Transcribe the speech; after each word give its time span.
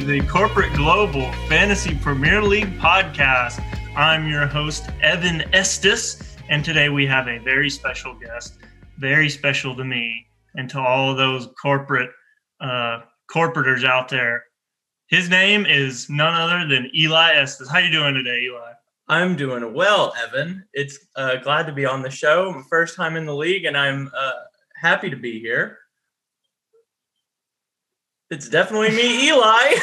to 0.00 0.04
the 0.04 0.20
Corporate 0.26 0.74
Global 0.74 1.32
Fantasy 1.48 1.94
Premier 1.94 2.42
League 2.42 2.78
podcast. 2.78 3.64
I'm 3.96 4.28
your 4.28 4.46
host, 4.46 4.90
Evan 5.00 5.42
Estes, 5.54 6.36
and 6.50 6.62
today 6.62 6.90
we 6.90 7.06
have 7.06 7.28
a 7.28 7.38
very 7.38 7.70
special 7.70 8.12
guest, 8.12 8.58
very 8.98 9.30
special 9.30 9.74
to 9.74 9.84
me 9.84 10.26
and 10.54 10.68
to 10.68 10.78
all 10.78 11.10
of 11.10 11.16
those 11.16 11.48
corporate 11.62 12.10
uh, 12.60 13.00
corporators 13.34 13.86
out 13.86 14.10
there. 14.10 14.44
His 15.06 15.30
name 15.30 15.64
is 15.64 16.10
none 16.10 16.34
other 16.34 16.68
than 16.68 16.90
Eli 16.94 17.32
Estes. 17.32 17.70
How 17.70 17.78
are 17.78 17.80
you 17.80 17.90
doing 17.90 18.12
today, 18.12 18.42
Eli? 18.42 18.72
I'm 19.08 19.34
doing 19.34 19.72
well, 19.72 20.12
Evan. 20.22 20.62
It's 20.74 20.98
uh, 21.16 21.36
glad 21.36 21.66
to 21.68 21.72
be 21.72 21.86
on 21.86 22.02
the 22.02 22.10
show. 22.10 22.62
First 22.68 22.96
time 22.96 23.16
in 23.16 23.24
the 23.24 23.34
league, 23.34 23.64
and 23.64 23.78
I'm 23.78 24.10
uh, 24.14 24.32
happy 24.74 25.08
to 25.08 25.16
be 25.16 25.40
here. 25.40 25.78
It's 28.30 28.48
definitely 28.48 28.90
me, 28.90 29.28
Eli. 29.28 29.74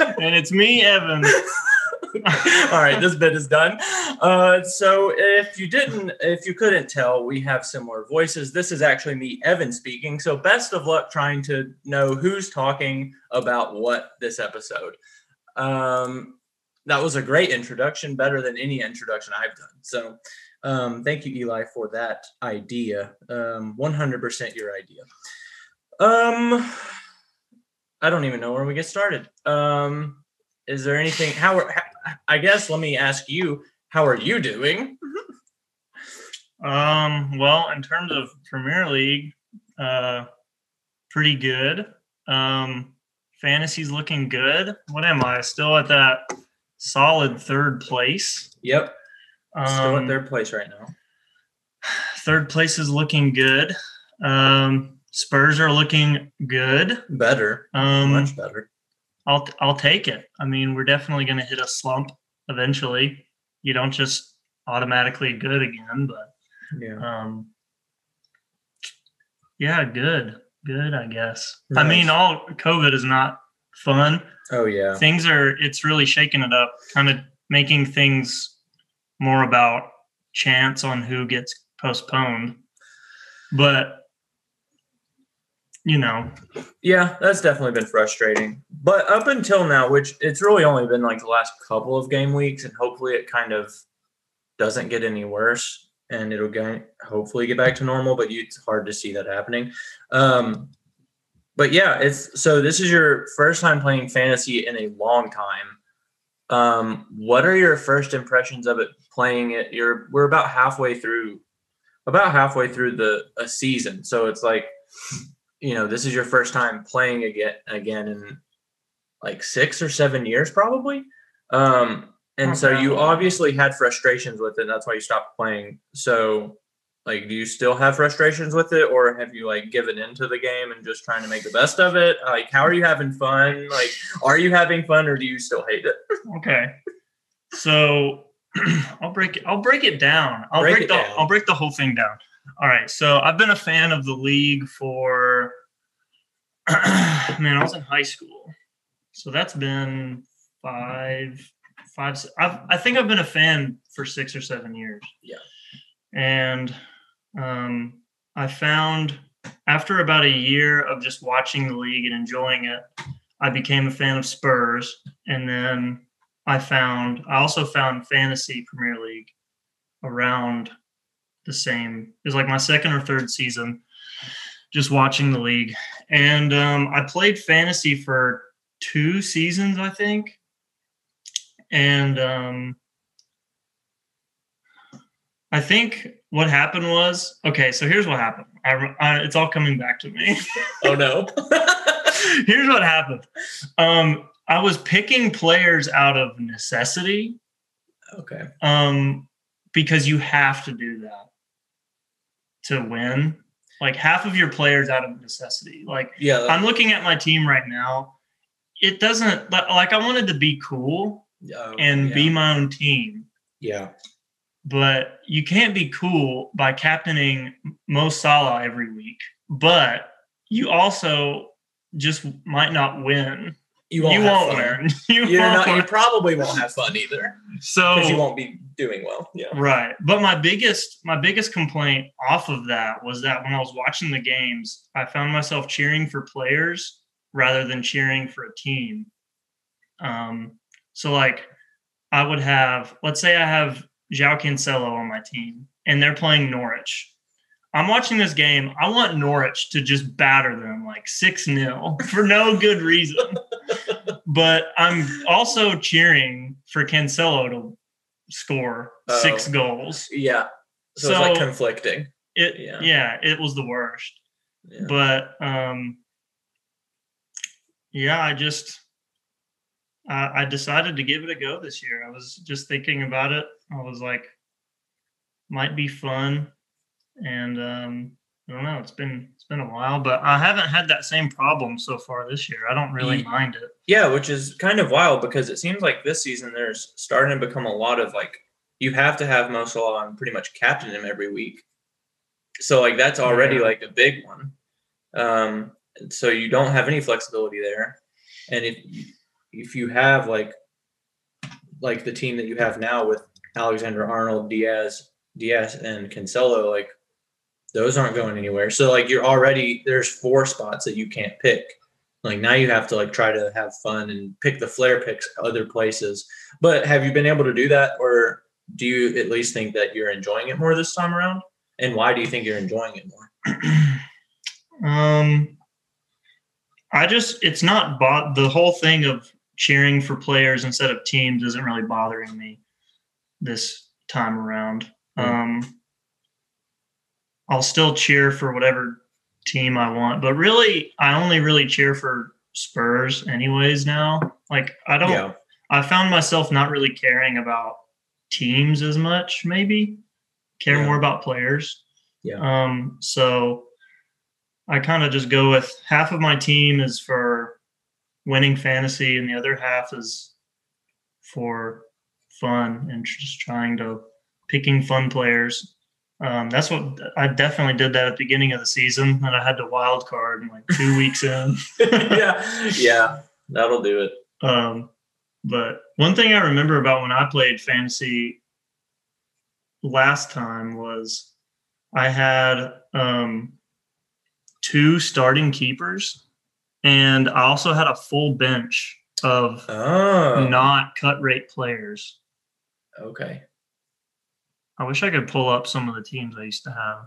and 0.00 0.34
it's 0.34 0.52
me, 0.52 0.82
Evan. 0.82 1.24
All 2.14 2.82
right, 2.82 2.98
this 3.00 3.14
bit 3.14 3.34
is 3.34 3.48
done. 3.48 3.78
Uh, 4.20 4.62
so, 4.62 5.12
if 5.16 5.58
you 5.58 5.68
didn't, 5.68 6.12
if 6.20 6.46
you 6.46 6.54
couldn't 6.54 6.88
tell, 6.88 7.24
we 7.24 7.40
have 7.40 7.64
similar 7.64 8.06
voices. 8.08 8.52
This 8.52 8.70
is 8.70 8.82
actually 8.82 9.14
me, 9.14 9.40
Evan, 9.44 9.72
speaking. 9.72 10.20
So, 10.20 10.36
best 10.36 10.72
of 10.74 10.86
luck 10.86 11.10
trying 11.10 11.42
to 11.42 11.72
know 11.84 12.14
who's 12.14 12.50
talking 12.50 13.14
about 13.30 13.76
what 13.76 14.12
this 14.20 14.38
episode. 14.38 14.96
Um, 15.56 16.38
that 16.86 17.02
was 17.02 17.16
a 17.16 17.22
great 17.22 17.50
introduction, 17.50 18.16
better 18.16 18.42
than 18.42 18.58
any 18.58 18.80
introduction 18.82 19.32
I've 19.38 19.56
done. 19.56 19.68
So, 19.82 20.16
um, 20.64 21.04
thank 21.04 21.24
you, 21.24 21.34
Eli, 21.34 21.64
for 21.72 21.88
that 21.92 22.24
idea. 22.42 23.12
Um, 23.28 23.76
100% 23.78 24.54
your 24.54 24.72
idea. 24.74 25.02
Um, 26.00 26.70
I 28.00 28.10
don't 28.10 28.24
even 28.24 28.40
know 28.40 28.52
where 28.52 28.64
we 28.64 28.74
get 28.74 28.86
started. 28.86 29.28
Um, 29.44 30.24
is 30.66 30.84
there 30.84 30.98
anything? 30.98 31.32
How, 31.32 31.56
are, 31.56 31.74
I 32.28 32.38
guess 32.38 32.70
let 32.70 32.80
me 32.80 32.96
ask 32.96 33.28
you, 33.28 33.64
how 33.88 34.06
are 34.06 34.16
you 34.16 34.40
doing? 34.40 34.98
um, 36.64 37.38
well, 37.38 37.70
in 37.70 37.82
terms 37.82 38.12
of 38.12 38.28
Premier 38.48 38.88
League, 38.88 39.32
uh, 39.78 40.26
pretty 41.10 41.34
good. 41.34 41.86
Um, 42.28 42.94
fantasy's 43.40 43.90
looking 43.90 44.28
good. 44.28 44.76
What 44.90 45.04
am 45.04 45.24
I? 45.24 45.40
Still 45.40 45.76
at 45.76 45.88
that 45.88 46.18
solid 46.76 47.40
third 47.40 47.80
place. 47.80 48.54
Yep. 48.62 48.94
Um, 49.56 49.66
Still 49.66 49.96
at 49.96 50.06
third 50.06 50.28
place 50.28 50.52
right 50.52 50.68
now. 50.68 50.86
Third 52.24 52.50
place 52.50 52.78
is 52.78 52.90
looking 52.90 53.32
good. 53.32 53.74
Um, 54.22 54.97
Spurs 55.10 55.58
are 55.60 55.72
looking 55.72 56.30
good. 56.46 57.02
Better. 57.10 57.68
Um, 57.74 58.12
Much 58.12 58.36
better. 58.36 58.70
I'll 59.26 59.46
I'll 59.60 59.76
take 59.76 60.08
it. 60.08 60.24
I 60.40 60.44
mean, 60.46 60.74
we're 60.74 60.84
definitely 60.84 61.24
going 61.24 61.38
to 61.38 61.44
hit 61.44 61.60
a 61.60 61.66
slump 61.66 62.10
eventually. 62.48 63.26
You 63.62 63.72
don't 63.72 63.90
just 63.90 64.34
automatically 64.66 65.32
good 65.34 65.62
again, 65.62 66.06
but 66.06 66.30
Yeah. 66.80 66.96
um, 66.98 67.48
yeah, 69.58 69.84
good, 69.84 70.36
good. 70.66 70.94
I 70.94 71.06
guess. 71.06 71.62
I 71.76 71.84
mean, 71.84 72.08
all 72.08 72.46
COVID 72.50 72.92
is 72.94 73.04
not 73.04 73.38
fun. 73.84 74.22
Oh 74.52 74.64
yeah. 74.66 74.94
Things 74.96 75.26
are. 75.26 75.50
It's 75.58 75.84
really 75.84 76.06
shaking 76.06 76.42
it 76.42 76.52
up, 76.52 76.74
kind 76.94 77.08
of 77.08 77.18
making 77.50 77.86
things 77.86 78.56
more 79.20 79.42
about 79.42 79.90
chance 80.32 80.84
on 80.84 81.02
who 81.02 81.26
gets 81.26 81.52
postponed. 81.80 82.56
But 83.52 84.04
you 85.88 85.96
know, 85.96 86.30
Yeah, 86.82 87.16
that's 87.18 87.40
definitely 87.40 87.72
been 87.72 87.86
frustrating. 87.86 88.62
But 88.82 89.10
up 89.10 89.26
until 89.26 89.66
now, 89.66 89.88
which 89.88 90.14
it's 90.20 90.42
really 90.42 90.62
only 90.62 90.86
been 90.86 91.00
like 91.00 91.20
the 91.20 91.26
last 91.26 91.54
couple 91.66 91.96
of 91.96 92.10
game 92.10 92.34
weeks, 92.34 92.64
and 92.64 92.74
hopefully 92.78 93.14
it 93.14 93.30
kind 93.30 93.52
of 93.52 93.72
doesn't 94.58 94.90
get 94.90 95.02
any 95.02 95.24
worse 95.24 95.88
and 96.10 96.32
it'll 96.32 96.48
get 96.48 96.94
hopefully 97.02 97.46
get 97.46 97.56
back 97.56 97.74
to 97.76 97.84
normal, 97.84 98.16
but 98.16 98.30
it's 98.30 98.62
hard 98.64 98.84
to 98.84 98.92
see 98.92 99.14
that 99.14 99.26
happening. 99.26 99.72
Um, 100.12 100.68
but 101.56 101.72
yeah, 101.72 101.98
it's 102.00 102.38
so 102.40 102.60
this 102.60 102.80
is 102.80 102.90
your 102.90 103.26
first 103.34 103.62
time 103.62 103.80
playing 103.80 104.10
fantasy 104.10 104.66
in 104.66 104.76
a 104.76 104.88
long 105.02 105.30
time. 105.30 105.78
Um, 106.50 107.06
what 107.16 107.46
are 107.46 107.56
your 107.56 107.78
first 107.78 108.12
impressions 108.12 108.66
of 108.66 108.78
it 108.78 108.88
playing 109.14 109.52
it? 109.52 109.72
You're 109.72 110.08
we're 110.12 110.24
about 110.24 110.50
halfway 110.50 110.98
through 111.00 111.40
about 112.06 112.32
halfway 112.32 112.68
through 112.68 112.96
the 112.96 113.24
a 113.38 113.48
season. 113.48 114.04
So 114.04 114.26
it's 114.26 114.42
like 114.42 114.66
you 115.60 115.74
know, 115.74 115.86
this 115.86 116.04
is 116.06 116.14
your 116.14 116.24
first 116.24 116.52
time 116.52 116.84
playing 116.84 117.24
again 117.24 117.54
again 117.66 118.08
in 118.08 118.38
like 119.22 119.42
six 119.42 119.82
or 119.82 119.88
seven 119.88 120.24
years, 120.26 120.50
probably. 120.50 121.04
Um, 121.52 122.14
and 122.36 122.56
so 122.56 122.70
you 122.78 122.96
obviously 122.96 123.52
had 123.52 123.74
frustrations 123.74 124.40
with 124.40 124.58
it. 124.58 124.62
And 124.62 124.70
that's 124.70 124.86
why 124.86 124.94
you 124.94 125.00
stopped 125.00 125.36
playing. 125.36 125.80
So, 125.92 126.56
like, 127.04 127.28
do 127.28 127.34
you 127.34 127.44
still 127.44 127.74
have 127.74 127.96
frustrations 127.96 128.54
with 128.54 128.72
it, 128.72 128.84
or 128.92 129.18
have 129.18 129.34
you 129.34 129.46
like 129.46 129.72
given 129.72 129.98
into 129.98 130.28
the 130.28 130.38
game 130.38 130.70
and 130.70 130.84
just 130.84 131.04
trying 131.04 131.22
to 131.22 131.28
make 131.28 131.42
the 131.42 131.50
best 131.50 131.80
of 131.80 131.96
it? 131.96 132.18
Like, 132.24 132.50
how 132.52 132.62
are 132.62 132.72
you 132.72 132.84
having 132.84 133.10
fun? 133.10 133.68
Like, 133.70 133.90
are 134.22 134.38
you 134.38 134.54
having 134.54 134.84
fun, 134.84 135.08
or 135.08 135.16
do 135.16 135.26
you 135.26 135.38
still 135.38 135.64
hate 135.68 135.84
it? 135.84 135.96
Okay. 136.36 136.66
So 137.54 138.24
I'll 139.00 139.12
break 139.12 139.38
it. 139.38 139.44
I'll 139.46 139.62
break 139.62 139.82
it 139.84 139.98
down. 139.98 140.44
I'll 140.52 140.60
Break 140.60 140.76
break, 140.76 140.88
the 140.88 140.94
down. 140.94 141.06
I'll 141.16 141.26
break 141.26 141.46
the 141.46 141.54
whole 141.54 141.70
thing 141.70 141.94
down. 141.94 142.18
All 142.60 142.68
right. 142.68 142.90
So 142.90 143.20
I've 143.20 143.38
been 143.38 143.50
a 143.50 143.56
fan 143.56 143.92
of 143.92 144.04
the 144.04 144.14
league 144.14 144.66
for 144.68 145.52
man, 147.38 147.56
I 147.56 147.62
was 147.62 147.74
in 147.74 147.82
high 147.82 148.02
school. 148.02 148.44
So 149.12 149.30
that's 149.30 149.54
been 149.54 150.22
five, 150.62 151.40
five. 151.96 152.22
I've, 152.38 152.60
I 152.68 152.76
think 152.76 152.98
I've 152.98 153.08
been 153.08 153.20
a 153.20 153.24
fan 153.24 153.78
for 153.94 154.04
six 154.04 154.36
or 154.36 154.40
seven 154.40 154.74
years. 154.74 155.02
Yeah. 155.22 155.38
And 156.14 156.74
um, 157.40 158.02
I 158.36 158.46
found 158.46 159.18
after 159.66 160.00
about 160.00 160.24
a 160.24 160.30
year 160.30 160.82
of 160.82 161.02
just 161.02 161.22
watching 161.22 161.68
the 161.68 161.76
league 161.76 162.04
and 162.04 162.14
enjoying 162.14 162.66
it, 162.66 162.80
I 163.40 163.50
became 163.50 163.86
a 163.86 163.90
fan 163.90 164.18
of 164.18 164.26
Spurs. 164.26 165.02
And 165.26 165.48
then 165.48 166.06
I 166.46 166.58
found, 166.58 167.22
I 167.28 167.36
also 167.36 167.64
found 167.64 168.06
Fantasy 168.08 168.64
Premier 168.68 169.02
League 169.02 169.28
around 170.04 170.70
the 171.48 171.54
same. 171.54 172.12
It 172.24 172.28
was 172.28 172.36
like 172.36 172.46
my 172.46 172.58
second 172.58 172.92
or 172.92 173.00
third 173.00 173.28
season 173.30 173.80
just 174.72 174.90
watching 174.90 175.32
the 175.32 175.40
league. 175.40 175.74
And 176.10 176.52
um, 176.52 176.88
I 176.94 177.02
played 177.02 177.38
fantasy 177.38 177.96
for 177.96 178.44
two 178.80 179.22
seasons, 179.22 179.78
I 179.78 179.88
think. 179.88 180.38
And 181.72 182.18
um, 182.18 182.76
I 185.50 185.60
think 185.60 186.08
what 186.30 186.50
happened 186.50 186.88
was 186.88 187.38
okay. 187.44 187.72
So 187.72 187.88
here's 187.88 188.06
what 188.06 188.18
happened. 188.18 188.46
I, 188.64 188.94
I, 189.00 189.16
it's 189.20 189.34
all 189.34 189.48
coming 189.48 189.78
back 189.78 189.98
to 190.00 190.10
me. 190.10 190.38
Oh 190.84 190.94
no. 190.94 191.26
here's 192.46 192.68
what 192.68 192.82
happened. 192.82 193.26
Um, 193.78 194.28
I 194.46 194.62
was 194.62 194.78
picking 194.78 195.30
players 195.30 195.88
out 195.88 196.16
of 196.16 196.38
necessity 196.38 197.40
okay. 198.14 198.44
um, 198.62 199.28
because 199.72 200.06
you 200.06 200.18
have 200.18 200.64
to 200.66 200.72
do 200.72 201.00
that 201.00 201.27
to 202.68 202.80
win. 202.80 203.36
Like 203.80 203.94
half 203.96 204.26
of 204.26 204.34
your 204.36 204.48
players 204.50 204.88
out 204.88 205.04
of 205.04 205.20
necessity. 205.20 205.84
Like 205.86 206.10
Yeah. 206.18 206.46
I'm 206.46 206.64
looking 206.64 206.92
at 206.92 207.02
my 207.02 207.14
team 207.16 207.46
right 207.46 207.66
now. 207.66 208.14
It 208.80 209.00
doesn't 209.00 209.50
like 209.50 209.92
I 209.92 209.98
wanted 209.98 210.26
to 210.28 210.34
be 210.34 210.60
cool 210.64 211.26
um, 211.56 211.74
and 211.78 212.08
yeah. 212.08 212.14
be 212.14 212.30
my 212.30 212.56
own 212.56 212.68
team, 212.70 213.24
Yeah. 213.60 213.88
but 214.64 215.20
you 215.26 215.44
can't 215.44 215.74
be 215.74 215.88
cool 215.90 216.50
by 216.54 216.72
captaining 216.72 217.54
Mo 217.88 218.08
Salah 218.08 218.62
every 218.62 218.92
week. 218.92 219.18
But 219.48 220.12
you 220.48 220.70
also 220.70 221.50
just 221.96 222.24
might 222.44 222.72
not 222.72 223.04
win. 223.04 223.54
You 223.90 224.02
won't. 224.02 224.14
you 224.14 224.24
won't 224.24 224.56
win. 224.56 224.88
You 225.08 225.26
You're 225.26 225.40
won't. 225.40 225.66
not. 225.66 225.76
You 225.76 225.82
probably 225.82 226.34
won't 226.34 226.58
have 226.58 226.72
fun 226.72 226.94
either 226.96 227.36
so 227.60 227.98
you 228.00 228.16
won't 228.16 228.36
be 228.36 228.58
doing 228.76 229.04
well. 229.04 229.30
Yeah. 229.34 229.46
Right. 229.54 229.94
But 230.00 230.20
my 230.20 230.34
biggest 230.34 230.98
my 231.04 231.16
biggest 231.18 231.52
complaint 231.52 232.08
off 232.28 232.48
of 232.48 232.66
that 232.68 233.02
was 233.04 233.22
that 233.22 233.42
when 233.42 233.54
I 233.54 233.58
was 233.58 233.72
watching 233.74 234.10
the 234.10 234.20
games, 234.20 234.88
I 234.94 235.06
found 235.06 235.32
myself 235.32 235.68
cheering 235.68 236.06
for 236.06 236.22
players 236.22 237.00
rather 237.32 237.66
than 237.66 237.82
cheering 237.82 238.28
for 238.28 238.44
a 238.44 238.54
team. 238.56 239.06
Um 240.00 240.52
so 240.92 241.12
like 241.12 241.46
I 242.12 242.22
would 242.22 242.40
have 242.40 242.94
let's 243.02 243.20
say 243.20 243.36
I 243.36 243.46
have 243.46 243.84
João 244.12 244.40
Cancelo 244.40 244.92
on 244.92 245.08
my 245.08 245.22
team 245.24 245.66
and 245.86 246.02
they're 246.02 246.14
playing 246.14 246.50
Norwich. 246.50 247.14
I'm 247.74 247.88
watching 247.88 248.16
this 248.16 248.32
game. 248.32 248.72
I 248.80 248.88
want 248.88 249.18
Norwich 249.18 249.70
to 249.70 249.82
just 249.82 250.16
batter 250.16 250.58
them 250.58 250.86
like 250.86 251.06
6 251.06 251.44
0 251.44 251.96
for 252.08 252.22
no 252.26 252.56
good 252.56 252.80
reason. 252.80 253.26
But 254.28 254.72
I'm 254.76 255.06
also 255.26 255.76
cheering 255.78 256.54
for 256.70 256.84
Cancelo 256.84 257.48
to 257.50 257.78
score 258.30 258.92
Oh. 259.08 259.18
six 259.20 259.48
goals. 259.48 260.06
Yeah. 260.10 260.48
So, 260.98 261.10
it's 261.10 261.18
like 261.18 261.38
conflicting. 261.38 262.06
It 262.34 262.60
Yeah. 262.60 262.80
yeah. 262.82 263.18
it 263.22 263.40
was 263.40 263.54
the 263.54 263.64
worst. 263.66 264.12
Yeah. 264.68 264.80
But 264.86 265.34
um 265.40 265.98
yeah, 267.90 268.20
I 268.22 268.34
just 268.34 268.78
uh, 270.10 270.30
I 270.34 270.44
decided 270.44 270.96
to 270.96 271.02
give 271.02 271.22
it 271.22 271.30
a 271.30 271.34
go 271.34 271.58
this 271.60 271.82
year. 271.82 272.06
I 272.06 272.10
was 272.10 272.36
just 272.36 272.68
thinking 272.68 273.02
about 273.02 273.32
it. 273.32 273.46
I 273.72 273.82
was 273.82 274.00
like, 274.00 274.26
might 275.50 275.76
be 275.76 275.88
fun, 275.88 276.50
and 277.16 277.60
um, 277.60 278.12
I 278.48 278.52
don't 278.52 278.64
know. 278.64 278.78
It's 278.78 278.90
been 278.90 279.28
it's 279.34 279.44
been 279.44 279.60
a 279.60 279.66
while, 279.70 280.00
but 280.00 280.20
I 280.22 280.38
haven't 280.38 280.68
had 280.68 280.88
that 280.88 281.04
same 281.04 281.28
problem 281.28 281.78
so 281.78 281.98
far 281.98 282.28
this 282.28 282.48
year. 282.48 282.60
I 282.70 282.74
don't 282.74 282.92
really 282.92 283.18
Ye- 283.18 283.22
mind 283.24 283.56
it. 283.56 283.70
Yeah, 283.86 284.08
which 284.08 284.30
is 284.30 284.54
kind 284.54 284.80
of 284.80 284.90
wild 284.90 285.20
because 285.20 285.50
it 285.50 285.58
seems 285.58 285.82
like 285.82 286.02
this 286.02 286.22
season 286.22 286.52
there's 286.52 286.92
starting 286.96 287.38
to 287.38 287.46
become 287.46 287.66
a 287.66 287.72
lot 287.72 288.00
of 288.00 288.14
like 288.14 288.38
you 288.80 288.92
have 288.94 289.16
to 289.18 289.26
have 289.26 289.50
Mo 289.50 289.64
Salah 289.66 290.06
and 290.06 290.16
pretty 290.16 290.32
much 290.32 290.54
captain 290.54 290.90
him 290.90 291.04
every 291.04 291.30
week. 291.32 291.62
So 292.60 292.80
like 292.80 292.96
that's 292.96 293.20
already 293.20 293.56
Yeah. 293.56 293.62
like 293.62 293.82
a 293.82 293.92
big 293.92 294.24
one. 294.24 294.52
Um, 295.14 295.72
so 296.10 296.28
you 296.28 296.48
don't 296.48 296.72
have 296.72 296.88
any 296.88 297.00
flexibility 297.00 297.60
there, 297.60 297.98
and 298.50 298.64
if 298.64 298.76
if 299.52 299.74
you 299.74 299.88
have 299.88 300.26
like 300.28 300.54
like 301.82 302.04
the 302.04 302.12
team 302.12 302.36
that 302.38 302.46
you 302.46 302.56
have 302.56 302.78
now 302.80 303.06
with 303.06 303.22
Alexander 303.56 304.06
Arnold, 304.06 304.48
Dias, 304.50 305.10
Dias, 305.36 305.74
and 305.74 306.10
Cancelo, 306.10 306.70
like 306.70 306.88
those 307.74 307.96
aren't 307.96 308.14
going 308.14 308.38
anywhere. 308.38 308.70
So 308.70 308.90
like 308.90 309.08
you're 309.08 309.24
already 309.24 309.82
there's 309.86 310.08
four 310.08 310.46
spots 310.46 310.84
that 310.84 310.96
you 310.96 311.08
can't 311.08 311.38
pick. 311.40 311.64
Like 312.24 312.40
now 312.40 312.54
you 312.54 312.70
have 312.70 312.88
to 312.88 312.96
like 312.96 313.12
try 313.12 313.30
to 313.30 313.52
have 313.54 313.72
fun 313.82 314.10
and 314.10 314.38
pick 314.40 314.58
the 314.58 314.66
flare 314.66 315.00
picks 315.00 315.28
other 315.42 315.64
places. 315.66 316.26
But 316.60 316.86
have 316.86 317.04
you 317.04 317.12
been 317.12 317.26
able 317.26 317.44
to 317.44 317.54
do 317.54 317.68
that, 317.68 317.92
or 318.00 318.42
do 318.76 318.86
you 318.86 319.18
at 319.18 319.30
least 319.30 319.54
think 319.54 319.74
that 319.74 319.94
you're 319.94 320.10
enjoying 320.10 320.48
it 320.48 320.58
more 320.58 320.74
this 320.74 320.94
time 320.94 321.14
around? 321.14 321.42
And 321.78 321.94
why 321.94 322.12
do 322.12 322.20
you 322.20 322.26
think 322.26 322.44
you're 322.44 322.58
enjoying 322.58 322.96
it 322.96 323.06
more? 323.08 323.54
um, 324.90 325.56
I 326.92 327.06
just 327.06 327.42
it's 327.42 327.62
not 327.62 328.00
bought 328.00 328.34
the 328.34 328.48
whole 328.48 328.72
thing 328.72 329.04
of 329.04 329.30
cheering 329.56 330.00
for 330.00 330.16
players 330.16 330.64
instead 330.64 330.90
of 330.90 331.04
teams 331.04 331.42
isn't 331.42 331.64
really 331.64 331.82
bothering 331.82 332.36
me 332.36 332.60
this 333.40 333.88
time 334.08 334.38
around. 334.38 334.90
Hmm. 335.16 335.24
Um, 335.24 335.77
I'll 337.48 337.62
still 337.62 337.94
cheer 337.94 338.30
for 338.30 338.52
whatever 338.52 339.02
team 339.46 339.78
I 339.78 339.90
want, 339.90 340.20
but 340.20 340.34
really, 340.34 340.92
I 340.98 341.14
only 341.20 341.40
really 341.40 341.66
cheer 341.66 341.94
for 341.94 342.34
Spurs, 342.52 343.26
anyways. 343.28 343.86
Now, 343.86 344.20
like 344.50 344.72
I 344.86 344.98
don't, 344.98 345.10
Yeah. 345.10 345.32
I 345.70 345.82
found 345.82 346.10
myself 346.10 346.50
not 346.52 346.70
really 346.70 346.90
caring 346.90 347.38
about 347.38 347.76
teams 348.30 348.82
as 348.82 348.98
much. 348.98 349.44
Maybe 349.44 349.98
care 350.60 350.78
Yeah. 350.78 350.86
more 350.86 350.98
about 350.98 351.22
players. 351.22 351.84
Yeah. 352.22 352.38
Um. 352.40 352.98
So 353.00 353.64
I 354.68 354.80
kind 354.80 355.02
of 355.02 355.12
just 355.12 355.28
go 355.30 355.50
with 355.50 355.72
half 355.86 356.12
of 356.12 356.20
my 356.20 356.36
team 356.36 356.80
is 356.80 357.00
for 357.00 357.60
winning 358.26 358.56
fantasy, 358.56 359.16
and 359.16 359.28
the 359.28 359.34
other 359.34 359.56
half 359.56 359.92
is 359.94 360.34
for 361.22 361.82
fun 362.40 362.88
and 362.92 363.04
just 363.04 363.40
trying 363.40 363.76
to 363.78 364.00
picking 364.48 364.82
fun 364.82 365.08
players. 365.10 365.76
Um, 366.20 366.50
that's 366.50 366.68
what 366.70 366.98
I 367.16 367.28
definitely 367.28 367.74
did 367.74 367.92
that 367.92 368.06
at 368.08 368.16
the 368.16 368.24
beginning 368.24 368.52
of 368.52 368.60
the 368.60 368.66
season, 368.66 369.20
and 369.24 369.36
I 369.36 369.42
had 369.44 369.56
to 369.58 369.66
wild 369.66 370.06
card 370.06 370.42
in 370.42 370.48
like 370.48 370.66
two 370.72 370.96
weeks 370.98 371.22
in. 371.22 371.56
yeah. 371.78 372.70
Yeah. 372.74 373.20
That'll 373.48 373.82
do 373.82 374.00
it. 374.02 374.12
Um, 374.42 374.90
but 375.44 375.80
one 375.96 376.14
thing 376.14 376.32
I 376.32 376.40
remember 376.40 376.78
about 376.80 377.02
when 377.02 377.12
I 377.12 377.28
played 377.30 377.60
fantasy 377.60 378.42
last 379.82 380.30
time 380.32 380.76
was 380.76 381.32
I 381.94 382.08
had 382.08 382.72
um, 382.94 383.54
two 384.60 384.98
starting 384.98 385.52
keepers, 385.52 386.26
and 386.82 387.28
I 387.28 387.42
also 387.42 387.72
had 387.72 387.86
a 387.86 387.94
full 387.96 388.34
bench 388.34 388.98
of 389.22 389.64
Oh. 389.68 390.46
not 390.48 390.94
cut 390.96 391.20
rate 391.20 391.48
players. 391.48 392.18
Okay. 393.00 393.42
I 394.78 394.84
wish 394.84 395.02
I 395.02 395.10
could 395.10 395.28
pull 395.28 395.48
up 395.48 395.66
some 395.66 395.88
of 395.88 395.94
the 395.94 396.02
teams 396.02 396.36
I 396.38 396.44
used 396.44 396.64
to 396.64 396.70
have. 396.70 397.06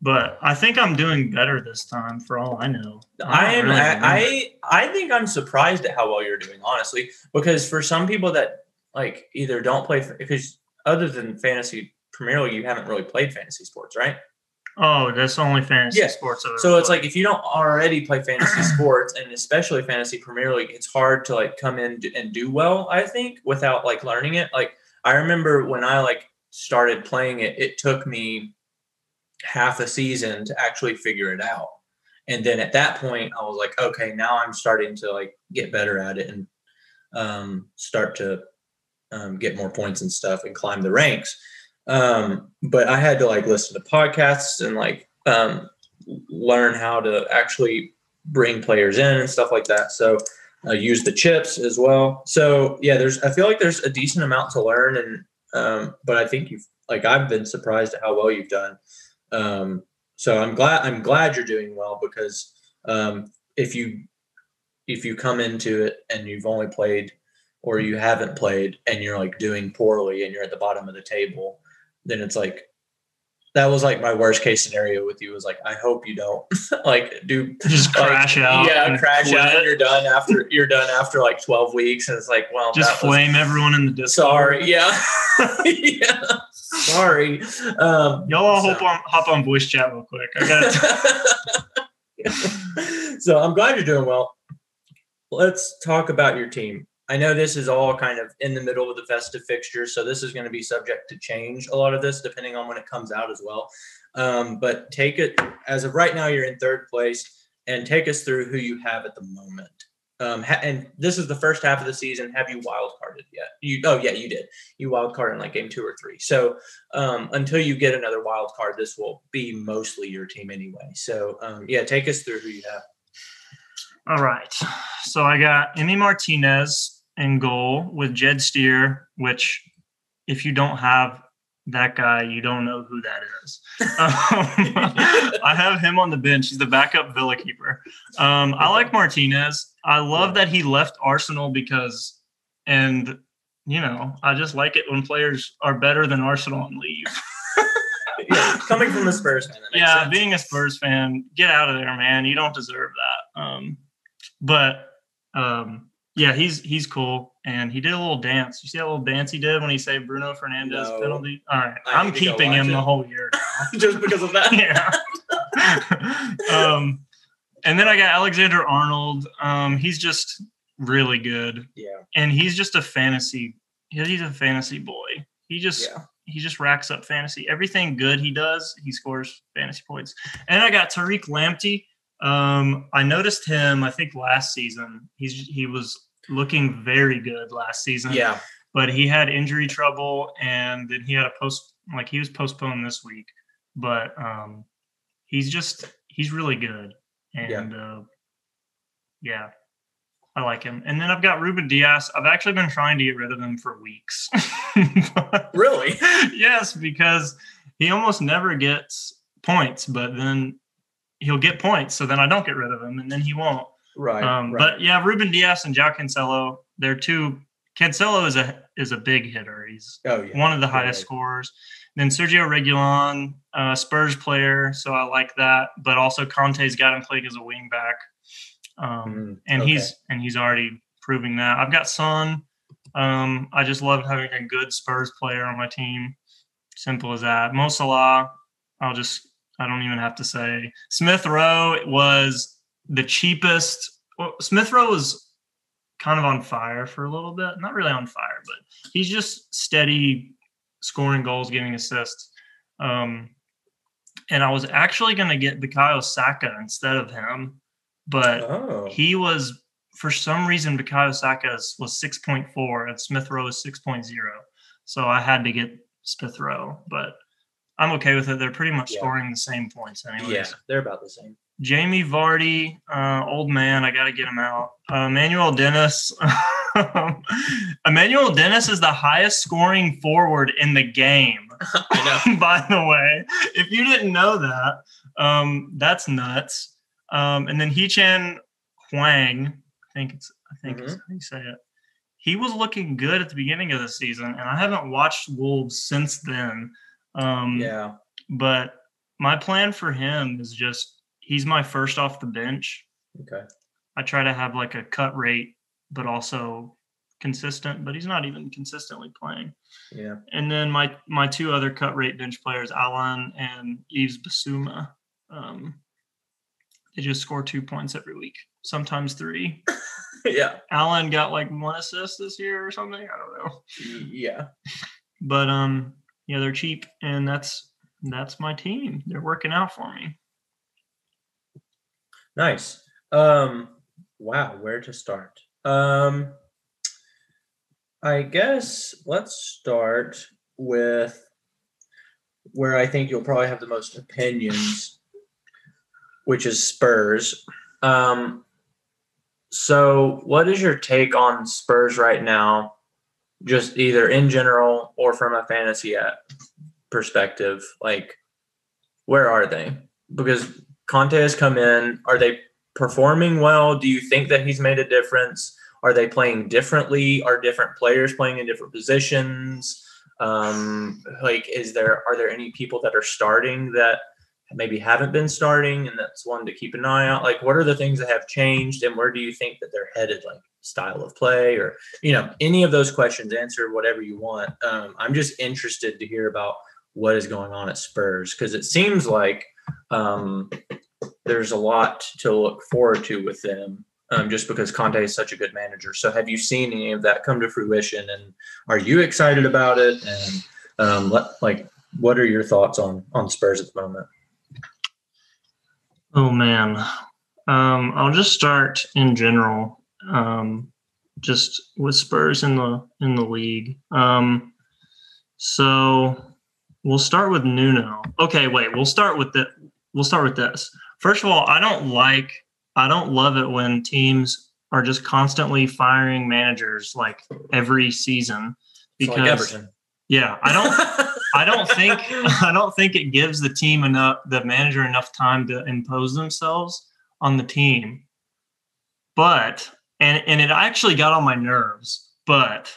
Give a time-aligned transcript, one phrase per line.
[0.00, 3.00] But I think I'm doing better this time for all I know.
[3.24, 3.64] I don't am.
[3.66, 4.06] really remember.
[4.06, 7.10] I I think I'm surprised at how well you're doing, honestly.
[7.32, 8.64] Because for some people that
[8.94, 13.64] like either don't play because other than fantasy Premier League, you haven't really played fantasy
[13.64, 14.16] sports, right?
[14.76, 16.08] Oh, that's only fantasy Yeah.
[16.08, 16.42] sports.
[16.58, 16.98] So it's played.
[16.98, 21.24] like if you don't already play fantasy sports and especially fantasy Premier League, it's hard
[21.26, 22.88] to like come in and do well.
[22.90, 24.50] I think without like learning it.
[24.52, 24.72] Like
[25.04, 28.54] I remember when I like started playing it, it took me
[29.42, 31.68] half a season to actually figure it out.
[32.28, 35.72] And then at that point, I was like, okay, now I'm starting to like get
[35.72, 36.46] better at it and
[37.14, 38.42] um, start to
[39.10, 41.36] um, get more points and stuff and climb the ranks.
[41.88, 45.68] Um, but I had to like listen to podcasts and like um,
[46.28, 47.94] learn how to actually
[48.26, 49.90] bring players in and stuff like that.
[49.90, 50.18] So
[50.66, 52.22] uh, use the chips as well.
[52.26, 56.16] So yeah, there's I feel like there's a decent amount to learn, and um, but
[56.16, 58.78] I think you've like I've been surprised at how well you've done.
[59.30, 59.82] Um,
[60.16, 62.52] so I'm glad I'm glad you're doing well because
[62.86, 64.04] um, if you
[64.86, 67.12] if you come into it and you've only played
[67.62, 70.94] or you haven't played and you're like doing poorly and you're at the bottom of
[70.94, 71.60] the table,
[72.04, 72.64] then it's like
[73.54, 76.44] that was like my worst case scenario with you was like I hope you don't
[76.86, 78.66] like do just like, crash out.
[78.66, 79.38] Yeah, crash quit.
[79.38, 79.54] out.
[79.56, 82.88] And you're done after you're done after like 12 weeks, and it's like, well, Just
[82.88, 84.10] that was- flame everyone in the Discord.
[84.14, 84.90] sorry, yeah,
[85.66, 87.42] yeah, sorry.
[87.78, 90.30] Um, Y'all all So- hop on hop on voice chat real quick.
[90.36, 90.72] I got
[93.20, 94.34] so I'm glad you're doing well.
[95.30, 96.86] Let's talk about your team.
[97.12, 100.02] I know this is all kind of in the middle of the festive fixtures, so
[100.02, 101.68] this is going to be subject to change.
[101.68, 103.68] A lot of this, depending on when it comes out as well.
[104.14, 105.38] Um, but take it
[105.68, 109.04] as of right now, you're in third place, and take us through who you have
[109.04, 109.68] at the moment.
[110.20, 112.32] Um, ha- and this is the first half of the season.
[112.32, 113.48] Have you wild carded yet?
[113.60, 114.46] You oh yeah, you did.
[114.78, 116.18] You wild card in like game two or three.
[116.18, 116.56] So
[116.94, 120.92] um, until you get another wild card, this will be mostly your team anyway.
[120.94, 122.82] So um, yeah, take us through who you have.
[124.06, 124.54] All right.
[125.02, 129.62] So I got Emi Martinez in goal with Jed Steer, which
[130.26, 131.22] if you don't have
[131.66, 133.60] that guy, you don't know who that is.
[133.80, 136.48] Um, I have him on the bench.
[136.48, 137.80] He's the backup Villa keeper.
[138.18, 139.72] Um, I like Martinez.
[139.84, 142.20] I love that he left Arsenal because,
[142.66, 143.18] and
[143.66, 147.06] you know, I just like it when players are better than Arsenal and leave.
[148.30, 149.58] yeah, coming from the Spurs fan.
[149.72, 150.10] Yeah, sense.
[150.10, 152.24] being a Spurs fan, get out of there, man.
[152.24, 152.90] You don't deserve
[153.34, 153.40] that.
[153.40, 153.76] Um,
[154.40, 154.88] but
[155.34, 158.60] um, yeah, he's he's cool, and he did a little dance.
[158.62, 161.00] You see that little dance he did when he saved Bruno Fernandes No.
[161.00, 161.42] penalty?
[161.50, 162.72] All right, I I'm need to go keeping him it.
[162.72, 163.30] the whole year.
[163.78, 164.52] just because of that.
[164.52, 164.90] yeah.
[166.52, 167.00] um,
[167.64, 169.26] and then I got Alexander Arnold.
[169.40, 170.42] Um, he's just
[170.78, 171.98] really good, Yeah.
[172.16, 173.56] and he's just a fantasy.
[173.90, 175.24] He's a fantasy boy.
[175.48, 176.02] He just Yeah.
[176.24, 177.46] he just racks up fantasy.
[177.48, 180.14] Everything good he does, he scores fantasy points.
[180.48, 181.84] And I got Tariq Lamptey.
[182.22, 183.82] Um, I noticed him.
[183.84, 185.98] I think last season he's he was
[186.28, 188.12] looking very good last season.
[188.12, 188.38] Yeah.
[188.74, 192.86] but he had injury trouble, and then he had a post like he was postponed
[192.86, 193.26] this week.
[193.76, 194.64] But um,
[195.26, 196.94] he's just he's really good,
[197.34, 198.00] and uh,
[199.22, 199.50] yeah,
[200.36, 200.82] I like him.
[200.86, 202.10] And then I've got Ruben Dias.
[202.14, 204.28] I've actually been trying to get rid of him for weeks.
[205.14, 205.96] But- Really?
[206.32, 207.36] yes, because
[207.78, 210.58] he almost never gets points, but then
[211.22, 211.94] he'll get points.
[211.94, 213.66] So then I don't get rid of him, and then he won't.
[213.96, 214.24] Right.
[214.24, 214.58] Um, right.
[214.58, 217.40] But yeah, Ruben Dias and João Cancelo, they're two.
[217.78, 219.66] Cancelo is a is a big hitter.
[219.66, 220.38] He's oh yeah.
[220.38, 221.06] one of the highest right.
[221.06, 221.52] scorers.
[221.96, 225.70] Then Sergio Reguilon, uh, Spurs player, so I like that.
[225.78, 227.96] But also Conte's got him playing as a wing back,
[228.78, 229.72] um, Mm, and okay.
[229.72, 231.58] he's and he's already proving that.
[231.58, 232.42] I've got Son.
[232.94, 236.14] Um, I just love having a good Spurs player on my team.
[236.76, 237.54] Simple as that.
[237.54, 238.30] Mo Salah,
[238.80, 239.28] I'll just
[239.62, 240.72] I don't even have to say.
[240.90, 244.00] Smith Rowe was the cheapest.
[244.18, 245.30] Well, Smith Rowe was
[245.98, 247.54] kind of on fire for a little bit.
[247.60, 248.56] Not really on fire, but
[248.92, 250.32] he's just steady
[250.80, 252.30] scoring goals, giving assists.
[252.80, 253.30] Um,
[254.30, 257.60] and I was actually going to get Bukayo Saka instead of him,
[258.06, 258.88] but Oh.
[258.90, 259.62] he was
[259.96, 264.04] for some reason Bukayo Saka was 6.4 and Smith Rowe is 6.0.
[264.84, 265.70] So I had to get
[266.02, 267.14] Smith Rowe, but
[267.82, 268.38] I'm okay with it.
[268.38, 268.98] They're pretty much Yeah.
[269.00, 270.30] scoring the same points anyways.
[270.32, 271.36] yeah, they're about the same.
[271.60, 274.70] Jamie Vardy, uh, old man, I got to get him out.
[274.90, 276.12] Uh, Emmanuel Dennis.
[277.86, 281.48] Emmanuel Dennis is the highest scoring forward in the game.
[282.38, 283.24] By the way,
[283.54, 284.78] if you didn't know that,
[285.18, 286.76] um, that's nuts.
[287.10, 288.38] Um, and then Hee-Chan
[288.90, 291.56] Hwang, I think it's, I think it's how you say it.
[292.16, 295.82] He was looking good at the beginning of the season, and I haven't watched Wolves
[295.84, 296.70] since then.
[297.14, 297.94] Um, Yeah.
[298.30, 298.74] but
[299.20, 302.84] my plan for him is just he's my first off the bench.
[303.20, 303.46] Okay.
[303.96, 305.54] I try to have like a cut rate,
[305.90, 306.76] but also
[307.20, 307.84] consistent.
[307.84, 309.52] But he's not even consistently playing.
[309.92, 310.16] Yeah.
[310.32, 314.90] And then my my two other cut rate bench players, Allan and Yves Bissouma,
[315.30, 315.74] um,
[316.96, 319.62] they just score two points every week, sometimes three.
[320.24, 320.58] yeah.
[320.70, 323.00] Allan got like one assist this year or something.
[323.00, 323.62] I don't know.
[324.10, 324.48] Yeah.
[325.20, 325.94] But um,
[326.32, 327.68] yeah, they're cheap, and that's
[328.00, 329.02] that's my team.
[329.06, 330.18] They're working out for me.
[332.34, 332.82] Nice.
[333.12, 333.68] Um
[334.18, 335.38] wow, where to start?
[335.66, 336.32] Um
[338.02, 341.22] I guess let's start with
[342.52, 345.00] where I think you'll probably have the most opinions,
[346.24, 347.44] which is Spurs.
[347.82, 348.46] Um
[349.50, 352.76] so what is your take on Spurs right now?
[353.44, 356.12] Just either in general or from a fantasy uh,
[356.90, 358.16] perspective, like
[359.06, 359.76] where are they?
[360.14, 362.00] Because Conte has come in.
[362.06, 362.40] Are they
[362.74, 363.78] performing well?
[363.78, 365.56] Do you think that he's made a difference?
[365.82, 367.22] Are they playing differently?
[367.22, 369.84] Are different players playing in different positions?
[370.20, 373.98] Um, like, is there are there any people that are starting that
[374.54, 377.22] maybe haven't been starting, and that's one to keep an eye out?
[377.22, 379.90] Like, what are the things that have changed, and where do you think that they're
[379.94, 380.22] headed?
[380.26, 383.34] Like style of play, or you know, any of those questions.
[383.34, 384.50] Answer whatever you want.
[384.64, 386.54] Um, I'm just interested to hear about
[386.94, 389.46] what is going on at Spurs because it seems like
[389.90, 390.50] um,
[391.24, 395.32] there's a lot to look forward to with them um, just because Conte is such
[395.32, 395.94] a good manager.
[395.94, 398.32] So, have you seen any of that come to fruition and
[398.68, 400.04] are you excited about it?
[400.06, 400.44] And
[400.78, 401.68] um, let, like,
[402.00, 404.06] what are your thoughts on on Spurs at the moment?
[406.14, 406.76] Oh man,
[407.48, 410.70] um, I'll just start in general, um,
[411.20, 413.78] just with Spurs in the in the league.
[413.90, 414.52] Um,
[415.36, 416.22] so
[416.84, 418.02] we'll start with Nuno.
[418.18, 419.46] Okay, wait, we'll start with the
[419.94, 420.70] we'll start with this.
[421.00, 422.32] First of all, I don't like
[422.76, 427.20] I don't love it when teams are just constantly firing managers like
[427.52, 428.54] every season
[428.98, 429.68] because like Everton.
[430.08, 432.00] yeah, I don't I don't think
[432.42, 436.88] I don't think it gives the team enough the manager enough time to impose themselves
[437.20, 438.04] on the team.
[439.16, 439.70] But
[440.00, 442.76] and and it actually got on my nerves, but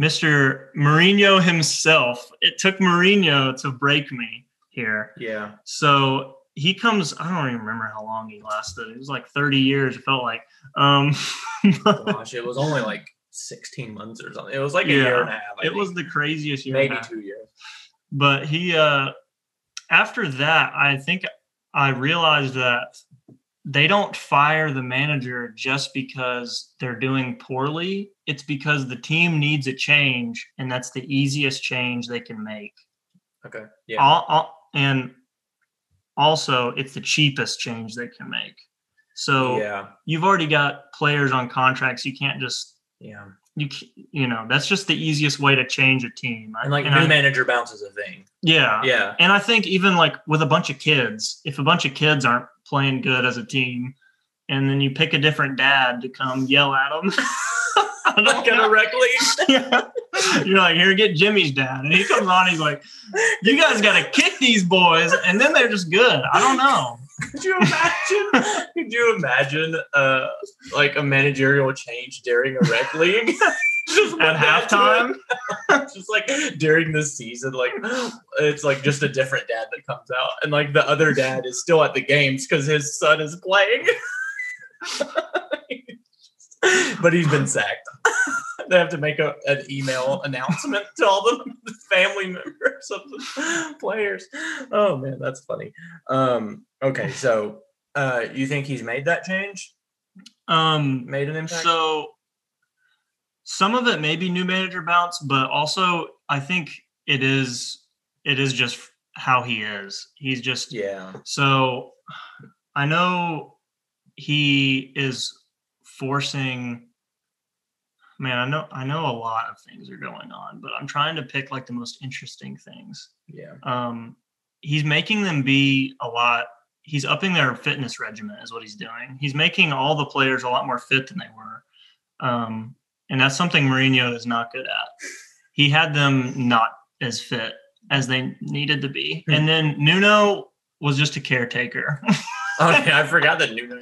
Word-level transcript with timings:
Mr. 0.00 0.68
Mourinho 0.74 1.42
himself, 1.42 2.30
it 2.40 2.58
took 2.58 2.78
Mourinho 2.78 3.60
to 3.60 3.70
break 3.70 4.10
me 4.10 4.46
here. 4.70 5.12
yeah. 5.18 5.52
So 5.64 6.36
he 6.54 6.74
comes, 6.74 7.14
I 7.18 7.28
don't 7.28 7.48
even 7.48 7.60
remember 7.60 7.90
how 7.94 8.04
long 8.04 8.28
he 8.28 8.42
lasted. 8.42 8.88
It 8.88 8.98
was 8.98 9.08
like 9.08 9.28
30 9.28 9.58
years, 9.58 9.96
it 9.96 10.02
felt 10.02 10.22
like. 10.22 10.42
Um 10.76 11.14
Gosh, 11.84 12.34
it 12.34 12.44
was 12.44 12.56
only 12.56 12.80
like 12.80 13.06
16 13.48 13.92
months 13.92 14.22
or 14.22 14.32
something. 14.32 14.54
It 14.54 14.58
was 14.58 14.74
like 14.74 14.86
a 14.86 14.90
year 14.90 15.20
and 15.20 15.28
a 15.28 15.32
half. 15.32 15.42
I 15.62 15.66
it 15.66 15.74
was 15.74 15.92
the 15.94 16.04
craziest 16.04 16.66
year. 16.66 16.74
maybe 16.74 16.96
two 17.02 17.20
years. 17.20 17.48
but 18.12 18.46
he 18.46 18.76
uh 18.76 19.10
after 19.90 20.28
that 20.28 20.72
i 20.74 20.96
think 20.96 21.24
i 21.74 21.90
realized 21.90 22.54
that 22.54 22.96
they 23.64 23.86
don't 23.86 24.16
fire 24.16 24.72
the 24.72 24.82
manager 24.82 25.52
just 25.54 25.92
because 25.92 26.74
they're 26.80 26.98
doing 26.98 27.36
poorly. 27.36 28.10
It's 28.26 28.42
because 28.42 28.88
the 28.88 28.96
team 28.96 29.38
needs 29.38 29.66
a 29.66 29.74
change, 29.74 30.48
and 30.58 30.70
that's 30.70 30.90
the 30.90 31.04
easiest 31.14 31.62
change 31.62 32.08
they 32.08 32.20
can 32.20 32.42
make. 32.42 32.72
Okay. 33.46 33.64
Yeah. 33.86 33.98
All, 33.98 34.24
all, 34.28 34.70
and 34.74 35.12
also, 36.16 36.70
it's 36.70 36.94
the 36.94 37.00
cheapest 37.00 37.60
change 37.60 37.94
they 37.94 38.08
can 38.08 38.30
make. 38.30 38.56
So 39.14 39.58
yeah. 39.58 39.88
you've 40.06 40.24
already 40.24 40.46
got 40.46 40.92
players 40.94 41.30
on 41.30 41.48
contracts. 41.48 42.04
You 42.04 42.16
can't 42.16 42.40
just 42.40 42.76
Yeah. 43.00 43.24
you 43.56 43.68
you 44.12 44.26
know 44.28 44.46
that's 44.48 44.66
just 44.66 44.86
the 44.86 44.94
easiest 44.94 45.40
way 45.40 45.54
to 45.54 45.66
change 45.66 46.04
a 46.04 46.10
team. 46.10 46.54
I- 46.56 46.62
And 46.64 46.70
like 46.70 46.84
and 46.86 46.94
new 46.94 47.00
I- 47.02 47.06
manager 47.06 47.44
bounce 47.44 47.72
is 47.72 47.82
a 47.82 47.90
thing. 47.90 48.24
yeah, 48.42 48.82
Yeah. 48.84 49.14
and 49.18 49.32
I 49.32 49.38
think 49.38 49.66
even 49.66 49.96
like 49.96 50.14
with 50.26 50.42
a 50.42 50.46
bunch 50.46 50.70
of 50.70 50.78
kids, 50.78 51.40
if 51.44 51.58
a 51.58 51.62
bunch 51.62 51.84
of 51.84 51.94
kids 51.94 52.24
aren't 52.24 52.46
playing 52.66 53.00
good 53.00 53.24
as 53.24 53.36
a 53.38 53.44
team, 53.44 53.94
and 54.48 54.68
then 54.68 54.80
you 54.80 54.90
pick 54.90 55.14
a 55.14 55.18
different 55.18 55.56
dad 55.56 56.00
to 56.02 56.08
come 56.08 56.46
yell 56.46 56.74
at 56.74 56.90
them, 56.90 57.10
I'm 58.06 58.18
in 58.18 58.26
a 58.26 58.44
don't 58.44 58.70
rec 58.70 58.92
league. 58.92 59.84
You're 60.46 60.58
like, 60.58 60.76
here, 60.76 60.92
get 60.94 61.14
Jimmy's 61.16 61.50
dad, 61.52 61.84
and 61.84 61.92
he 61.92 62.04
comes 62.04 62.26
on. 62.28 62.46
He's 62.48 62.60
like, 62.60 62.82
you 63.42 63.56
guys 63.58 63.80
got 63.80 63.98
to 63.98 64.10
kick 64.10 64.38
these 64.38 64.62
boys, 64.64 65.12
and 65.26 65.40
then 65.40 65.52
they're 65.52 65.68
just 65.68 65.90
good. 65.90 66.20
I 66.32 66.38
don't 66.40 66.56
know. 66.56 66.98
Could 67.20 67.44
you 67.44 67.56
imagine? 67.56 68.66
could 68.74 68.92
you 68.92 69.14
imagine 69.16 69.76
uh 69.94 70.26
like 70.74 70.96
a 70.96 71.02
managerial 71.02 71.72
change 71.72 72.22
during 72.22 72.56
a 72.56 72.60
rec 72.70 72.94
league? 72.94 73.34
just 73.88 74.20
At 74.20 74.36
halftime, 74.36 75.16
just 75.94 76.08
like 76.08 76.30
during 76.58 76.92
the 76.92 77.02
season, 77.02 77.52
like 77.52 77.72
it's 78.38 78.62
like 78.62 78.82
just 78.82 79.02
a 79.02 79.08
different 79.08 79.48
dad 79.48 79.66
that 79.72 79.86
comes 79.86 80.10
out, 80.10 80.30
and 80.42 80.52
like 80.52 80.72
the 80.72 80.88
other 80.88 81.12
dad 81.12 81.44
is 81.44 81.60
still 81.60 81.82
at 81.82 81.94
the 81.94 82.00
games 82.00 82.46
because 82.46 82.66
his 82.66 82.98
son 82.98 83.20
is 83.20 83.36
playing. 83.36 83.86
But 87.02 87.12
he's 87.12 87.28
been 87.28 87.46
sacked. 87.46 87.88
they 88.70 88.78
have 88.78 88.88
to 88.90 88.98
make 88.98 89.18
a, 89.18 89.34
an 89.46 89.62
email 89.70 90.20
announcement 90.22 90.84
to 90.96 91.06
all 91.06 91.22
the 91.22 91.74
family 91.90 92.26
members 92.26 92.90
of 92.90 93.00
the 93.10 93.74
players. 93.80 94.26
Oh 94.70 94.96
man, 94.96 95.18
that's 95.20 95.40
funny. 95.44 95.72
Um, 96.08 96.64
okay, 96.82 97.10
so 97.10 97.60
uh, 97.94 98.26
you 98.32 98.46
think 98.46 98.66
he's 98.66 98.82
made 98.82 99.06
that 99.06 99.24
change? 99.24 99.74
um, 100.48 101.06
Made 101.06 101.28
an 101.28 101.36
impact? 101.36 101.62
So 101.62 102.08
some 103.44 103.74
of 103.74 103.86
it 103.88 104.00
may 104.00 104.16
be 104.16 104.28
new 104.28 104.44
manager 104.44 104.82
bounce, 104.82 105.18
but 105.20 105.50
also 105.50 106.08
I 106.28 106.40
think 106.40 106.70
it 107.06 107.22
is 107.22 107.78
it 108.24 108.38
is 108.38 108.52
just 108.52 108.78
how 109.16 109.42
he 109.42 109.62
is. 109.62 110.08
He's 110.16 110.40
just 110.40 110.72
yeah, 110.72 111.12
so 111.24 111.90
I 112.76 112.86
know 112.86 113.56
he 114.14 114.92
is 114.94 115.39
forcing 116.00 116.88
man, 118.18 118.38
I 118.38 118.44
know 118.46 118.66
I 118.72 118.84
know 118.84 119.06
a 119.06 119.16
lot 119.16 119.48
of 119.50 119.56
things 119.60 119.88
are 119.90 119.96
going 119.96 120.32
on, 120.32 120.60
but 120.60 120.72
I'm 120.78 120.86
trying 120.86 121.14
to 121.16 121.22
pick 121.22 121.50
like 121.50 121.66
the 121.66 121.72
most 121.72 122.02
interesting 122.02 122.56
things. 122.56 123.10
yeah, 123.28 123.54
Um 123.62 124.16
he's 124.62 124.84
making 124.84 125.22
them 125.22 125.42
be 125.42 125.94
a 126.00 126.08
lot 126.08 126.46
he's 126.82 127.04
upping 127.04 127.32
their 127.32 127.54
fitness 127.54 128.00
regimen 128.00 128.36
is 128.42 128.52
what 128.52 128.62
he's 128.62 128.74
doing. 128.74 129.16
He's 129.20 129.34
making 129.34 129.72
all 129.72 129.94
the 129.94 130.06
players 130.06 130.42
a 130.42 130.48
lot 130.48 130.66
more 130.66 130.78
fit 130.78 131.06
than 131.06 131.18
they 131.18 131.28
were. 131.36 131.64
Um, 132.26 132.74
and 133.10 133.20
that's 133.20 133.36
something 133.36 133.64
Mourinho 133.64 134.14
is 134.14 134.26
not 134.26 134.52
good 134.52 134.66
at. 134.66 134.88
He 135.52 135.68
had 135.68 135.94
them 135.94 136.32
not 136.36 136.70
as 137.00 137.20
fit 137.20 137.54
as 137.90 138.06
they 138.06 138.36
needed 138.40 138.80
to 138.82 138.88
be. 138.88 139.24
Hmm. 139.26 139.34
And 139.34 139.48
then 139.48 139.76
Nuno 139.78 140.50
was 140.80 140.96
just 140.96 141.16
a 141.16 141.20
caretaker. 141.20 142.02
Oh 142.62 142.70
yeah, 142.70 143.00
I 143.00 143.06
forgot 143.06 143.38
that 143.38 143.54
Nuno. 143.54 143.80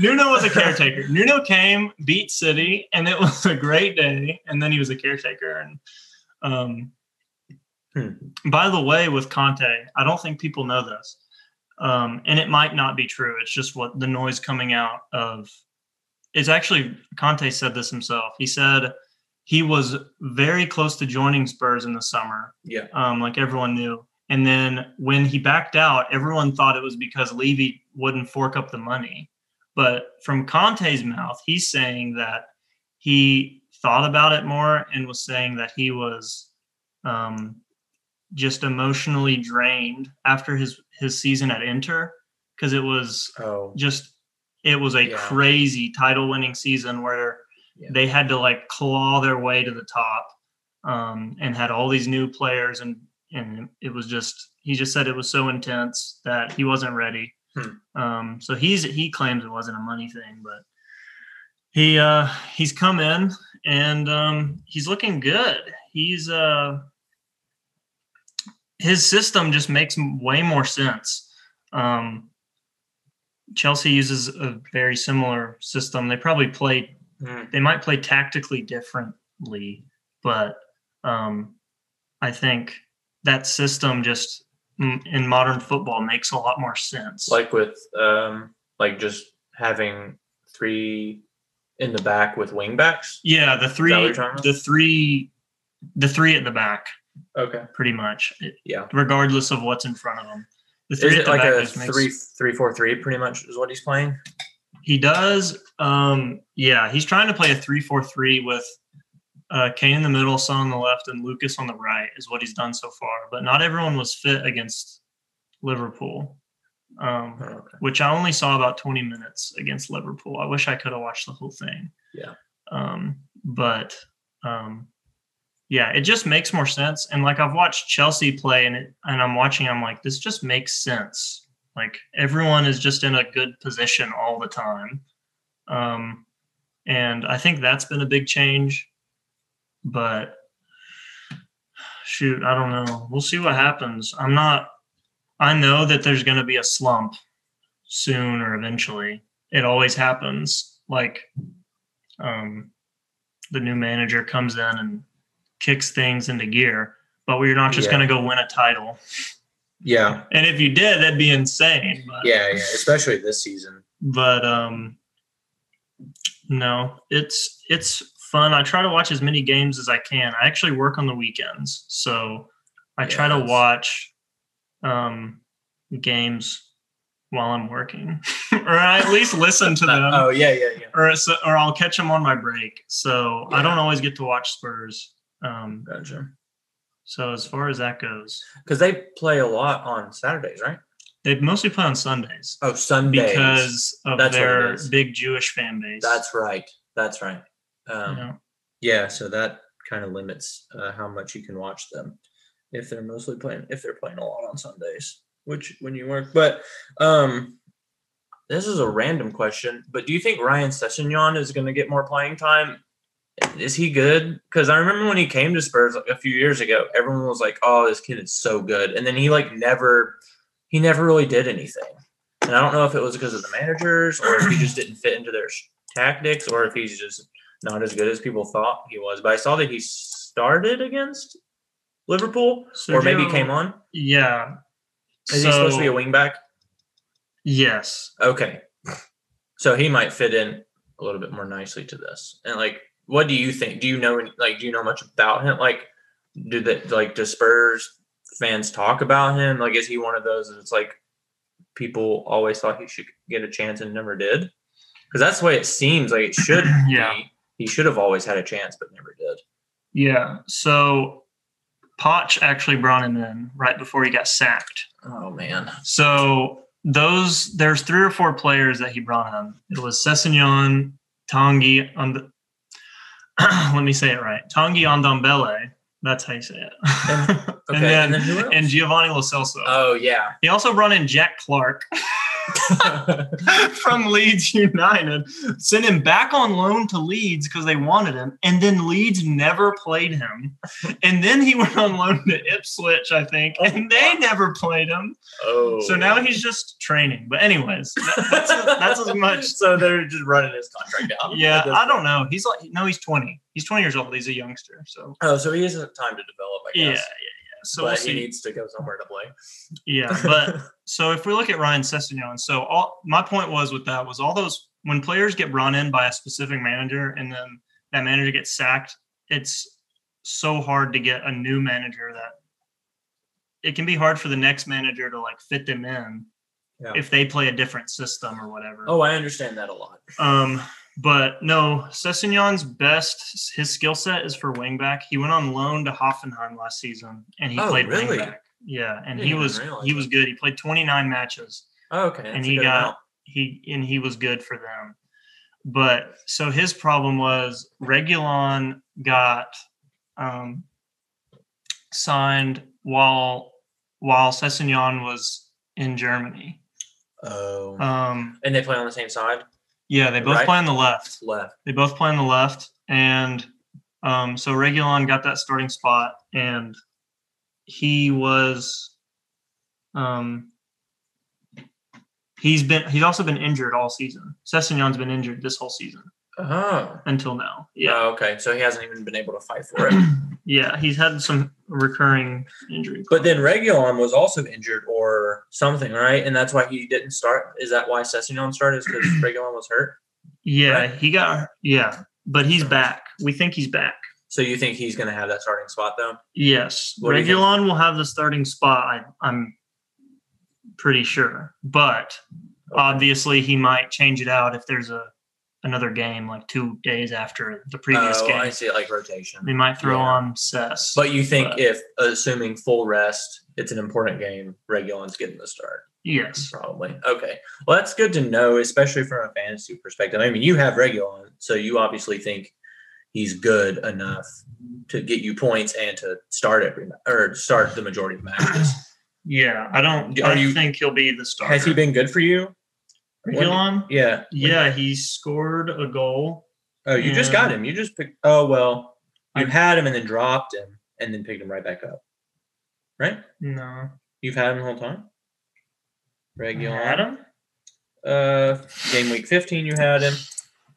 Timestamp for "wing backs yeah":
92.52-93.56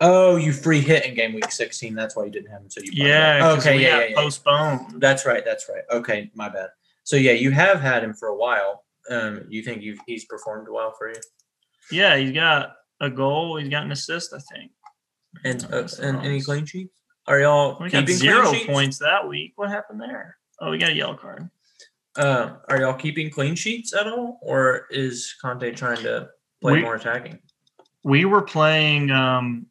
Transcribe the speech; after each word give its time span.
Oh, 0.02 0.36
you 0.36 0.52
free 0.52 0.82
hit 0.82 1.06
in 1.06 1.16
game 1.16 1.34
week 1.34 1.52
16. 1.52 1.96
That's 1.96 2.16
why 2.16 2.26
you 2.26 2.32
didn't 2.32 2.52
have 2.52 2.62
him. 2.62 2.70
So 2.70 2.82
you 2.82 2.92
Yeah, 3.06 3.56
Okay, 3.58 3.80
yeah, 3.82 4.00
yeah, 4.00 4.06
yeah. 4.10 4.16
postponed. 4.16 5.02
That's 5.02 5.26
right. 5.26 5.44
That's 5.46 5.70
right. 5.70 5.84
Okay, 5.92 6.32
my 6.36 6.50
bad. 6.50 6.70
So 7.04 7.16
yeah, 7.16 7.32
you 7.34 7.52
have 7.52 7.80
had 7.82 8.04
him 8.04 8.14
for 8.14 8.28
a 8.30 8.36
while. 8.36 8.84
Um, 9.10 9.46
you 9.50 9.62
think 9.64 9.82
you've 9.82 10.00
he's 10.08 10.26
performed 10.26 10.68
well 10.70 10.94
for 10.98 11.10
you, 11.10 11.16
Yeah, 11.92 12.18
he's 12.18 12.32
got 12.32 12.76
a 13.02 13.10
goal. 13.10 13.58
He's 13.58 13.70
got 13.70 13.84
an 13.84 13.92
assist, 13.92 14.34
I 14.34 14.40
think. 14.54 14.72
and 15.44 15.66
uh, 15.74 15.88
and 16.02 16.18
any 16.26 16.42
clean 16.42 16.66
sheets? 16.66 17.00
Are 17.28 17.40
y'all 17.40 17.78
We 17.80 17.90
got 17.90 18.02
keeping 18.02 18.16
zero 18.16 18.42
clean 18.48 18.56
sheets? 18.56 18.66
points 18.72 18.98
that 19.00 19.28
week. 19.28 19.54
What 19.56 19.70
happened 19.70 20.02
there? 20.02 20.38
Oh, 20.60 20.72
we 20.72 20.78
got 20.78 20.90
a 20.92 20.96
yellow 20.96 21.16
card. 21.16 21.50
Uh, 22.16 22.56
are 22.70 22.80
y'all 22.80 22.94
keeping 22.94 23.30
clean 23.30 23.56
sheets 23.56 23.94
at 23.94 24.08
all, 24.08 24.40
or 24.42 24.86
is 24.92 25.36
Conte 25.42 25.72
trying 25.72 26.02
to 26.04 26.30
play 26.62 26.74
We- 26.74 26.82
more 26.82 26.96
attacking? 26.96 27.40
we 28.04 28.26
were 28.26 28.42
playing. 28.42 29.10
Um, 29.12 29.68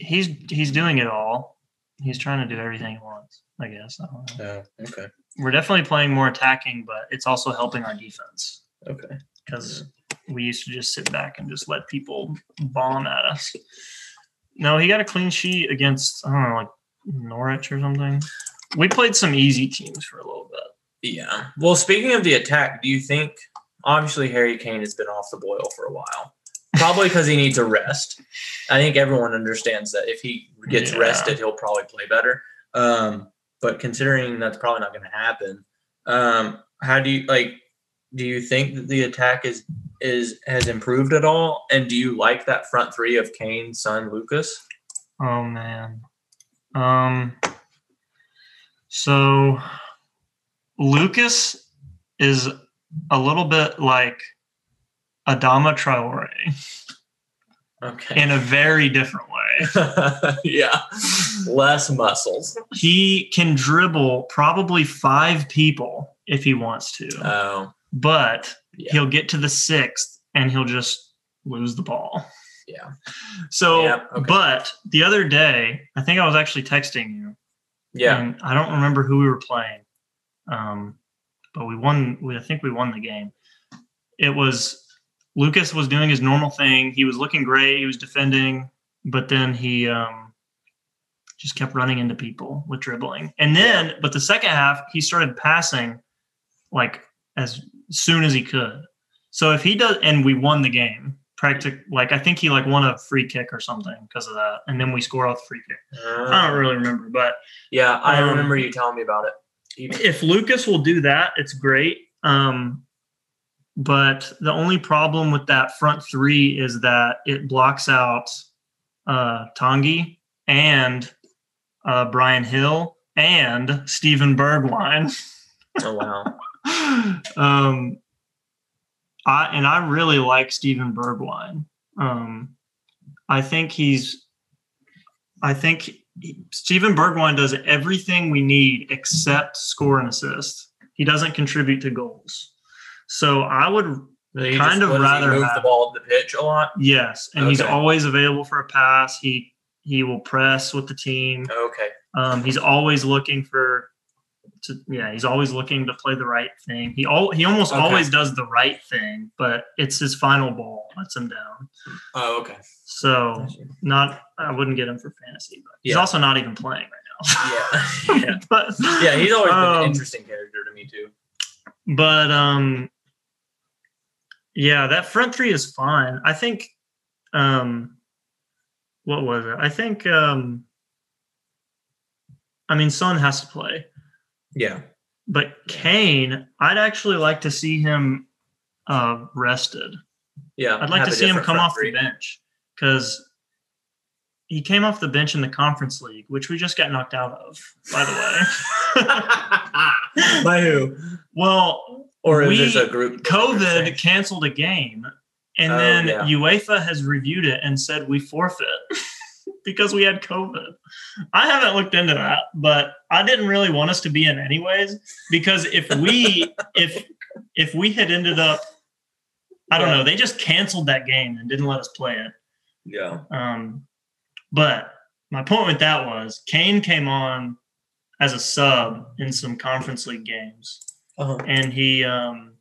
he's 0.00 0.26
he's 0.50 0.70
doing 0.72 0.98
it 0.98 1.06
all. 1.06 1.58
He's 2.02 2.16
trying 2.18 2.46
to 2.48 2.54
do 2.54 2.60
everything 2.60 2.96
at 2.96 3.04
once. 3.04 3.42
I 3.60 3.68
guess. 3.68 4.00
I 4.00 4.06
don't. 4.06 4.40
Oh, 4.40 4.62
okay. 4.88 5.06
We're 5.38 5.50
definitely 5.50 5.84
playing 5.84 6.12
more 6.12 6.28
attacking, 6.28 6.84
but 6.86 7.06
it's 7.10 7.26
also 7.26 7.52
helping 7.52 7.84
our 7.84 7.94
defense 7.94 8.62
Okay. 8.88 9.16
because 9.44 9.84
we 10.30 10.42
used 10.44 10.64
to 10.66 10.70
just 10.72 10.94
sit 10.94 11.10
back 11.12 11.38
and 11.38 11.48
just 11.48 11.68
let 11.68 11.88
people 11.88 12.36
bomb 12.60 13.06
at 13.06 13.24
us. 13.24 13.54
No, 14.56 14.78
he 14.78 14.88
got 14.88 15.00
a 15.00 15.04
clean 15.04 15.30
sheet 15.30 15.70
against 15.70 16.26
I 16.26 16.30
don't 16.32 16.50
know, 16.50 16.56
like 16.56 16.68
Norwich 17.06 17.72
or 17.72 17.80
something. 17.80 18.20
We 18.76 18.88
played 18.88 19.16
some 19.16 19.34
easy 19.34 19.66
teams 19.66 20.04
for 20.04 20.18
a 20.18 20.26
little 20.26 20.48
bit. 20.50 20.60
Yeah. 21.14 21.46
Well, 21.58 21.74
speaking 21.76 22.12
of 22.12 22.24
the 22.24 22.34
attack, 22.34 22.82
do 22.82 22.88
you 22.88 23.00
think 23.00 23.32
obviously 23.84 24.28
Harry 24.28 24.58
Kane 24.58 24.80
has 24.80 24.94
been 24.94 25.06
off 25.06 25.26
the 25.32 25.38
boil 25.38 25.62
for 25.74 25.86
a 25.86 25.92
while? 25.92 26.34
Probably 26.76 27.08
because 27.08 27.26
he 27.26 27.36
needs 27.36 27.58
a 27.58 27.64
rest. 27.64 28.20
I 28.70 28.78
think 28.80 28.96
everyone 28.96 29.32
understands 29.34 29.90
that 29.92 30.08
if 30.08 30.20
he 30.20 30.50
gets 30.68 30.92
Yeah. 30.92 30.98
rested, 30.98 31.38
he'll 31.38 31.52
probably 31.52 31.84
play 31.84 32.06
better. 32.06 32.42
Um, 32.74 33.28
but 33.60 33.80
considering 33.80 34.38
that's 34.38 34.56
probably 34.56 34.80
not 34.80 34.92
going 34.92 35.04
to 35.04 35.16
happen, 35.16 35.64
um, 36.06 36.62
how 36.82 37.00
do 37.00 37.10
you 37.10 37.26
like? 37.26 37.54
Do 38.14 38.26
you 38.26 38.40
think 38.40 38.74
that 38.74 38.88
the 38.88 39.02
attack 39.04 39.44
is 39.44 39.64
is 40.00 40.40
has 40.46 40.66
improved 40.68 41.12
at 41.12 41.24
all? 41.24 41.66
And 41.70 41.88
do 41.88 41.96
you 41.96 42.16
like 42.16 42.46
that 42.46 42.66
front 42.70 42.94
three 42.94 43.16
of 43.16 43.32
Kane, 43.34 43.72
Son, 43.74 44.10
Lucas? 44.10 44.66
Oh 45.22 45.44
man. 45.44 46.00
Um 46.74 47.32
so 48.88 49.58
Lucas 50.78 51.68
is 52.18 52.48
a 53.10 53.18
little 53.18 53.44
bit 53.44 53.78
like 53.78 54.20
Adama 55.28 55.74
Traore 55.76 56.28
Okay. 57.82 58.20
in 58.22 58.30
a 58.30 58.38
very 58.38 58.88
different 58.88 59.26
way. 59.30 60.34
yeah. 60.44 60.80
Less 61.46 61.90
muscles. 61.90 62.58
He 62.74 63.30
can 63.34 63.54
dribble 63.54 64.24
probably 64.24 64.84
five 64.84 65.48
people 65.48 66.16
if 66.26 66.44
he 66.44 66.52
wants 66.54 66.96
to, 66.98 67.08
Oh. 67.24 67.72
But 67.92 68.54
Yeah. 68.76 68.92
he'll 68.92 69.06
get 69.06 69.28
to 69.30 69.36
the 69.38 69.48
sixth 69.48 70.20
and 70.34 70.50
he'll 70.50 70.64
just 70.64 71.14
lose 71.44 71.74
the 71.76 71.82
ball. 71.82 72.24
Yeah. 72.68 72.92
So, 73.50 73.82
Yeah, 73.82 74.04
okay. 74.12 74.24
but 74.28 74.72
the 74.90 75.02
other 75.02 75.26
day, 75.28 75.80
I 75.96 76.02
think 76.02 76.20
I 76.20 76.26
was 76.26 76.36
actually 76.36 76.62
texting 76.62 77.12
you. 77.14 77.36
Yeah. 77.94 78.20
And 78.20 78.36
I 78.42 78.54
don't 78.54 78.72
remember 78.72 79.02
who 79.02 79.18
we 79.18 79.26
were 79.26 79.38
playing. 79.40 79.80
Um, 80.50 80.94
but 81.54 81.66
we 81.66 81.74
won. 81.76 82.18
We, 82.22 82.36
I 82.36 82.40
think 82.40 82.62
we 82.62 82.70
won 82.70 82.92
the 82.92 83.00
game. 83.00 83.32
It 84.18 84.30
was 84.30 84.86
Lucas 85.34 85.74
was 85.74 85.88
doing 85.88 86.08
his 86.08 86.20
normal 86.20 86.50
thing. 86.50 86.92
He 86.92 87.04
was 87.04 87.16
looking 87.16 87.42
great. 87.42 87.78
He 87.78 87.86
was 87.86 87.96
defending, 87.96 88.70
but 89.04 89.28
then 89.28 89.52
he 89.54 89.88
um, 89.88 90.32
just 91.38 91.56
kept 91.56 91.74
running 91.74 91.98
into 91.98 92.14
people 92.14 92.64
with 92.68 92.80
dribbling. 92.80 93.32
And 93.38 93.56
then, 93.56 93.94
but 94.00 94.12
the 94.12 94.20
second 94.20 94.50
half, 94.50 94.80
he 94.92 95.00
started 95.00 95.36
passing 95.36 95.98
like 96.70 97.00
as 97.36 97.64
soon 97.90 98.24
as 98.24 98.32
he 98.32 98.42
could. 98.42 98.82
So 99.30 99.52
if 99.52 99.62
he 99.62 99.74
does, 99.74 99.96
and 100.02 100.24
we 100.24 100.34
won 100.34 100.62
the 100.62 100.68
game. 100.70 101.16
Practic, 101.36 101.80
like 101.90 102.12
I 102.12 102.18
think 102.18 102.38
he 102.38 102.50
like 102.50 102.66
won 102.66 102.84
a 102.84 102.98
free 102.98 103.26
kick 103.26 103.48
or 103.50 103.60
something 103.60 103.96
because 104.02 104.26
of 104.26 104.34
that, 104.34 104.58
and 104.66 104.78
then 104.78 104.92
we 104.92 105.00
score 105.00 105.26
off 105.26 105.38
the 105.38 105.46
free 105.48 105.62
kick. 105.66 105.78
I 106.06 106.48
don't 106.48 106.58
really 106.58 106.74
remember, 106.76 107.08
but 107.08 107.34
Yeah, 107.70 107.98
I 108.04 108.20
Um, 108.20 108.28
remember 108.28 108.56
you 108.56 108.70
telling 108.70 108.96
me 108.96 109.02
about 109.02 109.24
it. 109.24 109.32
He- 109.74 109.86
if 110.06 110.22
Lucas 110.22 110.66
will 110.66 110.80
do 110.80 111.00
that, 111.00 111.32
it's 111.38 111.54
great. 111.54 111.96
Um, 112.24 112.82
but 113.76 114.30
the 114.40 114.52
only 114.52 114.76
problem 114.78 115.30
with 115.30 115.46
that 115.46 115.78
front 115.78 116.02
three 116.02 116.58
is 116.60 116.80
that 116.82 117.18
it 117.24 117.48
blocks 117.48 117.88
out 117.88 118.28
uh, 119.06 119.46
Tanguy 119.58 120.18
and 120.46 121.10
uh, 121.86 122.04
Bryan 122.10 122.42
Gil 122.44 122.98
and 123.16 123.82
Steven 123.86 124.36
Bergwijn. 124.36 125.10
Oh 125.82 125.94
wow. 125.94 126.24
um, 127.36 127.98
I 129.26 129.48
and 129.52 129.66
I 129.66 129.86
really 129.86 130.18
like 130.18 130.50
Steven 130.52 130.92
Bergwijn. 130.92 131.64
Um, 131.98 132.56
I 133.28 133.42
think 133.42 133.72
he's. 133.72 134.26
I 135.42 135.54
think 135.54 135.82
he- 136.20 136.44
Steven 136.52 136.94
Bergwijn 136.94 137.36
does 137.36 137.54
everything 137.64 138.30
we 138.30 138.42
need 138.42 138.90
except 138.90 139.56
score 139.56 140.00
and 140.00 140.08
assist. 140.08 140.68
He 140.94 141.04
doesn't 141.04 141.32
contribute 141.34 141.80
to 141.82 141.90
goals. 141.90 142.52
So 143.08 143.42
I 143.42 143.68
would 143.68 143.86
He 144.36 144.56
Kind 144.58 144.82
of 144.82 144.90
does 144.90 144.98
he 144.98 145.02
rather 145.02 145.30
move 145.32 145.42
have- 145.44 145.54
the 145.54 145.60
ball 145.62 145.88
up 145.88 145.94
the 145.94 146.00
pitch 146.08 146.34
a 146.34 146.42
lot. 146.42 146.70
yes, 146.78 147.30
and 147.34 147.48
he's 147.48 147.60
always 147.60 148.04
available 148.04 148.44
for 148.44 148.60
a 148.60 148.66
pass. 148.66 149.18
He 149.18 149.52
he 149.82 150.02
will 150.02 150.20
press 150.20 150.74
with 150.74 150.86
the 150.88 150.94
team. 150.94 151.46
Okay. 151.50 151.88
Um, 152.16 152.44
he's 152.44 152.58
always 152.58 153.02
looking 153.04 153.42
for, 153.42 153.88
to, 154.62 154.74
yeah, 154.88 155.12
he's 155.12 155.24
always 155.24 155.52
looking 155.52 155.86
to 155.86 155.94
play 155.94 156.14
the 156.14 156.24
right 156.26 156.50
thing. 156.66 156.92
He 156.94 157.06
all 157.06 157.30
he 157.30 157.44
almost 157.44 157.72
Okay. 157.72 157.80
always 157.80 158.10
does 158.10 158.34
the 158.34 158.46
right 158.46 158.80
thing, 158.84 159.30
but 159.38 159.64
it's 159.78 159.98
his 159.98 160.14
final 160.14 160.50
ball 160.50 160.86
lets 160.96 161.16
him 161.16 161.28
down. 161.28 161.68
Oh, 162.14 162.40
okay. 162.40 162.56
So 162.84 163.46
not, 163.82 164.22
I 164.38 164.50
wouldn't 164.52 164.76
get 164.76 164.88
him 164.88 164.98
for 164.98 165.14
fantasy, 165.24 165.62
but 165.64 165.72
he's 165.82 165.96
also 165.96 166.18
not 166.18 166.36
even 166.36 166.54
playing 166.54 166.82
right 166.84 166.90
now. 166.90 168.14
yeah. 168.14 168.24
Yeah. 168.30 168.38
but 168.48 168.74
Yeah, 169.02 169.16
he's 169.16 169.32
always 169.32 169.52
been 169.52 169.58
an 169.58 169.76
um, 169.76 169.84
interesting 169.84 170.24
character 170.24 170.58
to 170.68 170.74
me 170.74 170.86
too. 170.90 171.08
But 171.94 172.30
um, 172.30 172.90
yeah, 174.54 174.86
that 174.88 175.06
front 175.06 175.34
three 175.34 175.52
is 175.52 175.72
fine. 175.72 176.20
I 176.24 176.32
think, 176.32 176.68
um, 177.32 177.96
what 179.04 179.22
was 179.22 179.44
it? 179.46 179.56
I 179.58 179.68
think, 179.68 180.06
um, 180.06 180.64
I 182.68 182.74
mean, 182.76 182.90
Son 182.90 183.16
has 183.18 183.40
to 183.40 183.46
play. 183.48 183.86
Yeah. 184.54 184.80
But 185.28 185.54
Kane, 185.68 186.46
I'd 186.60 186.78
actually 186.78 187.16
like 187.16 187.40
to 187.42 187.50
see 187.50 187.80
him 187.80 188.26
uh, 188.86 189.26
rested. 189.34 189.94
Yeah. 190.56 190.76
I'd 190.80 190.90
like 190.90 191.04
to 191.04 191.12
see 191.12 191.26
him 191.28 191.36
come 191.40 191.58
off 191.58 191.74
three. 191.74 191.90
the 191.90 191.98
bench 191.98 192.40
because 192.74 193.28
he 194.46 194.60
came 194.60 194.84
off 194.84 194.98
the 194.98 195.06
bench 195.08 195.34
in 195.36 195.40
the 195.40 195.48
conference 195.48 196.02
league, 196.02 196.24
which 196.28 196.48
we 196.48 196.56
just 196.56 196.76
got 196.76 196.90
knocked 196.90 197.14
out 197.14 197.32
of, 197.32 197.56
by 197.92 198.04
the 198.04 198.12
way. 198.12 199.06
By 200.44 200.60
who? 200.60 200.96
well, 201.34 202.08
Or 202.24 202.42
is 202.42 202.48
We- 202.48 202.56
this 202.58 202.74
a 202.76 202.88
group? 202.88 203.22
COVID 203.22 203.96
canceled 203.96 204.44
a 204.44 204.50
game, 204.50 205.06
and 205.58 205.72
Oh, 205.72 205.78
then 205.78 206.08
yeah. 206.08 206.22
UEFA 206.22 206.82
has 206.82 207.04
reviewed 207.04 207.46
it 207.46 207.60
and 207.62 207.80
said 207.80 208.08
we 208.08 208.18
forfeit 208.18 208.66
because 209.64 209.92
we 209.94 210.02
had 210.02 210.22
COVID. 210.22 210.66
I 211.32 211.46
haven't 211.46 211.74
looked 211.74 211.94
into 211.94 212.14
that, 212.14 212.44
but 212.54 212.92
I 213.10 213.22
didn't 213.24 213.46
really 213.48 213.70
want 213.70 213.90
us 213.90 214.00
to 214.02 214.10
be 214.10 214.26
in 214.26 214.38
anyways 214.38 214.96
because 215.30 215.64
if 215.66 215.92
we 215.96 216.52
if 216.74 217.04
if 217.54 217.74
we 217.74 217.92
had 217.92 218.10
ended 218.10 218.38
up, 218.38 218.60
I 219.70 219.78
don't 219.78 219.88
Yeah. 219.88 219.96
know, 219.98 220.04
they 220.04 220.16
just 220.16 220.38
canceled 220.38 220.86
that 220.86 221.06
game 221.06 221.36
and 221.38 221.48
didn't 221.48 221.66
let 221.66 221.80
us 221.80 221.88
play 221.96 222.14
it. 222.16 222.32
Yeah. 222.84 223.20
Um, 223.30 223.86
but 224.52 224.92
my 225.30 225.42
point 225.42 225.66
with 225.66 225.78
that 225.80 226.06
was 226.06 226.42
Kane 226.46 226.80
came 226.80 227.06
on 227.08 227.56
as 228.20 228.32
a 228.32 228.38
sub 228.38 229.06
in 229.18 229.32
some 229.32 229.56
conference 229.56 230.06
league 230.06 230.24
games 230.24 230.80
Uh-huh. 231.18 231.38
and 231.46 231.72
he 231.72 232.04
um 232.04 232.54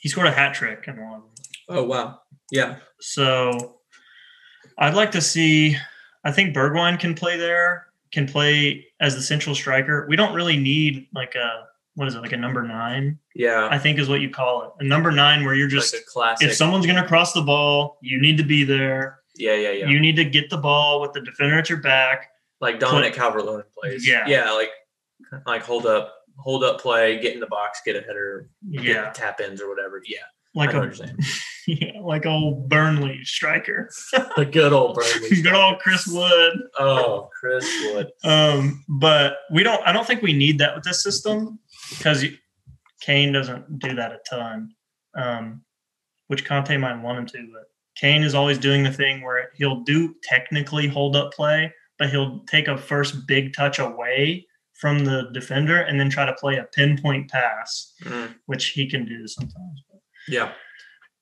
he 0.00 0.08
scored 0.08 0.26
a 0.26 0.32
hat 0.32 0.54
trick 0.54 0.84
in 0.88 1.00
one. 1.10 1.22
Oh 1.68 1.84
wow. 1.84 2.20
Yeah. 2.50 2.76
So 3.00 3.79
I'd 4.78 4.94
like 4.94 5.10
to 5.12 5.20
see. 5.20 5.76
I 6.24 6.32
think 6.32 6.54
Bergwijn 6.54 6.98
can 6.98 7.14
play 7.14 7.36
there. 7.36 7.86
Can 8.12 8.26
play 8.26 8.86
as 9.00 9.14
the 9.14 9.22
central 9.22 9.54
striker. 9.54 10.06
We 10.08 10.16
don't 10.16 10.34
really 10.34 10.56
need 10.56 11.06
like 11.14 11.34
a 11.36 11.66
what 11.94 12.08
is 12.08 12.14
it 12.14 12.20
like 12.22 12.32
a 12.32 12.36
number 12.36 12.62
nine? 12.62 13.18
Yeah. 13.34 13.68
I 13.70 13.78
think 13.78 13.98
is 13.98 14.08
what 14.08 14.20
you 14.20 14.30
call 14.30 14.62
it. 14.64 14.84
A 14.84 14.88
number 14.88 15.10
nine 15.12 15.44
where 15.44 15.54
you're 15.54 15.68
just 15.68 15.94
like 15.94 16.06
classic. 16.06 16.48
if 16.48 16.54
someone's 16.54 16.86
gonna 16.86 17.06
cross 17.06 17.32
the 17.32 17.42
ball, 17.42 17.98
you 18.00 18.20
need 18.20 18.36
to 18.38 18.42
be 18.44 18.64
there. 18.64 19.20
yeah, 19.36 19.54
yeah, 19.54 19.70
yeah. 19.72 19.88
You 19.88 20.00
need 20.00 20.16
to 20.16 20.24
get 20.24 20.50
the 20.50 20.56
ball 20.56 21.00
with 21.00 21.12
the 21.12 21.20
defender 21.20 21.58
at 21.58 21.68
your 21.68 21.80
back. 21.80 22.30
like 22.60 22.78
Dominic 22.78 23.14
Calvert-Lewin 23.14 23.64
plays. 23.78 24.06
Yeah. 24.06 24.26
Yeah. 24.26 24.50
Like, 24.52 24.70
like 25.46 25.62
hold 25.62 25.86
up, 25.86 26.14
hold 26.36 26.64
up, 26.64 26.80
play, 26.80 27.20
get 27.20 27.34
in 27.34 27.40
the 27.40 27.46
box, 27.46 27.80
get 27.84 27.96
a 27.96 28.00
header, 28.00 28.48
Yeah, 28.68 28.82
get 28.82 29.14
tap 29.14 29.40
ins 29.40 29.60
or 29.60 29.68
whatever. 29.68 30.02
Yeah. 30.06 30.18
like 30.54 30.72
a 30.74 30.78
what 30.78 30.84
you're 30.84 30.94
saying. 30.94 31.18
yeah, 31.66 32.00
like 32.00 32.26
old 32.26 32.68
Burnley 32.68 33.20
striker. 33.24 33.90
the 34.36 34.44
good 34.44 34.72
old 34.72 34.96
Burnley. 34.96 35.42
Good 35.42 35.54
old 35.54 35.78
Chris 35.78 36.06
Wood. 36.06 36.58
oh, 36.78 37.28
Chris 37.38 37.66
Wood. 37.84 38.10
Um, 38.24 38.84
but 38.88 39.34
we 39.52 39.62
don't. 39.62 39.80
I 39.86 39.92
don't 39.92 40.06
think 40.06 40.22
we 40.22 40.32
need 40.32 40.58
that 40.58 40.74
with 40.74 40.84
this 40.84 41.02
system 41.02 41.58
because 41.90 42.24
Kane 43.00 43.32
doesn't 43.32 43.78
do 43.78 43.94
that 43.94 44.12
a 44.12 44.18
ton. 44.28 44.70
Um, 45.14 45.62
which 46.28 46.44
Conte 46.44 46.76
might 46.76 47.00
want 47.02 47.18
him 47.18 47.26
to, 47.26 47.48
but 47.52 47.64
Kane 47.96 48.22
is 48.22 48.34
always 48.36 48.56
doing 48.58 48.84
the 48.84 48.92
thing 48.92 49.22
where 49.22 49.50
he'll 49.56 49.82
do 49.82 50.14
technically 50.22 50.86
hold 50.86 51.16
up 51.16 51.32
play, 51.32 51.72
but 51.98 52.08
he'll 52.10 52.40
take 52.46 52.68
a 52.68 52.78
first 52.78 53.26
big 53.26 53.52
touch 53.52 53.78
away 53.80 54.46
from 54.74 55.04
the 55.04 55.28
defender 55.34 55.82
and 55.82 55.98
then 55.98 56.08
try 56.08 56.24
to 56.24 56.32
play 56.34 56.56
a 56.56 56.64
pinpoint 56.72 57.28
pass, 57.30 57.92
Mm, 58.04 58.34
which 58.46 58.68
he 58.68 58.88
can 58.88 59.04
do 59.04 59.26
sometimes. 59.26 59.82
Yeah. 60.28 60.52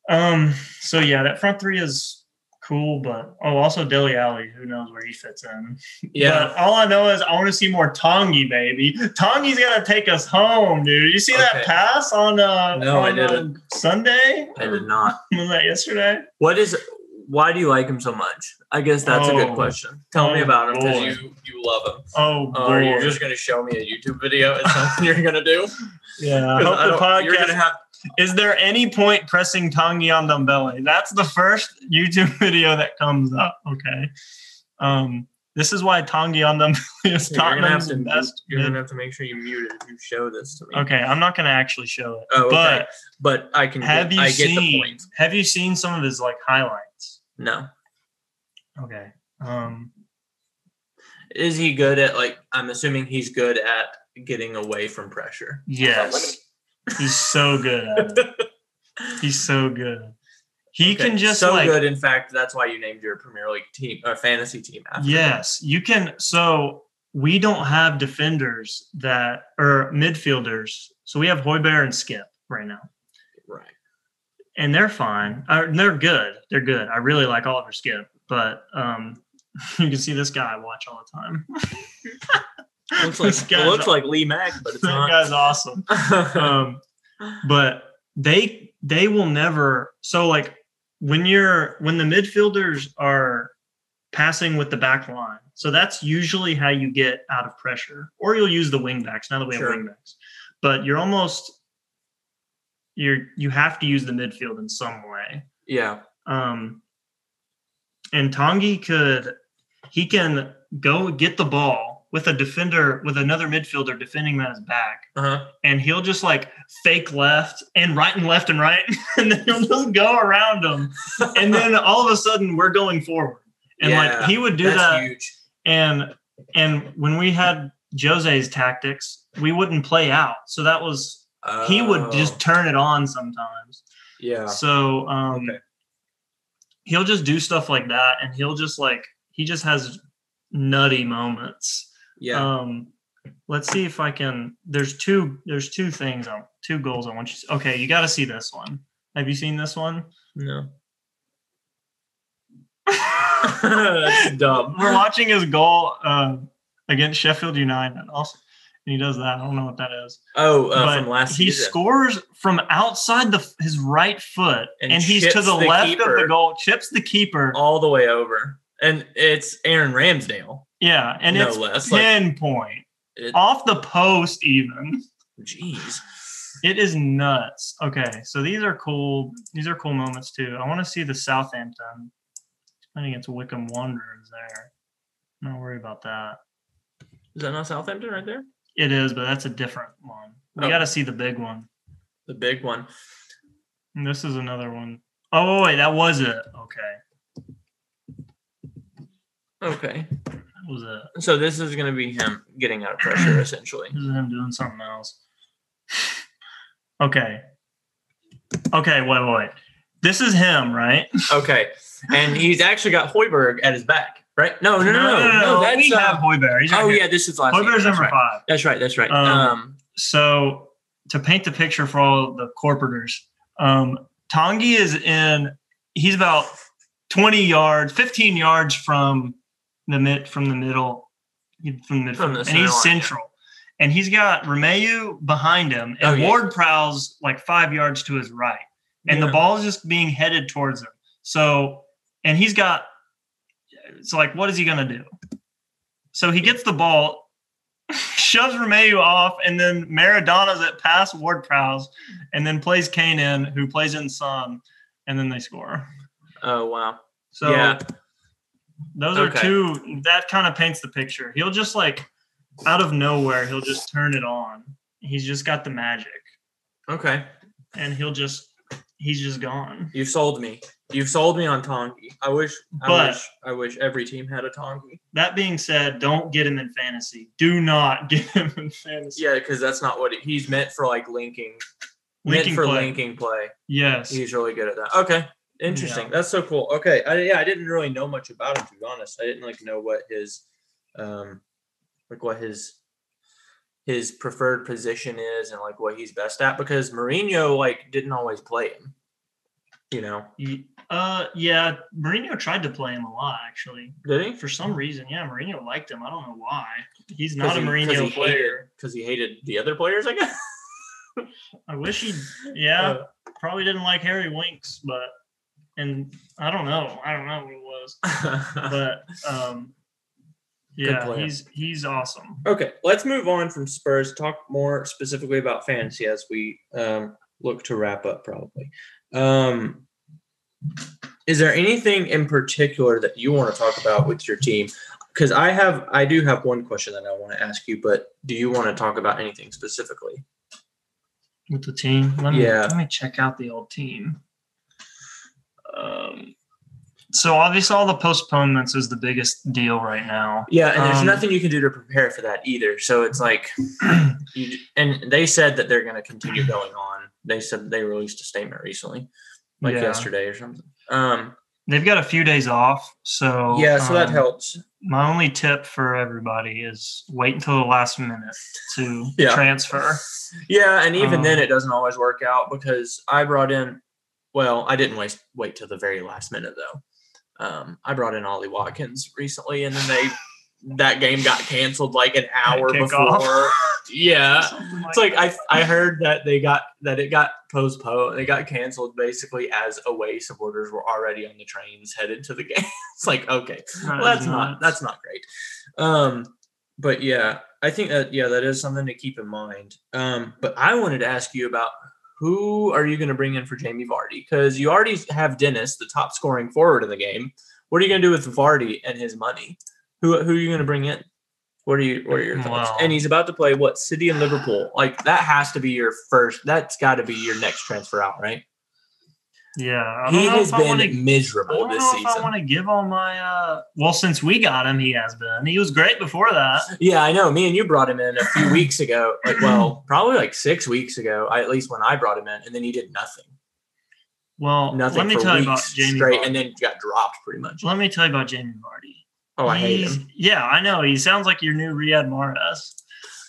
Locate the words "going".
122.71-123.01, 201.75-201.87, 355.85-355.97, 356.47-356.73, 402.97-403.09, 407.89-408.03, 410.49-410.59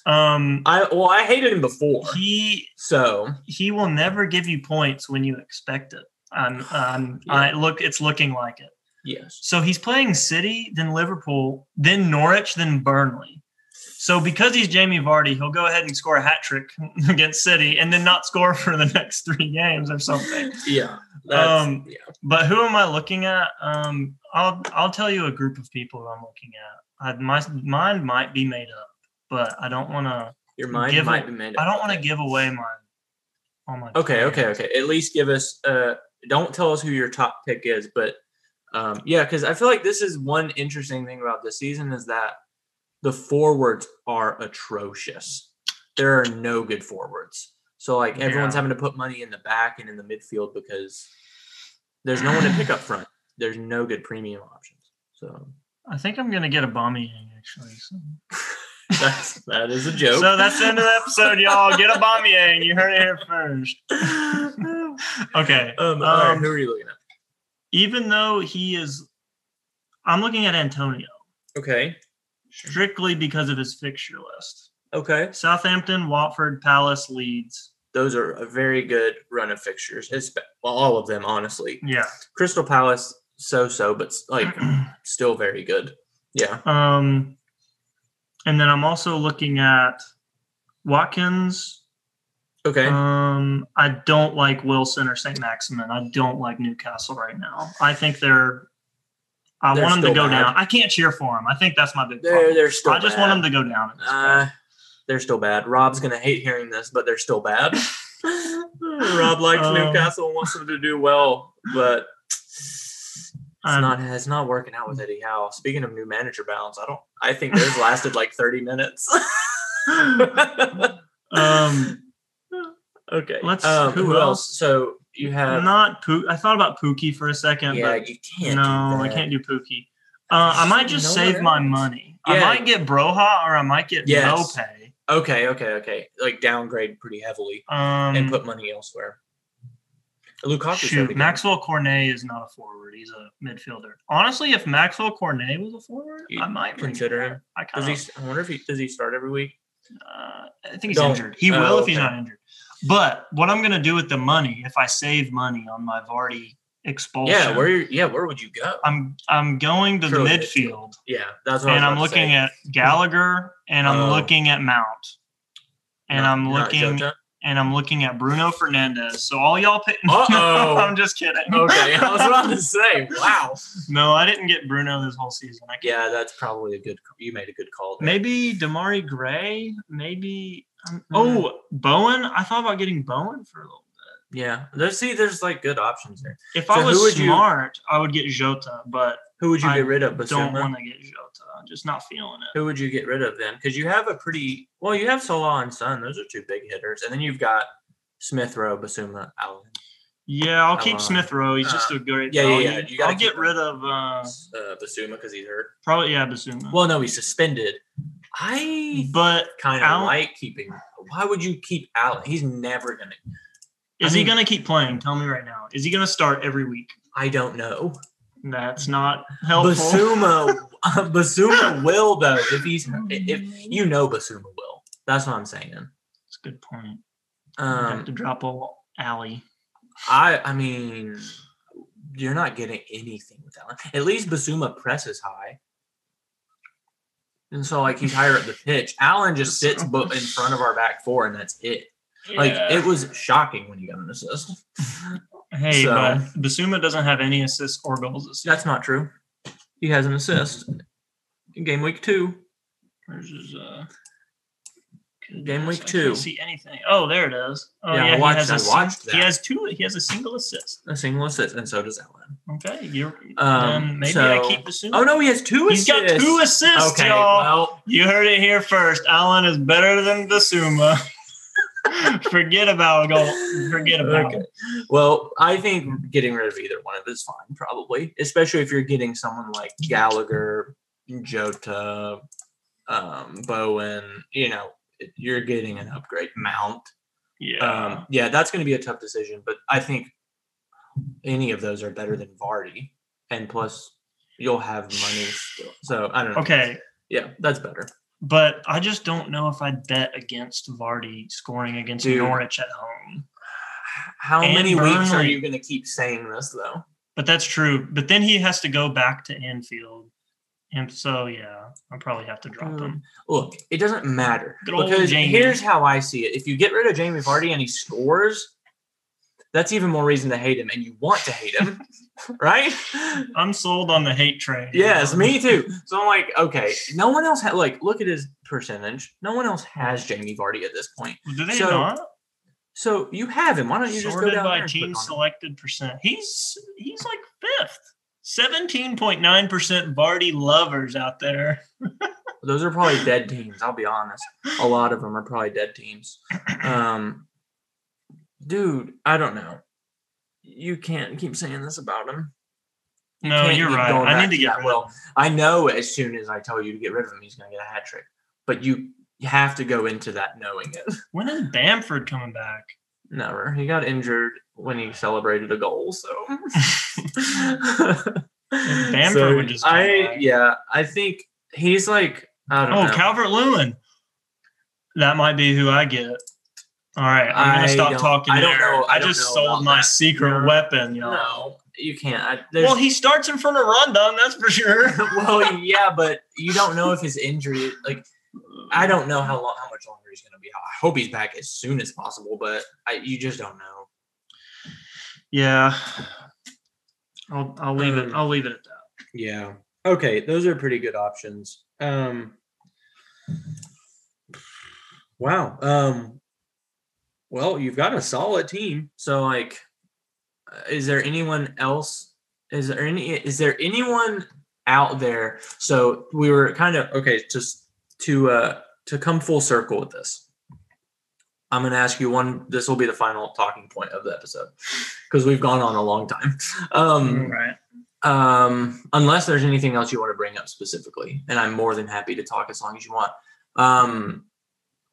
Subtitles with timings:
[0.06, 2.04] Um, I well, I hated him before.
[2.16, 6.04] he So he will never give you points when you expect it.
[6.32, 8.70] I'm, I'm, I look, it's looking like it.
[9.06, 13.42] yes, So he's playing City, then Liverpool, then Norwich, then Burnley.
[14.02, 16.70] So because he's Jamie Vardy, he'll go ahead and score a hat trick
[17.10, 20.52] against City and then not score for the next three games or something.
[20.68, 21.98] yeah, that's, Um, yeah.
[22.24, 23.50] But who am I looking at?
[23.62, 27.18] Um, I'll I'll tell you a group of people I'm looking at.
[27.18, 28.90] I, my mine might be made up,
[29.30, 30.34] but I don't want to.
[30.58, 31.56] Your mind give might be made.
[31.58, 32.64] I don't want to give away my.
[33.68, 34.70] All my Okay, okay, okay.
[34.78, 35.60] At least give us.
[35.66, 35.96] Uh,
[36.28, 38.16] don't tell us who your top pick is, but
[38.74, 42.06] um, yeah, because I feel like this is one interesting thing about this season is
[42.06, 42.34] that
[43.02, 45.52] the forwards are atrocious.
[45.98, 47.54] There are no good forwards.
[47.78, 48.62] So like everyone's Yeah.
[48.62, 51.08] having to put money in the back and in the midfield because
[52.04, 53.08] there's no one to pick up front.
[53.38, 54.92] There's no good premium options.
[55.14, 55.48] So
[55.90, 57.74] I think I'm gonna get Aubameyang actually.
[57.76, 57.96] So.
[59.00, 60.20] that's that is a joke.
[60.20, 61.76] So that's the end of the episode, y'all.
[61.78, 62.64] Get Aubameyang.
[62.66, 63.76] You heard it here first.
[65.36, 65.74] Okay.
[65.78, 66.94] um, all right, um, who are you looking at?
[67.72, 69.08] Even though he is,
[70.06, 71.08] I'm looking at Antonio
[71.58, 71.96] Okay.
[72.50, 74.72] strictly because of his fixture list.
[74.94, 75.30] Okay.
[75.32, 77.74] Southampton, Watford, Palace, Leeds.
[77.94, 80.10] Those are a very good run of fixtures.
[80.12, 80.32] It's,
[80.64, 81.80] well, all of them, honestly.
[81.84, 82.06] Yeah.
[82.36, 84.56] Crystal Palace, so so, but like
[85.04, 85.94] still very good.
[86.34, 86.60] Yeah.
[86.66, 87.38] Um,
[88.46, 90.02] and then I'm also looking at
[90.86, 91.79] Watkins.
[92.66, 92.88] Okay.
[92.88, 95.40] Um, I don't like Wilson or St.
[95.40, 95.90] Maximin.
[95.92, 97.70] I don't like Newcastle right now.
[97.82, 98.68] I think they're.
[99.62, 100.42] I They're want them to go bad.
[100.44, 100.54] down.
[100.56, 101.46] I can't cheer for them.
[101.50, 102.54] I think that's my big they're problem.
[102.56, 102.94] they're still.
[102.94, 103.28] I just bad.
[103.30, 103.90] want them to go down.
[103.92, 104.26] at this point.
[104.26, 104.46] Uh,
[105.08, 105.68] they're still bad.
[105.68, 107.74] Rob's gonna hate hearing this, but they're still bad.
[108.82, 113.34] Rob likes Um, Newcastle and wants them to do well, but it's
[113.66, 114.00] not.
[114.00, 115.50] It's not working out with Eddie Howe.
[115.52, 117.00] Speaking of new manager balance, I don't.
[117.22, 119.08] I think theirs lasted like thirty minutes.
[121.32, 121.99] um,
[123.20, 123.40] okay.
[123.44, 124.22] Let's- Um, who who, else?
[124.50, 124.58] else?
[124.58, 125.64] So you have.
[125.64, 126.26] not Poo.
[126.30, 128.56] I thought about Pukki for a second, yeah, but you can't.
[128.58, 129.88] no, I can't do Pukki.
[130.32, 132.18] Uh, I might just No save my money.
[132.26, 134.26] I might get Broja or I might get Yes.
[134.56, 134.94] Maupay.
[135.10, 136.08] Okay, okay, okay.
[136.22, 139.18] Like downgrade pretty heavily Um, and put money elsewhere.
[140.46, 142.94] Lukaku shoot, Maxwell Cornet is not a forward.
[142.96, 143.94] He's a midfielder.
[144.08, 147.42] Honestly, if Maxwell Cornet was a forward, You I might consider him.
[147.58, 147.94] I Does kind he?
[147.94, 148.24] of.
[148.24, 149.60] I wonder if he does he start every week.
[150.06, 151.10] Uh, I think he's Don't.
[151.12, 151.36] injured.
[151.40, 152.38] He Oh, will if he's not injured.
[152.88, 156.56] But what I'm gonna do with the money, if I save money on my Vardy
[156.86, 158.80] expulsion, Yeah, where yeah, where would you go?
[158.86, 163.54] I'm I'm going to the midfield, Yeah, that's what and I'm to looking at Gallagher,
[163.68, 164.10] and I'm Oh.
[164.10, 164.86] looking at Mount,
[166.10, 167.16] and Not- I'm not looking Jota?
[167.42, 169.20] And I'm looking at Bruno Fernandes.
[169.20, 169.98] So all y'all pick.
[170.10, 171.42] I'm just kidding.
[171.54, 173.54] Okay, I was about to say, wow.
[173.88, 175.68] no, I didn't get Bruno this whole season.
[175.70, 175.76] I.
[175.82, 177.00] Yeah, that's probably a good.
[177.18, 177.98] You made a good call.
[178.00, 178.06] There.
[178.06, 179.74] Maybe Demarai Gray.
[179.90, 180.66] Maybe.
[180.90, 181.04] Um, Mm.
[181.14, 182.24] oh, Bowen.
[182.26, 183.84] I thought about getting Bowen for a little
[184.32, 184.40] bit.
[184.42, 186.38] Yeah, there's see, there's like good options there.
[186.56, 189.70] If So I was would you- smart, I would get Jota, but Who would you
[189.70, 190.18] I get rid of?
[190.18, 191.16] But don't want to get Jota.
[191.68, 192.58] Just not feeling it.
[192.58, 193.56] Who would you get rid of then?
[193.56, 196.02] Because you have a pretty well, you have Salah and Son.
[196.02, 197.64] Those are two big hitters, and then you've got
[198.20, 199.64] Smith Rowe, Bissouma, Allan,
[200.28, 201.56] Yeah, I'll keep Um, Smith Rowe.
[201.56, 202.34] He's just uh, a great.
[202.34, 202.70] yeah, yeah, value.
[202.70, 203.40] yeah, you gotta I'll get him.
[203.40, 205.68] rid of uh, uh, Bissouma because he's hurt.
[205.84, 206.72] probably yeah Bissouma.
[206.74, 207.76] Well, no, he's suspended.
[208.40, 210.70] I but kind of like keeping.
[211.10, 212.24] Why would you keep Allan?
[212.26, 213.12] He's never gonna.
[214.00, 215.00] is I he going to keep playing?
[215.00, 215.68] Tell me right now.
[215.74, 216.90] Is he going to start every week?
[217.16, 217.94] I don't know.
[218.44, 219.74] That's not helpful.
[219.74, 220.56] Bissouma,
[221.12, 222.38] Bissouma will though.
[222.38, 224.84] If he's if you know Bissouma will.
[225.06, 225.72] That's what I'm saying.
[225.74, 227.00] That's a good point.
[227.58, 228.62] I have Um, to drop a
[229.00, 229.42] alley.
[230.08, 231.20] I I mean,
[232.16, 233.76] you're not getting anything with Allan.
[233.94, 235.60] At least Bissouma presses high.
[237.52, 238.94] And so, like, he's higher up the pitch.
[239.00, 241.86] Allan just sits bu- in front of our back four, and that's it.
[242.36, 242.74] Like, Yeah.
[242.74, 244.66] it was shocking when he got an assist.
[245.52, 248.54] Hey, so- but Bissouma doesn't have any assists or goals this year.
[248.54, 249.10] That's not true.
[249.82, 250.70] He has an assist
[251.56, 252.36] in game week two.
[253.08, 253.86] Where's his, uh,
[255.46, 256.16] Game week I two.
[256.16, 256.80] See anything?
[256.90, 257.70] Oh, there it is.
[257.84, 259.68] Oh Yeah, I yeah, watched- he has I sing- watched He has two.
[259.78, 260.82] He has a single assist.
[260.88, 262.38] A single assist, and so does Allan.
[262.56, 263.14] Okay, you're.
[263.38, 264.90] Um, maybe I keep Bissouma.
[264.94, 266.12] Oh no, he has two He's assists.
[266.14, 267.44] got two assists, Okay, y'all.
[267.44, 269.04] well, You heard it here first.
[269.08, 271.00] Allan is better than Bissouma.
[272.32, 273.28] Forget about goal.
[273.72, 274.38] Forget about Okay.
[274.38, 274.48] it.
[274.90, 278.72] Well, I think getting rid of either one of it is fine, probably, especially if
[278.72, 280.76] you're getting someone like Gallagher,
[281.24, 282.20] Jota,
[282.88, 284.04] um, Bowen.
[284.34, 284.72] You know,
[285.16, 286.30] you're getting an upgrade.
[286.36, 286.82] Mount.
[287.40, 287.60] Yeah.
[287.60, 290.08] Um, yeah, that's going to be a tough decision, but I think
[291.24, 292.92] any of those are better than Vardy,
[293.30, 293.96] and plus
[294.38, 295.72] you'll have money still.
[295.84, 296.42] So I don't know.
[296.42, 296.78] okay,
[297.10, 297.88] Yeah, that's better.
[298.22, 302.20] But I just don't know if I'd bet against Vardy scoring against Dude.
[302.20, 303.26] Norwich at home.
[304.20, 306.84] How And many weeks are you going to keep saying this though?
[307.16, 307.88] But that's true.
[307.92, 310.10] But then he has to go back to Anfield.
[310.72, 313.02] And so, yeah, I'll probably have to drop Um, him.
[313.28, 315.28] Look, it doesn't matter because Jamie.
[315.28, 318.56] here's how I see it: if you get rid of Jamie Vardy and he scores,
[319.54, 321.82] that's even more reason to hate him, and you want to hate him,
[322.42, 322.74] right?
[323.36, 324.70] I'm sold on the hate train.
[324.74, 325.68] Yes, me too.
[325.86, 329.16] So I'm like, okay, no one else had like look at his percentage.
[329.22, 331.18] No one else has Jamie Vardy at this point.
[331.36, 332.00] Do they So, not?
[332.74, 333.70] So you have him.
[333.70, 336.00] Why don't you just go Sorted down by there and click team selected percent.
[336.02, 337.20] He's he's like
[337.60, 337.80] fifth.
[338.24, 341.62] 17.9% Vardy lovers out there.
[342.44, 343.62] Those are probably dead teams.
[343.62, 344.24] I'll be honest.
[344.62, 346.20] A lot of them are probably dead teams.
[346.64, 347.28] Um,
[348.46, 349.60] dude, I don't know.
[350.42, 352.34] You can't keep saying this about him.
[353.22, 353.92] You No, you're right.
[353.92, 354.92] I need to get rid well.
[355.16, 357.52] I know as soon as I tell you to get rid of him, he's going
[357.52, 358.06] to get a hat trick.
[358.48, 360.94] But you you have to go into that knowing it.
[361.12, 362.64] When is Bamford coming back?
[363.12, 363.52] Never.
[363.52, 365.92] He got injured when he celebrated a goal.
[365.92, 366.10] So,
[368.52, 370.18] Bamford So, would just I back.
[370.20, 370.56] yeah.
[370.72, 371.24] I think
[371.54, 372.94] he's like I don't Oh, know.
[372.94, 373.76] Calvert Lewin.
[374.96, 376.16] That might be who I get.
[377.00, 378.34] All right, I'm gonna stop don't- talking.
[378.34, 378.72] I don't there.
[378.72, 379.86] know- I I don't just know sold about my that.
[379.86, 380.46] secret No.
[380.46, 381.12] weapon, y'all.
[381.14, 382.22] No, you can't.
[382.22, 384.92] I, Well, he starts in front of Rondon, that's for sure.
[385.16, 388.04] well, yeah, but you don't know if his injury, like,
[388.72, 390.50] I don't know how long, how much longer he's going to be.
[390.54, 394.74] I hope he's back as soon as possible, but I, you just don't know.
[395.32, 395.74] Yeah,
[397.32, 398.08] I'll I'll leave it.
[398.08, 399.06] Um, I'll leave it at that.
[399.14, 399.54] Yeah.
[399.86, 401.64] Okay, those are pretty good options.
[401.80, 402.34] Um.
[405.20, 405.58] Wow.
[405.62, 406.20] Um.
[407.30, 408.90] Well, you've got a solid team.
[408.96, 409.60] So, like,
[410.52, 412.14] uh, is there anyone else?
[412.52, 413.12] Is there any?
[413.12, 414.26] Is there anyone
[414.66, 415.40] out there?
[415.60, 417.24] So we were kind of okay.
[417.30, 417.66] Just
[418.00, 420.30] to uh to come full circle with this.
[421.52, 422.46] I'm going to ask you one.
[422.50, 424.50] This will be the final talking point of the episode
[425.10, 426.38] because we've gone on a long time.
[426.72, 427.56] Um, right.
[428.04, 431.88] um, unless there's anything else you want to bring up specifically, and I'm more than
[431.88, 433.12] happy to talk as long as you want.
[433.56, 434.26] Um,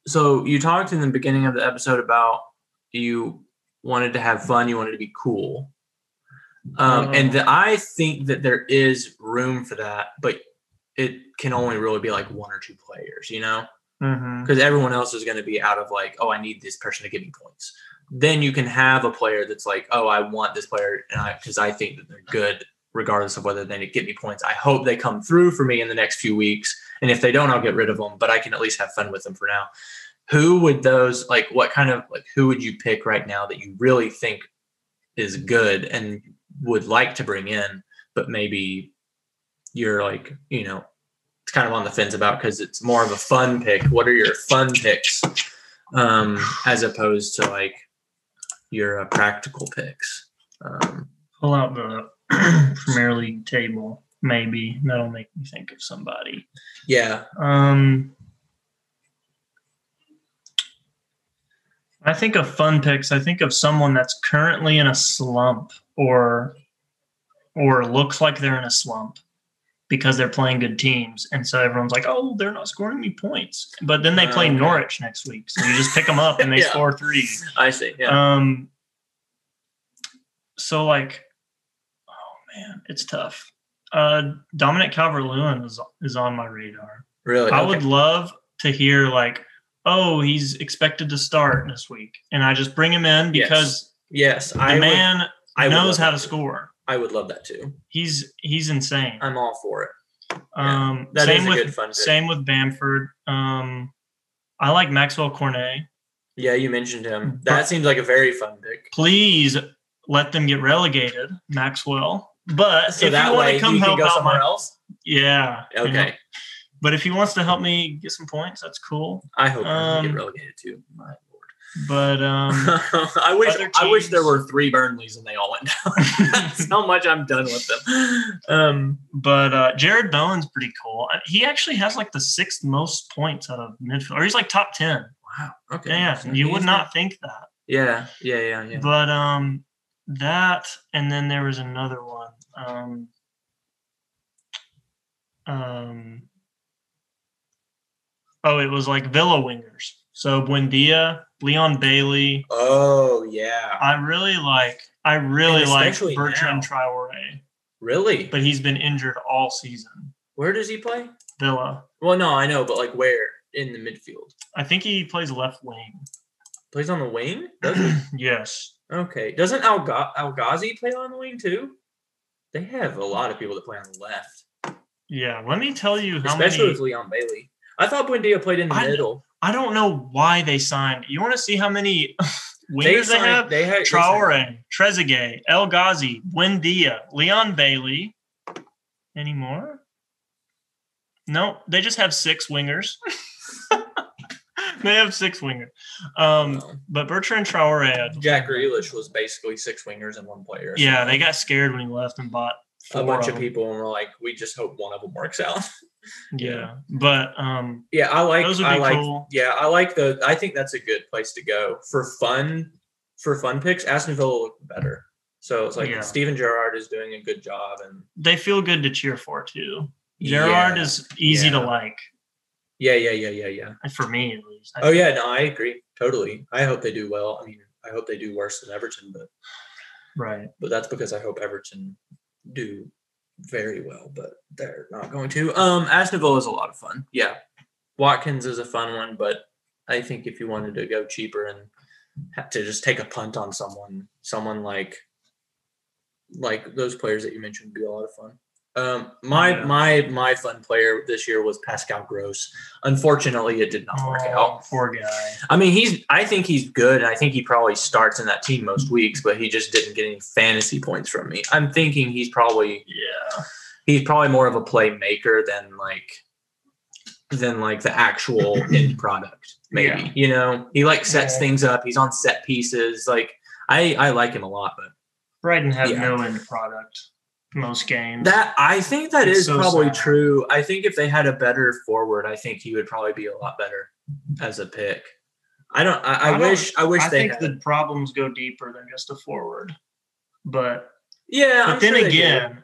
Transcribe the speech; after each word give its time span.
so 0.07 0.45
you 0.45 0.59
talked 0.59 0.91
in 0.93 1.01
the 1.01 1.07
beginning 1.07 1.45
of 1.45 1.53
the 1.53 1.65
episode 1.65 1.99
about 1.99 2.39
you 2.91 3.43
wanted 3.83 4.13
to 4.13 4.19
have 4.19 4.43
fun, 4.43 4.67
you 4.67 4.77
wanted 4.77 4.91
to 4.91 4.97
be 4.97 5.11
cool, 5.21 5.69
um, 6.77 7.13
and 7.13 7.29
Oh. 7.29 7.33
that 7.33 7.47
I 7.47 7.77
think 7.77 8.27
that 8.27 8.41
there 8.43 8.65
is 8.65 9.15
room 9.19 9.63
for 9.65 9.75
that, 9.75 10.07
but 10.21 10.39
it 10.95 11.19
can 11.37 11.53
only 11.53 11.77
really 11.77 11.99
be 11.99 12.09
like 12.11 12.29
one 12.31 12.51
or 12.51 12.59
two 12.59 12.75
players, 12.75 13.29
you 13.29 13.39
know. 13.41 13.65
Mm-hmm. 13.99 14.43
because 14.43 14.59
everyone 14.59 14.93
else 14.93 15.15
is 15.15 15.23
going 15.23 15.37
to 15.37 15.43
be 15.43 15.59
out 15.59 15.79
of 15.79 15.89
like, 15.89 16.15
oh, 16.19 16.29
I 16.31 16.39
need 16.39 16.61
this 16.61 16.77
person 16.77 17.03
to 17.03 17.09
give 17.09 17.23
me 17.23 17.31
points. 17.41 17.75
Then 18.11 18.43
you 18.43 18.51
can 18.51 18.67
have 18.67 19.05
a 19.05 19.09
player 19.09 19.43
that's 19.43 19.65
like, 19.65 19.87
oh, 19.89 20.07
I 20.07 20.19
want 20.19 20.53
this 20.53 20.67
player, 20.67 21.03
and 21.09 21.19
I 21.19 21.33
because 21.33 21.57
I 21.57 21.71
think 21.71 21.97
that 21.97 22.07
they're 22.07 22.21
good, 22.27 22.63
regardless 22.93 23.37
of 23.37 23.43
whether 23.43 23.65
they 23.65 23.87
get 23.87 24.05
me 24.05 24.13
points. 24.13 24.43
I 24.43 24.53
hope 24.53 24.85
they 24.85 24.97
come 24.97 25.23
through 25.23 25.49
for 25.49 25.65
me 25.65 25.81
in 25.81 25.87
the 25.87 25.95
next 25.95 26.19
few 26.19 26.35
weeks, 26.35 26.79
and 27.01 27.11
if 27.11 27.21
they 27.21 27.31
don't, 27.31 27.49
I'll 27.49 27.61
get 27.61 27.75
rid 27.75 27.89
of 27.89 27.97
them. 27.97 28.13
But 28.17 28.29
I 28.29 28.39
can 28.39 28.53
at 28.53 28.61
least 28.61 28.79
have 28.79 28.93
fun 28.93 29.11
with 29.11 29.23
them 29.23 29.35
for 29.35 29.47
now. 29.47 29.67
Who 30.29 30.59
would 30.61 30.83
those 30.83 31.27
like? 31.29 31.47
What 31.51 31.71
kind 31.71 31.89
of 31.89 32.03
like? 32.11 32.25
Who 32.35 32.47
would 32.47 32.63
you 32.63 32.77
pick 32.77 33.05
right 33.05 33.25
now 33.25 33.45
that 33.45 33.59
you 33.59 33.75
really 33.79 34.09
think 34.09 34.41
is 35.15 35.37
good 35.37 35.85
and 35.85 36.21
would 36.61 36.85
like 36.85 37.15
to 37.15 37.23
bring 37.23 37.47
in, 37.47 37.83
but 38.15 38.29
maybe 38.29 38.93
you're 39.73 40.03
like, 40.03 40.35
you 40.49 40.63
know, 40.63 40.83
it's 41.43 41.51
kind 41.51 41.67
of 41.67 41.73
on 41.73 41.83
the 41.83 41.91
fence 41.91 42.13
about 42.13 42.39
because 42.39 42.59
it's 42.59 42.83
more 42.83 43.03
of 43.03 43.11
a 43.11 43.17
fun 43.17 43.63
pick. 43.63 43.83
What 43.85 44.07
are 44.07 44.13
your 44.13 44.33
fun 44.35 44.71
picks 44.73 45.21
um, 45.93 46.39
as 46.65 46.83
opposed 46.83 47.35
to 47.35 47.49
like 47.49 47.75
your 48.69 49.01
uh, 49.01 49.05
practical 49.05 49.67
picks? 49.75 50.29
Um, 50.63 51.09
Pull 51.39 51.53
out 51.53 51.75
the 51.75 52.09
Premier 52.75 53.15
League 53.15 53.45
table. 53.45 54.03
Maybe 54.21 54.79
that'll 54.83 55.09
make 55.09 55.27
me 55.37 55.45
think 55.45 55.71
of 55.71 55.81
somebody. 55.81 56.47
yeah, 56.87 57.25
Um, 57.39 58.15
I 62.03 62.13
think 62.13 62.35
of 62.35 62.49
fun 62.49 62.81
picks. 62.81 63.11
I 63.11 63.19
think 63.19 63.41
of 63.41 63.53
someone 63.53 63.93
that's 63.93 64.19
currently 64.23 64.77
in 64.77 64.87
a 64.87 64.95
slump 64.95 65.71
or 65.97 66.55
or 67.55 67.85
looks 67.85 68.21
like 68.21 68.37
they're 68.39 68.57
in 68.57 68.63
a 68.63 68.69
slump 68.71 69.17
because 69.89 70.15
they're 70.17 70.29
playing 70.29 70.59
good 70.59 70.77
teams, 70.77 71.27
and 71.31 71.45
so 71.47 71.61
everyone's 71.61 71.91
like, 71.91 72.05
"Oh, 72.07 72.35
they're 72.37 72.51
not 72.51 72.67
scoring 72.67 72.99
me 72.99 73.09
points." 73.11 73.71
But 73.81 74.03
then 74.03 74.15
they 74.15 74.27
play 74.27 74.47
Okay. 74.47 74.55
Norwich 74.55 75.01
next 75.01 75.27
week, 75.27 75.49
so 75.49 75.65
you 75.65 75.75
just 75.75 75.93
pick 75.95 76.05
them 76.05 76.19
up 76.19 76.39
and 76.39 76.51
they 76.51 76.57
Yeah. 76.61 76.69
score 76.69 76.91
three. 76.97 77.27
I 77.57 77.69
see. 77.71 77.93
Yeah, 77.97 78.35
Um, 78.35 78.69
so 80.57 80.85
like, 80.85 81.23
oh 82.07 82.33
man, 82.55 82.81
it's 82.89 83.05
tough. 83.05 83.51
Uh, 83.91 84.31
Dominic 84.55 84.91
Calvert-Lewin 84.91 85.63
is 85.63 85.79
is 86.01 86.15
on 86.15 86.35
my 86.35 86.45
radar. 86.45 87.05
really. 87.25 87.51
I 87.51 87.59
Okay. 87.61 87.67
would 87.69 87.83
love 87.83 88.31
to 88.59 88.71
hear 88.71 89.07
like, 89.09 89.43
oh, 89.85 90.21
he's 90.21 90.55
expected 90.55 91.09
to 91.09 91.17
start 91.17 91.67
this 91.69 91.89
week, 91.89 92.13
and 92.31 92.43
I 92.43 92.53
just 92.53 92.75
bring 92.75 92.91
him 92.91 93.05
in 93.05 93.31
because 93.31 93.93
yes, 94.09 94.51
the 94.51 94.61
I 94.61 94.73
would, 94.73 94.81
man 94.81 95.21
I 95.57 95.67
would 95.67 95.73
knows 95.73 95.97
how 95.97 96.11
to 96.11 96.19
score. 96.19 96.71
I 96.87 96.97
would 96.97 97.11
love 97.11 97.27
that 97.29 97.43
too. 97.45 97.73
He's 97.89 98.33
he's 98.41 98.69
insane. 98.69 99.19
I'm 99.21 99.37
all 99.37 99.57
for 99.61 99.83
it. 99.83 99.89
Um, 100.55 101.07
that 101.13 101.25
same 101.25 101.41
is 101.41 101.45
a 101.45 101.49
with 101.49 101.57
good 101.65 101.73
fun 101.73 101.87
pick. 101.89 101.95
same 101.95 102.27
with 102.27 102.45
Bamford. 102.45 103.09
Um, 103.27 103.91
I 104.59 104.71
like 104.71 104.89
Maxwell 104.91 105.29
Cornet. 105.31 105.81
Yeah, 106.35 106.53
you 106.53 106.69
mentioned 106.69 107.05
him. 107.05 107.41
But- 107.43 107.45
That 107.45 107.67
seems 107.67 107.85
like 107.85 107.97
a 107.97 108.03
very 108.03 108.31
fun 108.31 108.57
pick. 108.61 108.91
Please 108.91 109.57
let 110.07 110.31
them 110.31 110.45
get 110.45 110.61
relegated, 110.61 111.29
Maxwell. 111.49 112.33
But 112.55 112.93
So 112.93 113.07
if 113.07 113.11
that 113.11 113.29
you 113.29 113.33
want 113.35 113.49
to 113.53 113.59
come 113.59 113.77
help 113.77 113.99
out 113.99 114.11
somewhere 114.13 114.35
my 114.35 114.41
else. 114.41 114.77
yeah, 115.05 115.63
you 115.75 115.83
know. 115.83 115.89
Okay, 115.89 116.15
But 116.81 116.93
if 116.93 117.03
he 117.03 117.11
wants 117.11 117.33
to 117.33 117.43
help 117.43 117.61
me 117.61 117.99
get 118.01 118.11
some 118.11 118.25
points, 118.25 118.61
that's 118.61 118.79
cool. 118.79 119.27
I 119.37 119.49
hope 119.49 119.63
he 119.65 119.69
Um, 119.69 120.05
get 120.05 120.15
relegated 120.15 120.53
too. 120.57 120.81
My 120.95 121.05
lord. 121.05 121.17
But 121.87 122.23
um, 122.23 122.51
I 123.21 123.35
wish 123.37 123.53
other 123.53 123.69
I 123.75 123.87
wish 123.91 124.07
there 124.07 124.23
were 124.23 124.47
three 124.47 124.71
Burnleys 124.71 125.17
and 125.17 125.25
they 125.27 125.35
all 125.35 125.51
went 125.51 125.65
down. 125.67 126.31
That's 126.31 126.67
how 126.69 126.87
much 126.87 127.05
I'm 127.05 127.25
done 127.25 127.43
with 127.43 127.67
them. 127.67 128.39
Um, 128.47 128.99
but 129.13 129.53
uh, 129.53 129.73
Jarrod 129.75 130.09
Bowen's 130.11 130.47
pretty 130.47 130.71
cool. 130.81 131.07
Uh, 131.13 131.19
He 131.25 131.43
actually 131.45 131.75
has 131.75 131.95
like 131.95 132.11
the 132.13 132.21
sixth 132.21 132.63
most 132.63 133.11
points 133.11 133.49
out 133.49 133.59
of 133.59 133.73
midfield, 133.81 134.17
or 134.17 134.23
he's 134.23 134.33
like 134.33 134.47
top 134.49 134.71
ten. 134.73 135.05
wow. 135.37 135.51
Okay. 135.73 135.89
Yeah, 135.89 136.13
So 136.15 136.31
you 136.31 136.49
would 136.49 136.63
not 136.63 136.93
think 136.93 137.17
that. 137.21 137.47
Yeah. 137.67 138.07
Yeah. 138.21 138.39
Yeah. 138.39 138.63
Yeah. 138.63 138.79
But 138.79 139.09
um, 139.09 139.65
that 140.07 140.67
and 140.93 141.11
then 141.11 141.27
there 141.27 141.43
was 141.43 141.57
another 141.59 142.01
one. 142.03 142.29
Um, 142.57 143.07
um, 145.45 146.23
oh, 148.43 148.59
it 148.59 148.69
was 148.69 148.87
like 148.87 149.13
Villa 149.13 149.41
wingers. 149.41 149.91
So 150.11 150.41
Buendia, 150.41 151.23
Leon 151.41 151.79
Bailey. 151.79 152.45
Oh 152.49 153.23
yeah. 153.23 153.77
I 153.79 153.93
really 153.95 154.37
like. 154.37 154.81
I 155.05 155.15
really 155.15 155.65
like 155.65 155.97
Bertrand 155.99 156.63
now. 156.69 156.77
Traore, 156.77 157.41
really? 157.79 158.25
but 158.25 158.41
he's 158.41 158.59
been 158.59 158.75
injured 158.75 159.15
all 159.29 159.49
season. 159.49 160.13
Where 160.35 160.51
does 160.51 160.67
he 160.67 160.77
play? 160.77 161.09
Villa. 161.39 161.85
Well, 162.01 162.17
no, 162.17 162.33
I 162.33 162.45
know, 162.47 162.65
but 162.65 162.77
like 162.77 162.93
where 162.93 163.29
in 163.53 163.71
the 163.71 163.79
midfield? 163.79 164.33
I 164.55 164.63
think 164.63 164.83
he 164.83 165.05
plays 165.05 165.31
left 165.31 165.63
wing. 165.63 165.93
Plays 166.73 166.89
on 166.89 166.99
the 166.99 167.07
wing? 167.07 167.47
Does 167.61 167.77
he? 167.77 167.93
yes. 168.17 168.73
okay. 168.91 169.31
Doesn't 169.31 169.63
Al 169.63 169.89
Al 170.17 170.33
Ghazi 170.33 170.75
play 170.79 170.91
on 170.91 171.11
the 171.11 171.17
wing 171.17 171.39
too? 171.39 171.76
They 172.57 172.63
have 172.77 172.97
a 172.97 173.05
lot 173.05 173.29
of 173.31 173.37
people 173.39 173.55
that 173.55 173.65
play 173.65 173.77
on 173.77 173.83
the 173.91 173.99
left, 173.99 174.43
Yeah. 175.09 175.43
Let 175.47 175.59
me 175.59 175.73
tell 175.73 175.99
you 175.99 176.19
how 176.21 176.29
especially 176.33 176.59
many. 176.65 176.71
with 176.71 176.79
Leon 176.81 177.09
Bailey. 177.11 177.51
I 177.79 177.87
thought 177.87 178.07
Buendia 178.07 178.41
played 178.41 178.59
in 178.59 178.69
the 178.69 178.75
I- 178.75 178.87
middle. 178.87 179.23
I 179.41 179.51
don't 179.51 179.75
know 179.75 179.95
why 180.11 180.41
they 180.41 180.57
signed. 180.57 181.05
You 181.07 181.21
want 181.21 181.33
to 181.33 181.37
see 181.37 181.55
how 181.57 181.69
many 181.69 182.15
wingers 182.73 183.07
They 183.07 183.13
they, 183.13 183.19
have? 183.19 183.49
They 183.51 183.65
had 183.65 183.83
Traore, 183.83 184.57
Trezeguet, 184.75 185.41
El 185.47 185.67
Ghazi, 185.67 186.21
Buendia, 186.33 187.01
Leon 187.13 187.53
Bailey. 187.53 188.15
Any 189.15 189.33
more? 189.33 189.83
No, 191.27 191.57
they 191.67 191.81
just 191.81 191.97
have 191.97 192.13
six 192.15 192.47
wingers. 192.49 192.95
they 194.87 194.95
have 194.95 195.13
six 195.13 195.39
wingers. 195.41 195.67
Um, 196.17 196.61
Oh. 196.63 196.73
but 196.89 197.07
Bertrand 197.07 197.45
Traore, 197.45 197.85
I- 197.85 198.09
Jack 198.19 198.47
Grealish 198.47 198.93
was 198.93 199.09
basically 199.09 199.57
six 199.57 199.83
wingers 199.85 200.17
and 200.17 200.27
one 200.27 200.43
player. 200.43 200.73
yeah, 200.77 201.05
they 201.05 201.17
got 201.17 201.35
scared 201.35 201.71
when 201.71 201.81
he 201.81 201.87
left 201.87 202.19
and 202.19 202.31
bought 202.31 202.53
a 202.93 203.03
bunch 203.03 203.27
of 203.27 203.33
them. 203.33 203.41
people 203.43 203.69
and 203.69 203.79
we're 203.79 203.89
like, 203.91 204.07
we 204.21 204.33
just 204.33 204.55
hope 204.57 204.73
one 204.77 204.93
of 204.93 205.01
them 205.01 205.13
works 205.13 205.39
out. 205.39 205.61
Yeah, 206.37 206.75
but 206.89 207.37
um, 207.37 207.83
Yeah, 207.91 208.07
I 208.09 208.21
like. 208.21 208.45
Those 208.45 208.59
would 208.59 208.67
I 208.67 208.75
be 208.75 208.79
like. 208.79 208.93
cool. 208.93 209.27
Yeah, 209.29 209.53
I 209.59 209.65
like 209.67 209.93
the. 209.95 210.17
I 210.25 210.35
think 210.35 210.55
that's 210.55 210.73
a 210.73 210.79
good 210.79 211.01
place 211.09 211.33
to 211.33 211.43
go 211.43 211.79
for 211.91 212.05
fun. 212.17 212.71
For 213.17 213.37
fun 213.41 213.59
picks, 213.59 213.83
Aston 213.83 214.15
Villa 214.15 214.31
look 214.31 214.53
better. 214.61 215.03
So 215.41 215.65
it's 215.65 215.75
like 215.75 215.89
Yeah. 215.89 215.99
Steven 215.99 216.37
Gerrard 216.37 216.77
is 216.77 216.87
doing 216.87 217.15
a 217.15 217.21
good 217.21 217.43
job, 217.43 217.79
and 217.83 218.03
they 218.15 218.37
feel 218.37 218.61
good 218.61 218.83
to 218.83 218.89
cheer 218.89 219.17
for 219.17 219.43
too. 219.43 219.89
Gerrard 220.21 220.77
yeah. 220.77 220.83
is 220.83 221.05
easy 221.17 221.47
Yeah. 221.47 221.53
to 221.53 221.59
like 221.61 221.97
Yeah, 222.79 222.93
yeah, 222.93 223.11
yeah, 223.11 223.29
yeah, 223.29 223.47
yeah. 223.47 223.89
for 223.95 224.07
me 224.07 224.35
at 224.37 224.43
least. 224.43 224.73
I 224.75 224.81
Oh 224.83 224.91
yeah, 224.91 225.13
no, 225.13 225.29
I 225.31 225.41
agree 225.41 225.81
totally. 225.97 226.45
I 226.51 226.63
hope 226.63 226.81
they 226.81 226.93
do 226.93 227.09
well. 227.09 227.39
I 227.41 227.45
mean, 227.45 227.59
I 227.85 227.89
hope 227.89 228.07
they 228.07 228.17
do 228.17 228.35
worse 228.35 228.59
than 228.61 228.73
Everton, 228.73 229.11
but 229.11 229.27
right. 230.17 230.49
but 230.59 230.69
that's 230.69 230.87
because 230.87 231.13
I 231.13 231.19
hope 231.19 231.39
Everton 231.41 231.95
do 232.53 232.89
very 233.39 233.81
well, 233.81 234.11
but 234.15 234.31
they're 234.55 234.87
not 234.91 235.11
going 235.11 235.29
to. 235.29 235.53
Um, 235.55 235.83
Aston 235.83 236.19
Villa 236.19 236.37
is 236.37 236.45
a 236.45 236.51
lot 236.51 236.69
of 236.69 236.77
fun. 236.77 237.05
Yeah, 237.11 237.35
Watkins 237.97 238.45
is 238.45 238.59
a 238.59 238.65
fun 238.65 238.93
one, 238.95 239.15
but 239.15 239.45
I 239.87 240.01
think 240.01 240.27
if 240.27 240.39
you 240.39 240.47
wanted 240.47 240.75
to 240.75 240.85
go 240.85 241.05
cheaper 241.05 241.45
and 241.47 241.59
have 242.35 242.49
to 242.51 242.63
just 242.63 242.83
take 242.83 242.99
a 242.99 243.05
punt 243.05 243.37
on 243.37 243.53
someone, 243.53 244.07
someone 244.21 244.63
like 244.63 244.97
like 246.33 246.75
those 246.75 246.95
players 246.95 247.23
that 247.23 247.33
you 247.33 247.39
mentioned 247.39 247.69
would 247.69 247.79
be 247.79 247.85
a 247.85 247.91
lot 247.91 248.03
of 248.03 248.13
fun. 248.13 248.37
Um, 248.77 249.11
my 249.23 249.63
my 249.65 250.01
my 250.11 250.35
fun 250.35 250.61
player 250.63 251.01
this 251.07 251.27
year 251.27 251.41
was 251.43 251.57
Pascal 251.65 252.03
Gross. 252.07 252.53
Unfortunately, 252.83 253.59
it 253.61 253.71
did 253.71 253.87
not 253.87 254.07
work 254.07 254.21
Oh, 254.27 254.39
out. 254.39 254.63
poor 254.69 254.91
guy. 254.93 255.29
I 255.49 255.57
mean, 255.57 255.71
he's. 255.73 256.05
I 256.11 256.23
think 256.23 256.45
he's 256.45 256.69
good, 256.69 256.97
and 257.01 257.07
I 257.07 257.15
think 257.15 257.33
he 257.33 257.41
probably 257.41 257.73
starts 257.75 258.19
in 258.19 258.27
that 258.27 258.43
team 258.43 258.65
most 258.65 258.91
weeks. 258.91 259.21
But 259.21 259.37
he 259.41 259.49
just 259.49 259.71
didn't 259.71 259.95
get 259.95 260.05
any 260.05 260.19
fantasy 260.19 260.79
points 260.79 261.09
from 261.09 261.27
me. 261.29 261.41
I'm 261.51 261.73
thinking 261.73 262.11
he's 262.11 262.29
probably 262.29 262.85
Yeah. 262.87 263.43
he's 263.87 264.03
probably 264.03 264.29
more 264.29 264.45
of 264.45 264.53
a 264.55 264.61
playmaker 264.61 265.43
than 265.43 265.75
like 265.75 266.11
than 267.31 267.59
like 267.59 267.81
the 267.81 267.97
actual 267.97 268.61
end 268.73 268.99
product. 268.99 269.55
Maybe 269.71 270.01
Yeah. 270.03 270.11
you 270.13 270.27
know 270.27 270.69
he 270.73 270.85
like 270.85 271.03
sets 271.03 271.33
Yeah. 271.33 271.39
things 271.39 271.63
up. 271.63 271.81
He's 271.83 271.97
on 271.97 272.11
set 272.11 272.45
pieces. 272.45 273.07
Like 273.07 273.33
I 273.69 273.95
I 273.95 274.11
like 274.11 274.33
him 274.33 274.43
a 274.43 274.47
lot, 274.49 274.73
but 274.77 274.89
Brighton 275.41 275.71
have 275.71 275.89
Yeah. 275.89 275.99
no 275.99 276.21
end 276.21 276.45
product 276.47 276.99
most 277.55 277.87
games. 277.87 278.25
that 278.25 278.53
I 278.57 278.81
think 278.81 279.11
that 279.11 279.27
It's 279.27 279.39
is 279.39 279.45
so 279.47 279.57
probably 279.57 279.85
sad. 279.87 279.95
true. 279.95 280.45
I 280.49 280.61
think 280.61 280.85
if 280.85 280.95
they 280.95 281.07
had 281.07 281.25
a 281.27 281.33
better 281.33 281.73
forward, 281.85 282.25
I 282.25 282.35
think 282.35 282.59
he 282.61 282.75
would 282.75 282.87
probably 282.87 283.13
be 283.13 283.27
a 283.27 283.37
lot 283.37 283.57
better 283.57 283.89
as 284.41 284.59
a 284.59 284.65
pick. 284.65 285.03
I 285.73 285.83
don't. 285.83 286.03
I, 286.05 286.13
I, 286.13 286.27
I 286.27 286.31
don't- 286.31 286.41
wish. 286.41 286.73
I 286.77 286.83
wish 286.83 287.01
I 287.03 287.09
they. 287.09 287.19
think 287.29 287.31
had. 287.33 287.41
the 287.41 287.59
problems 287.61 288.11
go 288.13 288.29
deeper 288.29 288.71
than 288.73 288.85
just 288.91 289.09
a 289.09 289.15
forward. 289.15 289.73
But 290.45 290.89
yeah, 291.27 291.63
but 291.65 291.73
I'm 291.75 291.79
then 291.79 291.95
sure 291.95 292.07
again, 292.07 292.63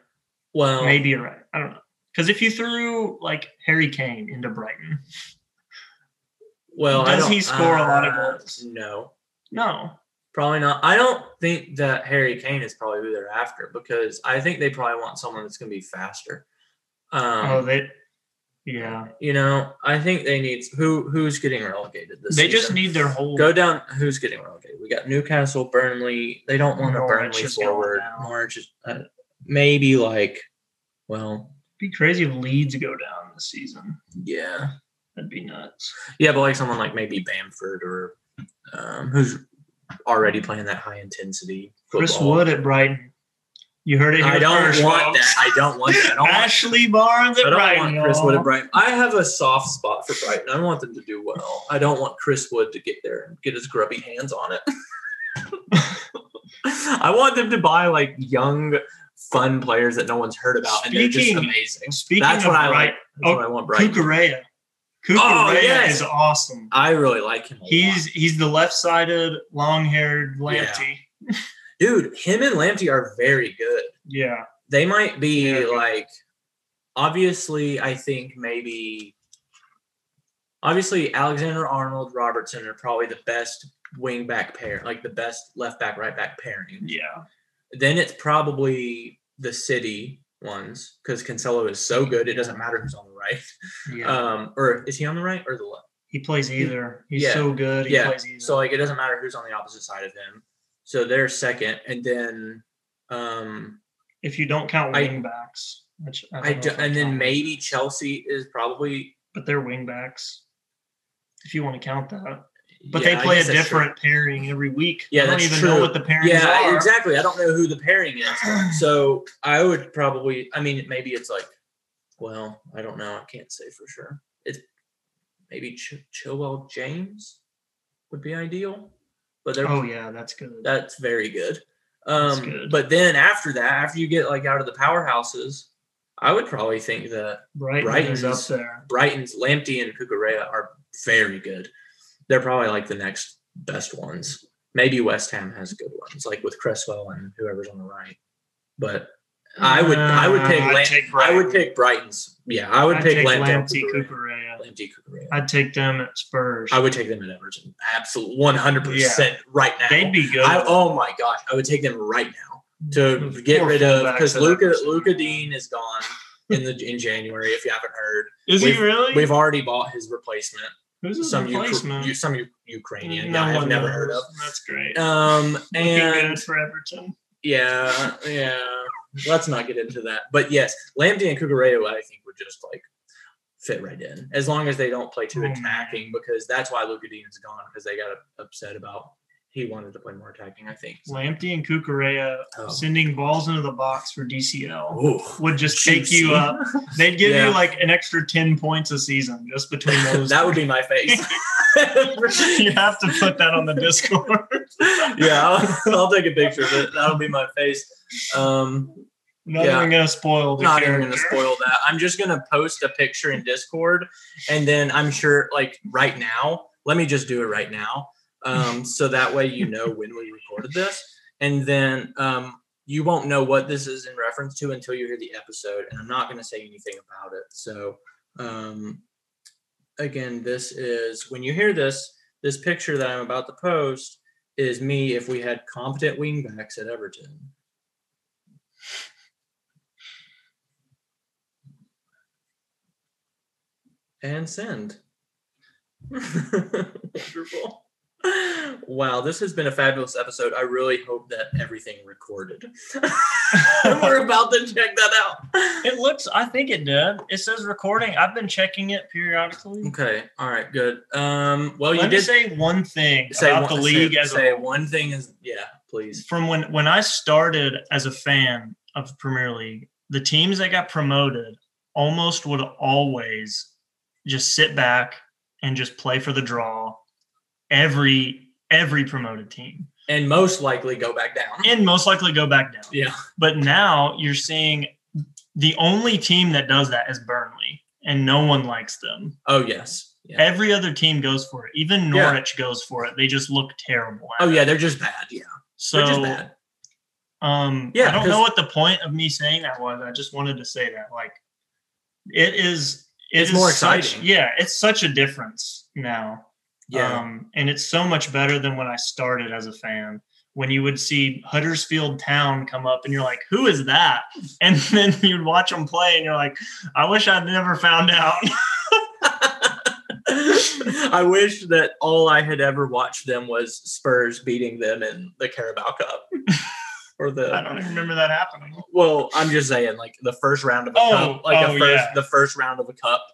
well, 0.54 0.84
maybe 0.84 1.10
you're 1.10 1.22
right. 1.22 1.40
I 1.52 1.58
don't 1.58 1.70
know. 1.72 1.78
Because 2.14 2.28
if 2.28 2.40
you 2.40 2.50
threw 2.50 3.18
like 3.20 3.48
Harry 3.66 3.88
Kane 3.90 4.30
into 4.32 4.48
Brighton, 4.48 5.00
Well, 6.76 7.04
Does 7.04 7.24
don't- 7.24 7.32
he 7.32 7.40
score 7.40 7.76
a 7.76 7.82
lot 7.82 8.06
of 8.06 8.14
uh, 8.14 8.30
goals? 8.32 8.64
No, 8.66 9.12
no. 9.52 9.90
Probably 10.34 10.60
not. 10.60 10.84
I 10.84 10.96
don't 10.96 11.22
think 11.40 11.76
that 11.76 12.06
Harry 12.06 12.40
Kane 12.40 12.60
is 12.60 12.74
probably 12.74 13.00
who 13.00 13.12
they're 13.12 13.30
after 13.30 13.70
because 13.72 14.20
I 14.24 14.40
think 14.40 14.58
they 14.58 14.68
probably 14.68 15.00
want 15.00 15.18
someone 15.18 15.44
that's 15.44 15.56
going 15.56 15.70
to 15.70 15.76
be 15.76 15.80
faster. 15.80 16.46
Um, 17.12 17.46
oh, 17.46 17.62
they 17.62 17.88
Yeah, 18.66 19.06
You 19.20 19.32
know, 19.32 19.72
I 19.84 19.98
think 19.98 20.24
they 20.24 20.40
need 20.40 20.64
who 20.76 21.08
who's 21.08 21.38
getting 21.38 21.62
relegated 21.62 22.18
this 22.22 22.36
they 22.36 22.48
just 22.48 22.74
need 22.74 22.88
their 22.88 23.08
whole. 23.08 23.38
go 23.38 23.52
down 23.52 23.82
who's 23.96 24.18
getting 24.18 24.42
relegated. 24.42 24.78
We 24.82 24.88
got 24.88 25.08
Newcastle, 25.08 25.66
Burnley. 25.66 26.42
They 26.48 26.58
don't 26.58 26.78
want 26.78 26.96
a 26.96 27.00
Burnley 27.00 27.44
forward. 27.44 28.00
Norwich 28.20 28.56
is 28.56 28.68
uh, 28.84 29.00
maybe 29.46 29.96
like 29.96 30.42
well, 31.06 31.54
be 31.78 31.90
crazy 31.90 32.24
if 32.24 32.34
Leeds 32.34 32.74
go 32.74 32.90
down 32.90 33.32
this 33.34 33.50
season. 33.50 33.98
yeah. 34.24 34.70
That'd 35.14 35.30
be 35.30 35.44
nuts. 35.44 35.94
Yeah, 36.18 36.32
but 36.32 36.40
like 36.40 36.56
someone 36.56 36.78
like 36.78 36.92
maybe 36.92 37.20
Bamford 37.20 37.82
or 37.84 38.14
um, 38.72 39.08
who's 39.08 39.38
already 40.06 40.40
playing 40.40 40.64
that 40.66 40.76
high 40.78 41.00
intensity. 41.00 41.72
Chris. 41.90 42.18
Wood 42.20 42.48
at 42.48 42.62
Brighton. 42.62 43.12
You 43.86 43.98
heard 43.98 44.14
it 44.14 44.24
here 44.24 44.32
I 44.32 44.38
don't 44.38 44.62
first, 44.62 44.82
want 44.82 45.14
that. 45.14 45.34
I 45.38 45.50
don't 45.54 45.78
want 45.78 45.92
that. 45.94 46.12
I 46.12 46.14
don't 46.14 46.18
want, 46.20 46.32
Ashley 46.34 46.86
Barnes 46.86 47.38
at 47.38 47.44
I 47.46 47.50
don't 47.50 47.58
Brighton. 47.58 47.94
want 47.96 48.04
Chris 48.06 48.20
Wood 48.22 48.34
at 48.34 48.42
Brighton. 48.42 48.70
I 48.72 48.90
have 48.90 49.12
a 49.12 49.24
soft 49.24 49.68
spot 49.68 50.06
for 50.06 50.14
Brighton. 50.24 50.48
I 50.48 50.58
want 50.60 50.80
them 50.80 50.94
to 50.94 51.02
do 51.02 51.22
well. 51.22 51.66
I 51.70 51.78
don't 51.78 52.00
want 52.00 52.16
Chris 52.16 52.48
Wood 52.50 52.72
to 52.72 52.80
get 52.80 52.96
there 53.04 53.24
and 53.28 53.40
get 53.42 53.52
his 53.52 53.66
grubby 53.66 54.00
hands 54.00 54.32
on 54.32 54.52
it. 54.52 54.60
I 56.64 57.12
want 57.14 57.36
them 57.36 57.50
to 57.50 57.58
buy 57.58 57.88
like 57.88 58.14
young, 58.16 58.78
fun 59.16 59.60
players 59.60 59.96
that 59.96 60.08
no 60.08 60.16
one's 60.16 60.36
heard 60.36 60.56
about, 60.56 60.86
and 60.86 60.96
they're 60.96 61.08
just 61.08 61.34
amazing. 61.34 61.92
Speaking 61.92 62.22
That's 62.22 62.44
of 62.44 62.52
what 62.52 62.56
I 62.60 62.68
Bright- 62.68 62.86
like. 62.86 62.94
That's 63.20 63.30
oh, 63.30 63.36
what 63.36 63.44
I 63.44 63.48
want. 63.48 63.64
Oh, 63.64 63.66
Brighton. 63.66 63.92
Cucurella. 63.92 64.40
Cucurella 65.06 65.48
Oh, 65.48 65.52
yes. 65.52 65.96
is 65.96 66.02
awesome. 66.02 66.68
I 66.72 66.90
really 66.90 67.20
like 67.20 67.48
him. 67.48 67.58
a 67.58 67.60
lot. 67.60 67.70
He's 67.70 68.06
he's 68.06 68.38
the 68.38 68.46
left-sided, 68.48 69.34
long-haired 69.52 70.38
Lamptey. 70.40 70.98
dude. 71.78 72.16
Him 72.16 72.42
and 72.42 72.54
Lamptey 72.56 72.90
are 72.90 73.14
very 73.18 73.52
good. 73.58 73.82
Yeah. 74.06 74.44
they 74.70 74.86
might 74.86 75.20
be 75.20 75.50
Yeah. 75.50 75.66
like 75.66 76.08
obviously 76.96 77.80
i 77.80 77.92
think 77.92 78.34
maybe 78.36 79.16
obviously 80.62 81.12
alexander 81.14 81.66
arnold 81.66 82.12
robertson 82.14 82.66
are 82.66 82.74
probably 82.74 83.06
the 83.06 83.18
best 83.26 83.66
wing 83.98 84.26
back 84.26 84.56
pair 84.56 84.80
like 84.84 85.02
the 85.02 85.08
best 85.08 85.50
left 85.56 85.80
back 85.80 85.96
right 85.96 86.16
back 86.16 86.38
pairing 86.38 86.78
Yeah. 86.82 87.24
then 87.72 87.98
it's 87.98 88.14
probably 88.18 89.18
the 89.38 89.52
city 89.52 90.20
ones 90.44 90.98
because 91.02 91.22
cancelo 91.22 91.68
is 91.70 91.78
so 91.84 92.04
good 92.04 92.28
it 92.28 92.34
doesn't 92.34 92.58
matter 92.58 92.80
who's 92.80 92.94
on 92.94 93.06
the 93.06 93.12
right 93.12 93.42
Yeah. 93.96 94.06
um 94.06 94.52
or 94.56 94.84
is 94.84 94.96
he 94.98 95.06
on 95.06 95.14
the 95.14 95.22
right 95.22 95.42
or 95.48 95.56
the 95.56 95.64
left 95.64 95.86
he 96.08 96.20
plays 96.20 96.52
either. 96.52 97.04
He's 97.08 97.22
yeah. 97.24 97.32
so 97.32 97.52
good. 97.52 97.86
He 97.86 97.94
yeah 97.94 98.06
plays 98.06 98.24
either. 98.24 98.38
so 98.38 98.54
like 98.54 98.70
it 98.72 98.76
doesn't 98.76 98.96
matter 98.96 99.18
who's 99.20 99.34
on 99.34 99.42
the 99.48 99.52
opposite 99.52 99.82
side 99.82 100.04
of 100.04 100.12
him 100.12 100.42
so 100.84 101.04
they're 101.04 101.28
second 101.28 101.80
and 101.88 102.04
then 102.04 102.62
um 103.10 103.80
if 104.22 104.38
you 104.38 104.46
don't 104.46 104.68
count 104.68 104.94
I- 104.96 105.02
wing 105.02 105.22
backs, 105.22 105.84
which 105.98 106.24
I, 106.32 106.40
don't 106.40 106.46
I 106.46 106.52
do, 106.60 106.70
and 106.82 106.94
then 106.94 107.18
maybe 107.18 107.56
chelsea 107.56 108.24
is 108.28 108.46
probably 108.52 109.16
but 109.34 109.44
they're 109.46 109.60
wing 109.60 109.84
backs. 109.86 110.42
If 111.44 111.52
you 111.54 111.64
want 111.64 111.80
to 111.80 111.84
count 111.84 112.08
that, 112.10 112.44
but 112.90 113.02
Yeah, 113.02 113.16
they 113.16 113.22
play 113.22 113.40
a 113.40 113.44
different 113.44 113.96
pairing 113.96 114.50
every 114.50 114.70
week. 114.70 115.06
Yeah, 115.10 115.22
I 115.22 115.26
don't 115.26 115.32
that's 115.38 115.44
even 115.46 115.58
true. 115.58 115.68
know 115.70 115.80
what 115.80 115.94
the 115.94 116.00
pairings 116.00 116.26
Yeah, 116.26 116.68
are. 116.70 116.74
exactly. 116.76 117.16
I 117.16 117.22
don't 117.22 117.38
know 117.38 117.52
who 117.54 117.66
the 117.66 117.76
pairing 117.76 118.18
is. 118.18 118.28
So 118.78 119.24
I 119.42 119.62
would 119.62 119.92
probably. 119.92 120.48
I 120.54 120.60
mean, 120.60 120.84
maybe 120.88 121.10
it's 121.10 121.30
like. 121.30 121.46
Well, 122.18 122.62
I 122.74 122.80
don't 122.82 122.96
know. 122.96 123.16
I 123.16 123.24
can't 123.24 123.50
say 123.50 123.64
for 123.70 123.86
sure. 123.88 124.20
It's 124.44 124.58
maybe 125.50 125.74
Ch- 125.74 126.04
Chilwell 126.12 126.70
James 126.70 127.40
would 128.10 128.22
be 128.22 128.34
ideal, 128.34 128.90
but 129.44 129.58
Oh 129.58 129.82
yeah, 129.82 130.10
that's 130.12 130.34
good. 130.34 130.52
that's 130.62 130.98
very 131.00 131.28
good. 131.28 131.58
That's 132.06 132.38
Um, 132.38 132.44
good. 132.44 132.70
but 132.70 132.88
then 132.88 133.16
after 133.16 133.52
that, 133.54 133.72
after 133.72 133.98
you 133.98 134.06
get 134.06 134.28
like 134.30 134.44
out 134.46 134.60
of 134.60 134.66
the 134.66 134.72
powerhouses, 134.72 135.64
I 136.20 136.32
would 136.32 136.46
probably 136.46 136.78
think 136.78 137.10
that 137.10 137.40
Brighton 137.56 137.84
Brighton's 137.84 138.22
up 138.24 138.38
there. 138.46 138.84
Brighton's 138.88 139.34
Lamptey 139.34 139.82
and 139.82 139.92
Cucurella 139.98 140.46
are 140.46 140.70
very 141.04 141.40
good. 141.40 141.68
They're 142.28 142.40
probably 142.40 142.68
like 142.68 142.86
the 142.86 142.94
next 142.94 143.38
best 143.56 143.96
ones. 143.98 144.44
Maybe 144.74 145.00
West 145.00 145.30
Ham 145.30 145.52
has 145.56 145.72
good 145.74 145.90
ones, 145.98 146.26
like 146.26 146.42
with 146.42 146.58
Cresswell 146.58 147.10
and 147.10 147.32
whoever's 147.38 147.68
on 147.68 147.78
the 147.78 147.84
right. 147.84 148.16
But 148.78 149.08
I 149.56 149.82
would, 149.82 149.98
I 149.98 150.26
would 150.28 150.42
pick, 150.46 150.60
Uh, 150.62 150.72
Lam- 150.74 150.84
take 150.86 151.14
I 151.14 151.32
would 151.32 151.52
pick 151.52 151.76
Brighton's. 151.76 152.40
Yeah, 152.46 152.68
I 152.70 152.84
would 152.84 152.96
I'd 152.96 153.02
pick 153.04 153.16
take 153.18 153.26
Lamptey. 153.28 153.82
Cucurella. 153.84 154.58
Lamptey. 154.60 154.90
I'd 155.30 155.46
take 155.46 155.72
them 155.74 156.00
at 156.00 156.18
Spurs. 156.18 156.70
I 156.72 156.80
would 156.80 156.92
take 156.92 157.08
them 157.08 157.22
at 157.22 157.30
Everton. 157.30 157.72
Absolutely, 157.94 158.36
one 158.36 158.56
hundred 158.56 158.82
percent 158.84 159.38
right 159.52 159.74
now. 159.78 159.86
They'd 159.90 160.12
be 160.12 160.28
good. 160.32 160.44
I, 160.44 160.64
oh 160.66 160.92
my 160.94 161.12
gosh, 161.18 161.38
I 161.50 161.54
would 161.54 161.64
take 161.64 161.82
them 161.82 161.96
right 161.96 162.26
now 162.26 162.64
to 162.92 163.42
get 163.42 163.64
rid 163.64 163.82
of 163.82 164.12
because 164.12 164.36
Luca 164.36 164.74
Lucas 164.84 165.14
Digne 165.14 165.54
is 165.54 165.68
gone 165.68 166.02
in 166.50 166.64
the 166.64 166.76
in 166.84 166.98
January. 166.98 167.50
If 167.50 167.64
you 167.64 167.70
haven't 167.70 167.92
heard, 167.94 168.26
is 168.48 168.60
he 168.60 168.70
we've- 168.70 168.80
really? 168.82 169.14
we've 169.14 169.30
already 169.30 169.62
bought 169.62 169.92
his 169.92 170.10
replacement. 170.10 170.66
Who's 171.04 171.30
some 171.30 171.46
Ukra-? 171.46 172.04
U- 172.06 172.14
some 172.14 172.34
U- 172.34 172.46
Ukrainian 172.66 173.30
no 173.32 173.42
I've 173.42 173.68
never 173.68 173.86
knows. 173.86 173.94
heard 173.94 174.10
of. 174.10 174.22
That's 174.42 174.60
great. 174.60 174.96
Um, 174.98 175.58
and 175.74 176.38
for 176.40 176.58
Everton. 176.58 177.14
yeah, 177.42 178.16
yeah. 178.26 178.58
Let's 179.28 179.46
not 179.48 179.66
get 179.66 179.76
into 179.78 180.00
that. 180.02 180.22
But 180.32 180.50
yes, 180.50 180.74
Lamptey 180.98 181.28
and 181.30 181.38
Cucurella, 181.38 181.90
I 181.90 182.00
think 182.02 182.22
would 182.26 182.36
just 182.38 182.58
like 182.72 182.82
fit 183.60 183.82
right 183.82 184.00
in 184.00 184.28
as 184.32 184.48
long 184.48 184.68
as 184.68 184.76
they 184.76 184.90
don't 184.90 185.12
play 185.12 185.26
too 185.26 185.44
Oh, 185.44 185.50
attacking 185.50 186.10
because 186.12 186.46
that's 186.46 186.70
why 186.72 186.84
Lucas 186.84 187.08
Digne 187.10 187.24
is 187.28 187.38
gone 187.38 187.60
because 187.70 187.84
they 187.84 187.96
got 187.96 188.10
upset 188.38 188.76
about 188.76 189.12
he 189.54 189.66
wanted 189.66 189.92
to 189.92 190.00
play 190.00 190.12
more 190.14 190.30
attacking. 190.30 190.66
I 190.68 190.74
think. 190.74 190.98
Lamptey 191.08 191.54
and 191.54 191.64
Cucurella 191.66 192.38
Oh. 192.58 192.68
sending 192.68 193.14
balls 193.14 193.46
into 193.48 193.62
the 193.62 193.70
box 193.70 194.10
for 194.10 194.24
DCL 194.24 194.96
Ooh, 195.02 195.20
would 195.40 195.56
just 195.56 195.84
take 195.84 196.00
juicy. 196.04 196.16
you 196.16 196.34
up. 196.34 196.58
They'd 196.98 197.16
give 197.16 197.30
Yeah. 197.30 197.46
you 197.48 197.54
like 197.54 197.78
an 197.80 197.88
extra 197.88 198.26
ten 198.26 198.58
points 198.58 198.90
a 198.90 198.98
season 198.98 199.46
just 199.50 199.70
between 199.70 200.02
those. 200.12 200.28
that 200.30 200.44
would 200.44 200.56
be 200.56 200.64
my 200.64 200.82
face. 200.82 201.18
you 202.58 202.72
have 202.72 202.98
to 202.98 203.08
put 203.20 203.38
that 203.38 203.54
on 203.54 203.64
the 203.64 203.74
Discord. 203.74 204.28
yeah, 205.18 205.48
I'll, 205.48 205.94
I'll 205.94 206.10
take 206.10 206.26
a 206.26 206.32
picture 206.32 206.64
of 206.64 206.72
it. 206.72 206.90
That'll 206.92 207.16
be 207.18 207.28
my 207.28 207.46
face. 207.56 207.84
Um, 208.36 208.92
Not 209.46 209.66
Yeah. 209.66 209.76
even 209.78 209.90
gonna 209.90 210.08
spoil 210.08 210.56
the 210.56 210.62
not 210.64 210.82
even 210.82 211.00
gonna 211.00 211.16
spoil 211.16 211.54
that. 211.64 211.76
I'm 211.86 211.98
just 211.98 212.18
gonna 212.18 212.42
post 212.50 212.82
a 212.82 212.88
picture 212.88 213.30
in 213.30 213.44
Discord, 213.44 214.06
and 214.50 214.66
then 214.66 214.90
I'm 214.90 215.10
sure, 215.10 215.48
like 215.52 215.78
right 215.92 216.18
now, 216.18 216.66
let 216.86 216.96
me 216.96 217.04
just 217.06 217.28
do 217.28 217.42
it 217.42 217.46
right 217.46 217.70
now, 217.70 218.08
um, 218.44 218.84
so 218.96 219.08
that 219.08 219.34
way 219.34 219.46
you 219.46 219.66
know 219.66 219.86
when 219.86 220.14
we 220.14 220.32
recorded 220.32 220.72
this, 220.72 221.02
and 221.40 221.64
then 221.66 222.12
um, 222.16 222.54
you 222.86 223.04
won't 223.04 223.28
know 223.28 223.42
what 223.42 223.68
this 223.68 223.86
is 223.86 224.06
in 224.06 224.16
reference 224.16 224.58
to 224.58 224.72
until 224.72 224.94
you 224.94 225.06
hear 225.06 225.18
the 225.18 225.34
episode, 225.34 225.84
and 225.90 226.00
I'm 226.00 226.08
not 226.08 226.28
gonna 226.28 226.44
say 226.44 226.60
anything 226.60 226.94
about 226.94 227.32
it. 227.34 227.44
So, 227.50 227.98
um, 228.38 229.02
again, 229.98 230.42
this 230.42 230.72
is 230.72 231.30
when 231.30 231.42
you 231.42 231.52
hear 231.52 231.72
this, 231.72 232.14
this 232.42 232.60
picture 232.60 232.98
that 232.98 233.10
I'm 233.10 233.24
about 233.24 233.46
to 233.46 233.54
post 233.60 234.18
is 234.56 234.80
me 234.80 235.14
if 235.14 235.28
we 235.28 235.40
had 235.40 235.62
competent 235.72 236.18
wingbacks 236.18 236.78
at 236.78 236.86
Everton. 236.86 237.52
and 244.24 244.48
send. 244.48 244.96
Wonderful. 246.10 247.83
Wow, 248.86 249.20
this 249.20 249.40
has 249.40 249.52
been 249.52 249.66
a 249.66 249.72
fabulous 249.72 250.16
episode. 250.16 250.52
I 250.54 250.62
really 250.62 251.02
hope 251.04 251.28
that 251.30 251.46
everything 251.60 251.96
recorded. 252.04 252.64
We're 253.84 254.24
about 254.24 254.52
to 254.52 254.66
check 254.66 254.96
that 254.96 255.10
out. 255.16 255.48
It 255.84 255.98
looks. 255.98 256.26
I 256.28 256.46
think 256.46 256.70
it 256.70 256.84
did. 256.84 257.20
It 257.28 257.38
says 257.38 257.64
recording. 257.64 258.16
I've 258.16 258.34
been 258.34 258.48
checking 258.48 258.90
it 258.90 259.08
periodically. 259.10 259.86
Okay, 259.88 260.24
all 260.38 260.50
right, 260.50 260.70
good. 260.72 261.02
Um, 261.14 261.76
well, 261.78 261.92
Let 261.92 262.04
you 262.04 262.08
did 262.08 262.24
say 262.24 262.56
one 262.56 262.84
thing 262.84 263.32
say 263.32 263.50
about 263.50 263.70
one, 263.70 263.76
the 263.76 263.82
league 263.82 264.12
say, 264.14 264.20
as 264.20 264.30
say 264.32 264.50
whole. 264.50 264.60
one 264.60 264.86
thing 264.86 265.10
is 265.10 265.32
yeah, 265.42 265.64
please. 265.88 266.24
from 266.26 266.48
when 266.48 266.70
when 266.72 266.86
I 266.86 267.00
started 267.00 267.74
as 267.90 268.06
a 268.06 268.10
fan 268.10 268.74
of 268.94 269.08
the 269.08 269.14
Premier 269.18 269.52
League, 269.52 269.88
the 270.10 270.20
teams 270.20 270.58
that 270.58 270.70
got 270.70 270.88
promoted 270.88 271.56
almost 271.94 272.46
would 272.46 272.60
always 272.60 273.72
just 274.26 274.54
sit 274.54 274.74
back 274.74 275.14
and 275.62 275.76
just 275.76 275.96
play 275.96 276.18
for 276.18 276.32
the 276.32 276.42
draw. 276.42 276.94
Every 277.70 278.48
every 278.70 279.04
promoted 279.04 279.50
team, 279.50 279.86
And 280.08 280.28
most 280.28 280.60
likely 280.60 280.96
go 280.96 281.12
back 281.14 281.34
down. 281.34 281.62
and 281.66 281.84
most 281.84 282.06
likely 282.06 282.32
go 282.32 282.46
back 282.46 282.72
down. 282.72 282.82
Yeah. 282.92 283.14
But 283.38 283.58
now 283.58 284.16
you're 284.18 284.34
seeing 284.34 284.86
the 285.54 285.74
only 285.78 286.18
team 286.18 286.50
that 286.52 286.66
does 286.66 286.90
that 286.90 287.08
is 287.08 287.20
Burnley, 287.20 287.82
and 288.04 288.24
no 288.26 288.44
one 288.44 288.64
likes 288.64 288.98
them. 288.98 289.36
Oh 289.46 289.64
yes. 289.64 290.14
Yeah. 290.24 290.40
Every 290.40 290.72
other 290.72 290.92
team 290.92 291.20
goes 291.20 291.46
for 291.48 291.66
it. 291.66 291.72
Even 291.74 292.04
Yeah. 292.04 292.22
Norwich 292.32 292.56
goes 292.56 292.82
for 292.84 293.04
it. 293.04 293.14
They 293.16 293.26
just 293.26 293.50
look 293.50 293.70
terrible. 293.78 294.28
Oh 294.40 294.48
it. 294.48 294.54
yeah, 294.54 294.64
they're 294.64 294.78
just 294.78 294.98
bad. 294.98 295.26
Yeah, 295.30 295.42
So 295.76 295.98
they're 295.98 296.06
just 296.06 296.22
bad. 296.22 296.50
Um, 297.42 297.92
Yeah, 297.94 298.08
I 298.08 298.12
don't 298.12 298.28
know 298.28 298.40
what 298.40 298.56
the 298.56 298.64
point 298.64 299.02
of 299.02 299.12
me 299.12 299.28
saying 299.28 299.62
that 299.62 299.78
was. 299.80 300.00
I 300.02 300.10
just 300.12 300.32
wanted 300.32 300.56
to 300.56 300.64
say 300.64 300.90
that, 300.94 301.08
like, 301.12 301.32
it 302.30 302.54
is. 302.54 303.06
it 303.30 303.40
It's 303.42 303.50
is 303.50 303.54
more 303.56 303.70
such- 303.70 303.98
exciting. 303.98 304.24
yeah, 304.26 304.50
it's 304.58 304.74
such 304.74 305.02
a 305.02 305.08
difference 305.08 305.88
now. 305.94 306.46
Yeah. 306.88 307.18
Um, 307.20 307.46
and 307.54 307.70
it's 307.70 307.86
so 307.86 308.04
much 308.06 308.32
better 308.32 308.58
than 308.58 308.76
when 308.76 308.86
I 308.86 308.96
started 308.96 309.52
as 309.52 309.66
a 309.66 309.72
fan. 309.72 310.20
when 310.54 310.70
you 310.70 310.82
would 310.84 310.98
see 310.98 311.42
Huddersfield 311.44 312.20
Town 312.20 312.64
come 312.64 312.86
up 312.86 313.00
and 313.04 313.12
you're 313.12 313.24
like, 313.24 313.40
who 313.50 313.66
is 313.66 313.84
that? 313.86 314.22
And 314.60 314.76
then 314.92 315.14
you'd 315.20 315.44
watch 315.44 315.70
them 315.70 315.86
play 315.86 316.14
and 316.16 316.24
you're 316.24 316.34
like, 316.34 316.56
I 316.96 317.08
wish 317.08 317.28
I'd 317.28 317.44
never 317.44 317.74
found 317.76 318.10
out. 318.10 318.38
I 321.12 321.22
wish 321.22 321.66
that 321.66 321.92
all 322.00 322.28
I 322.28 322.42
had 322.42 322.60
ever 322.60 322.86
watched 322.86 323.26
them 323.26 323.46
was 323.46 323.76
Spurs 323.78 324.40
beating 324.40 324.78
them 324.78 325.02
in 325.02 325.32
the 325.38 325.48
Carabao 325.48 325.94
Cup. 325.98 326.28
or 327.18 327.30
the 327.30 327.54
I 327.54 327.62
don't 327.62 327.78
even 327.78 327.90
remember 327.90 328.14
that 328.16 328.30
happening. 328.30 328.74
Well, 328.92 329.30
I'm 329.34 329.50
just 329.50 329.68
saying, 329.68 329.96
like 329.96 330.14
the 330.22 330.32
first 330.32 330.64
round 330.64 330.88
of 330.88 330.94
a 330.94 330.98
Oh, 331.00 331.10
cup, 331.10 331.44
like 331.44 331.66
oh, 331.68 331.76
a 331.76 331.78
first, 331.78 332.04
yeah. 332.04 332.10
the 332.14 332.22
first 332.24 332.56
round 332.56 332.80
of 332.80 332.88
a 332.88 332.92
cup, 332.92 333.24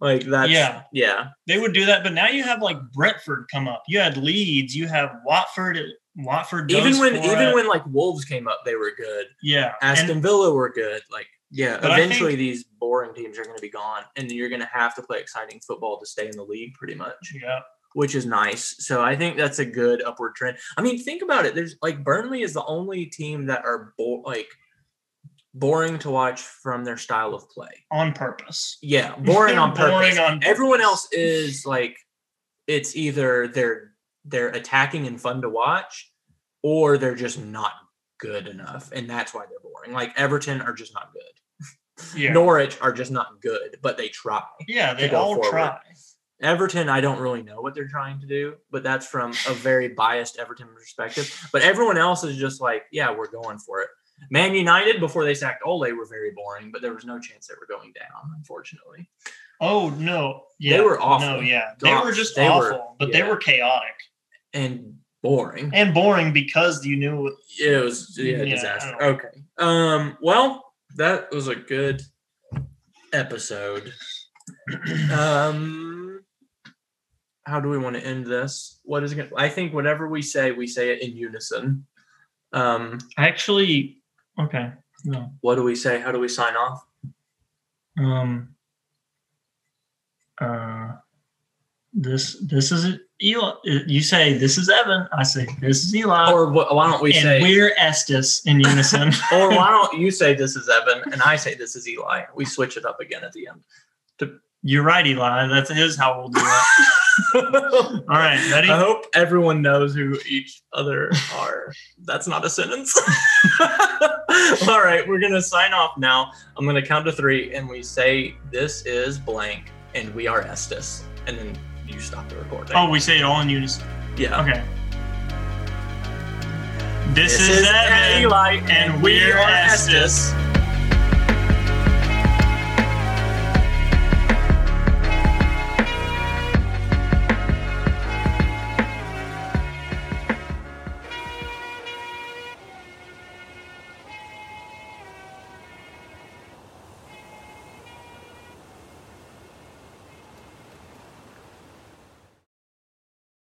like 0.00 0.22
that's 0.24 0.50
Yeah. 0.50 0.82
yeah, 0.92 1.28
They 1.46 1.58
would 1.58 1.74
do 1.74 1.84
that, 1.86 2.02
but 2.02 2.12
now 2.12 2.28
you 2.28 2.42
have 2.44 2.62
like 2.62 2.78
Brentford 2.92 3.46
come 3.52 3.68
up. 3.68 3.82
You 3.88 3.98
had 4.00 4.16
Leeds, 4.16 4.74
you 4.74 4.88
have 4.88 5.10
Watford. 5.26 5.78
Watford 6.16 6.70
Even 6.72 6.98
when 6.98 7.14
even 7.16 7.38
it. 7.48 7.54
when 7.54 7.68
like 7.68 7.84
Wolves 7.86 8.24
came 8.24 8.48
up, 8.48 8.60
they 8.64 8.74
were 8.74 8.92
good. 8.96 9.26
yeah, 9.42 9.74
Aston 9.80 10.10
and 10.10 10.22
Villa 10.22 10.52
were 10.52 10.68
good. 10.70 11.02
Like 11.10 11.28
yeah, 11.52 11.76
eventually 11.78 12.30
think- 12.32 12.38
these 12.38 12.64
boring 12.64 13.14
teams 13.14 13.38
are 13.38 13.44
going 13.44 13.56
to 13.56 13.62
be 13.62 13.70
gone, 13.70 14.02
and 14.16 14.30
you're 14.30 14.48
going 14.48 14.60
to 14.60 14.68
have 14.72 14.94
to 14.96 15.02
play 15.02 15.20
exciting 15.20 15.60
football 15.66 15.98
to 16.00 16.06
stay 16.06 16.26
in 16.26 16.36
the 16.36 16.42
league, 16.44 16.74
pretty 16.74 16.94
much, 16.94 17.14
yeah, 17.40 17.60
which 17.94 18.14
is 18.14 18.26
nice. 18.26 18.76
So 18.78 19.02
I 19.02 19.16
think 19.16 19.36
that's 19.36 19.58
a 19.58 19.64
good 19.64 20.02
upward 20.02 20.34
trend. 20.34 20.58
I 20.76 20.82
mean, 20.82 21.02
think 21.02 21.22
about 21.22 21.46
it. 21.46 21.54
There's 21.54 21.76
like 21.82 22.04
Burnley 22.04 22.42
is 22.42 22.52
the 22.52 22.64
only 22.64 23.06
team 23.06 23.46
that 23.46 23.64
are 23.64 23.92
bo- 23.98 24.22
like 24.24 24.48
boring 25.54 25.98
to 25.98 26.10
watch 26.10 26.40
from 26.42 26.84
their 26.84 26.96
style 26.96 27.34
of 27.34 27.48
play. 27.50 27.70
on 27.90 28.12
purpose. 28.12 28.78
Yeah, 28.82 29.16
boring 29.16 29.58
on 29.58 29.70
purpose. 29.74 29.90
Boring 29.90 30.18
on 30.18 30.44
Everyone 30.44 30.80
else 30.80 31.08
is 31.12 31.64
like, 31.66 31.96
it's 32.66 32.94
either 32.96 33.48
they're 33.48 33.92
they're 34.24 34.50
attacking 34.50 35.06
and 35.06 35.20
fun 35.20 35.42
to 35.42 35.48
watch, 35.48 36.12
or 36.62 36.98
they're 36.98 37.14
just 37.14 37.40
not 37.42 37.72
good 38.20 38.46
enough, 38.46 38.92
and 38.92 39.08
that's 39.08 39.34
why 39.34 39.44
they're 39.48 39.58
boring. 39.60 39.92
Like 39.92 40.12
Everton 40.18 40.60
are 40.60 40.72
just 40.74 40.94
not 40.94 41.10
good. 41.12 41.22
Yeah, 42.16 42.32
Norwich 42.32 42.78
are 42.80 42.92
just 42.92 43.10
not 43.10 43.40
good, 43.42 43.78
but 43.82 43.96
they 43.98 44.08
try. 44.08 44.42
yeah, 44.68 44.94
they 44.94 45.10
all 45.10 45.34
forward. 45.34 45.50
try. 45.50 45.78
Everton, 46.40 46.88
I 46.88 47.00
don't 47.00 47.20
really 47.20 47.42
know 47.42 47.60
what 47.60 47.74
they're 47.74 47.88
trying 47.88 48.20
to 48.20 48.26
do, 48.26 48.54
but 48.70 48.82
that's 48.82 49.06
from 49.06 49.32
a 49.48 49.52
very 49.54 49.88
biased 49.88 50.38
Everton 50.38 50.68
perspective. 50.74 51.48
But 51.52 51.62
everyone 51.62 51.98
else 51.98 52.24
is 52.24 52.36
just 52.36 52.60
like, 52.60 52.84
yeah, 52.92 53.14
we're 53.14 53.30
going 53.30 53.58
for 53.58 53.80
it. 53.80 53.88
Man 54.30 54.54
United, 54.54 55.00
before 55.00 55.24
they 55.24 55.34
sacked 55.34 55.62
Ole, 55.64 55.92
were 55.92 56.06
very 56.06 56.30
boring, 56.32 56.70
but 56.70 56.82
there 56.82 56.92
was 56.94 57.04
no 57.04 57.18
chance 57.18 57.46
they 57.46 57.54
were 57.58 57.66
going 57.66 57.92
down, 57.92 58.32
unfortunately. 58.36 59.08
Oh 59.62 59.90
no, 59.90 60.44
yeah, 60.58 60.76
they 60.76 60.82
were 60.82 61.00
awful. 61.00 61.26
No, 61.28 61.40
yeah, 61.40 61.72
they 61.80 61.92
were 61.94 62.12
just 62.12 62.36
they 62.36 62.48
were- 62.48 62.74
awful, 62.74 62.96
but 62.98 63.12
they 63.12 63.22
were 63.22 63.36
chaotic 63.36 63.94
And 64.54 64.94
boring. 65.22 65.70
and 65.74 65.92
boring 65.94 66.32
because 66.32 66.84
you 66.84 66.96
knew 66.96 67.34
It 67.58 67.82
was 67.84 68.14
yeah, 68.18 68.38
Yeah, 68.42 68.44
disaster. 68.56 69.02
Okay. 69.02 69.28
Um, 69.58 70.16
well, 70.22 70.72
that 70.96 71.30
was 71.30 71.48
a 71.48 71.54
good 71.56 72.02
episode. 73.12 73.92
um 75.12 75.99
how 77.50 77.60
do 77.60 77.68
we 77.68 77.78
want 77.78 77.96
to 77.96 78.06
end 78.06 78.24
this? 78.24 78.78
What 78.84 79.02
is 79.02 79.12
it 79.12 79.16
gonna 79.16 79.30
I 79.36 79.48
think 79.48 79.74
whatever 79.74 80.08
we 80.08 80.22
say, 80.22 80.52
we 80.52 80.66
say 80.66 80.92
it 80.92 81.02
in 81.02 81.16
unison. 81.16 81.86
Um, 82.52 82.98
actually. 83.18 83.98
Okay, 84.38 84.72
no. 85.04 85.32
what 85.40 85.56
do 85.56 85.62
we 85.62 85.74
say? 85.74 86.00
How 86.00 86.12
do 86.12 86.20
we 86.20 86.28
sign 86.28 86.54
off? 86.54 86.86
Um. 87.98 88.54
Uh. 90.40 90.92
This 91.92 92.38
this 92.40 92.70
is 92.70 93.00
Eli. 93.20 93.52
You 93.64 94.00
say 94.00 94.38
this 94.38 94.56
is 94.56 94.68
Evan. 94.68 95.08
I 95.12 95.24
say 95.24 95.48
this 95.60 95.84
is 95.84 95.94
Eli. 95.94 96.32
Or 96.32 96.46
wh- 96.46 96.72
why 96.72 96.88
don't 96.88 97.02
we 97.02 97.12
and 97.12 97.22
say 97.22 97.42
we're 97.42 97.74
Estes 97.76 98.46
in 98.46 98.60
unison. 98.60 99.08
or 99.32 99.50
why 99.50 99.70
don't 99.70 100.00
you 100.00 100.12
say 100.12 100.34
this 100.34 100.54
is 100.54 100.68
Evan 100.68 101.12
and 101.12 101.20
I 101.22 101.34
say 101.34 101.54
this 101.56 101.74
is 101.74 101.88
Eli? 101.88 102.22
We 102.36 102.44
switch 102.44 102.76
it 102.76 102.86
up 102.86 103.00
again 103.00 103.24
at 103.24 103.32
the 103.32 103.48
end. 103.48 103.62
You're 104.62 104.82
right, 104.82 105.06
Eli. 105.06 105.46
That's 105.48 105.70
is 105.70 105.96
how 105.96 106.18
we'll 106.18 106.28
do 106.28 106.40
it. 106.40 106.86
All 107.34 108.02
right, 108.08 108.50
ready? 108.50 108.68
I 108.68 108.78
hope 108.78 109.06
everyone 109.14 109.62
knows 109.62 109.94
who 109.94 110.18
each 110.26 110.62
other 110.72 111.10
are. 111.34 111.72
That's 112.04 112.26
not 112.26 112.44
a 112.44 112.50
sentence. 112.50 112.96
All 114.68 114.82
right, 114.82 115.02
we're 115.06 115.20
gonna 115.20 115.42
sign 115.42 115.72
off 115.72 115.96
now. 115.98 116.32
I'm 116.56 116.66
gonna 116.66 116.84
count 116.84 117.06
to 117.06 117.12
three, 117.12 117.54
and 117.54 117.68
we 117.68 117.82
say 117.82 118.34
this 118.50 118.84
is 118.86 119.18
blank, 119.18 119.70
and 119.94 120.14
we 120.14 120.26
are 120.26 120.42
Estes, 120.42 121.04
and 121.26 121.38
then 121.38 121.58
you 121.86 122.00
stop 122.00 122.28
the 122.28 122.36
recording. 122.36 122.76
Oh, 122.76 122.88
we 122.88 123.00
say 123.00 123.18
it 123.18 123.22
all 123.22 123.40
in 123.40 123.48
unison. 123.48 123.86
yeah. 124.16 124.40
Okay. 124.42 124.64
This, 127.14 127.40
is, 127.40 127.66
Evan, 127.68 128.22
Eli, 128.22 128.60
and 128.70 129.02
we're 129.02 129.36
Estes. 129.36 130.32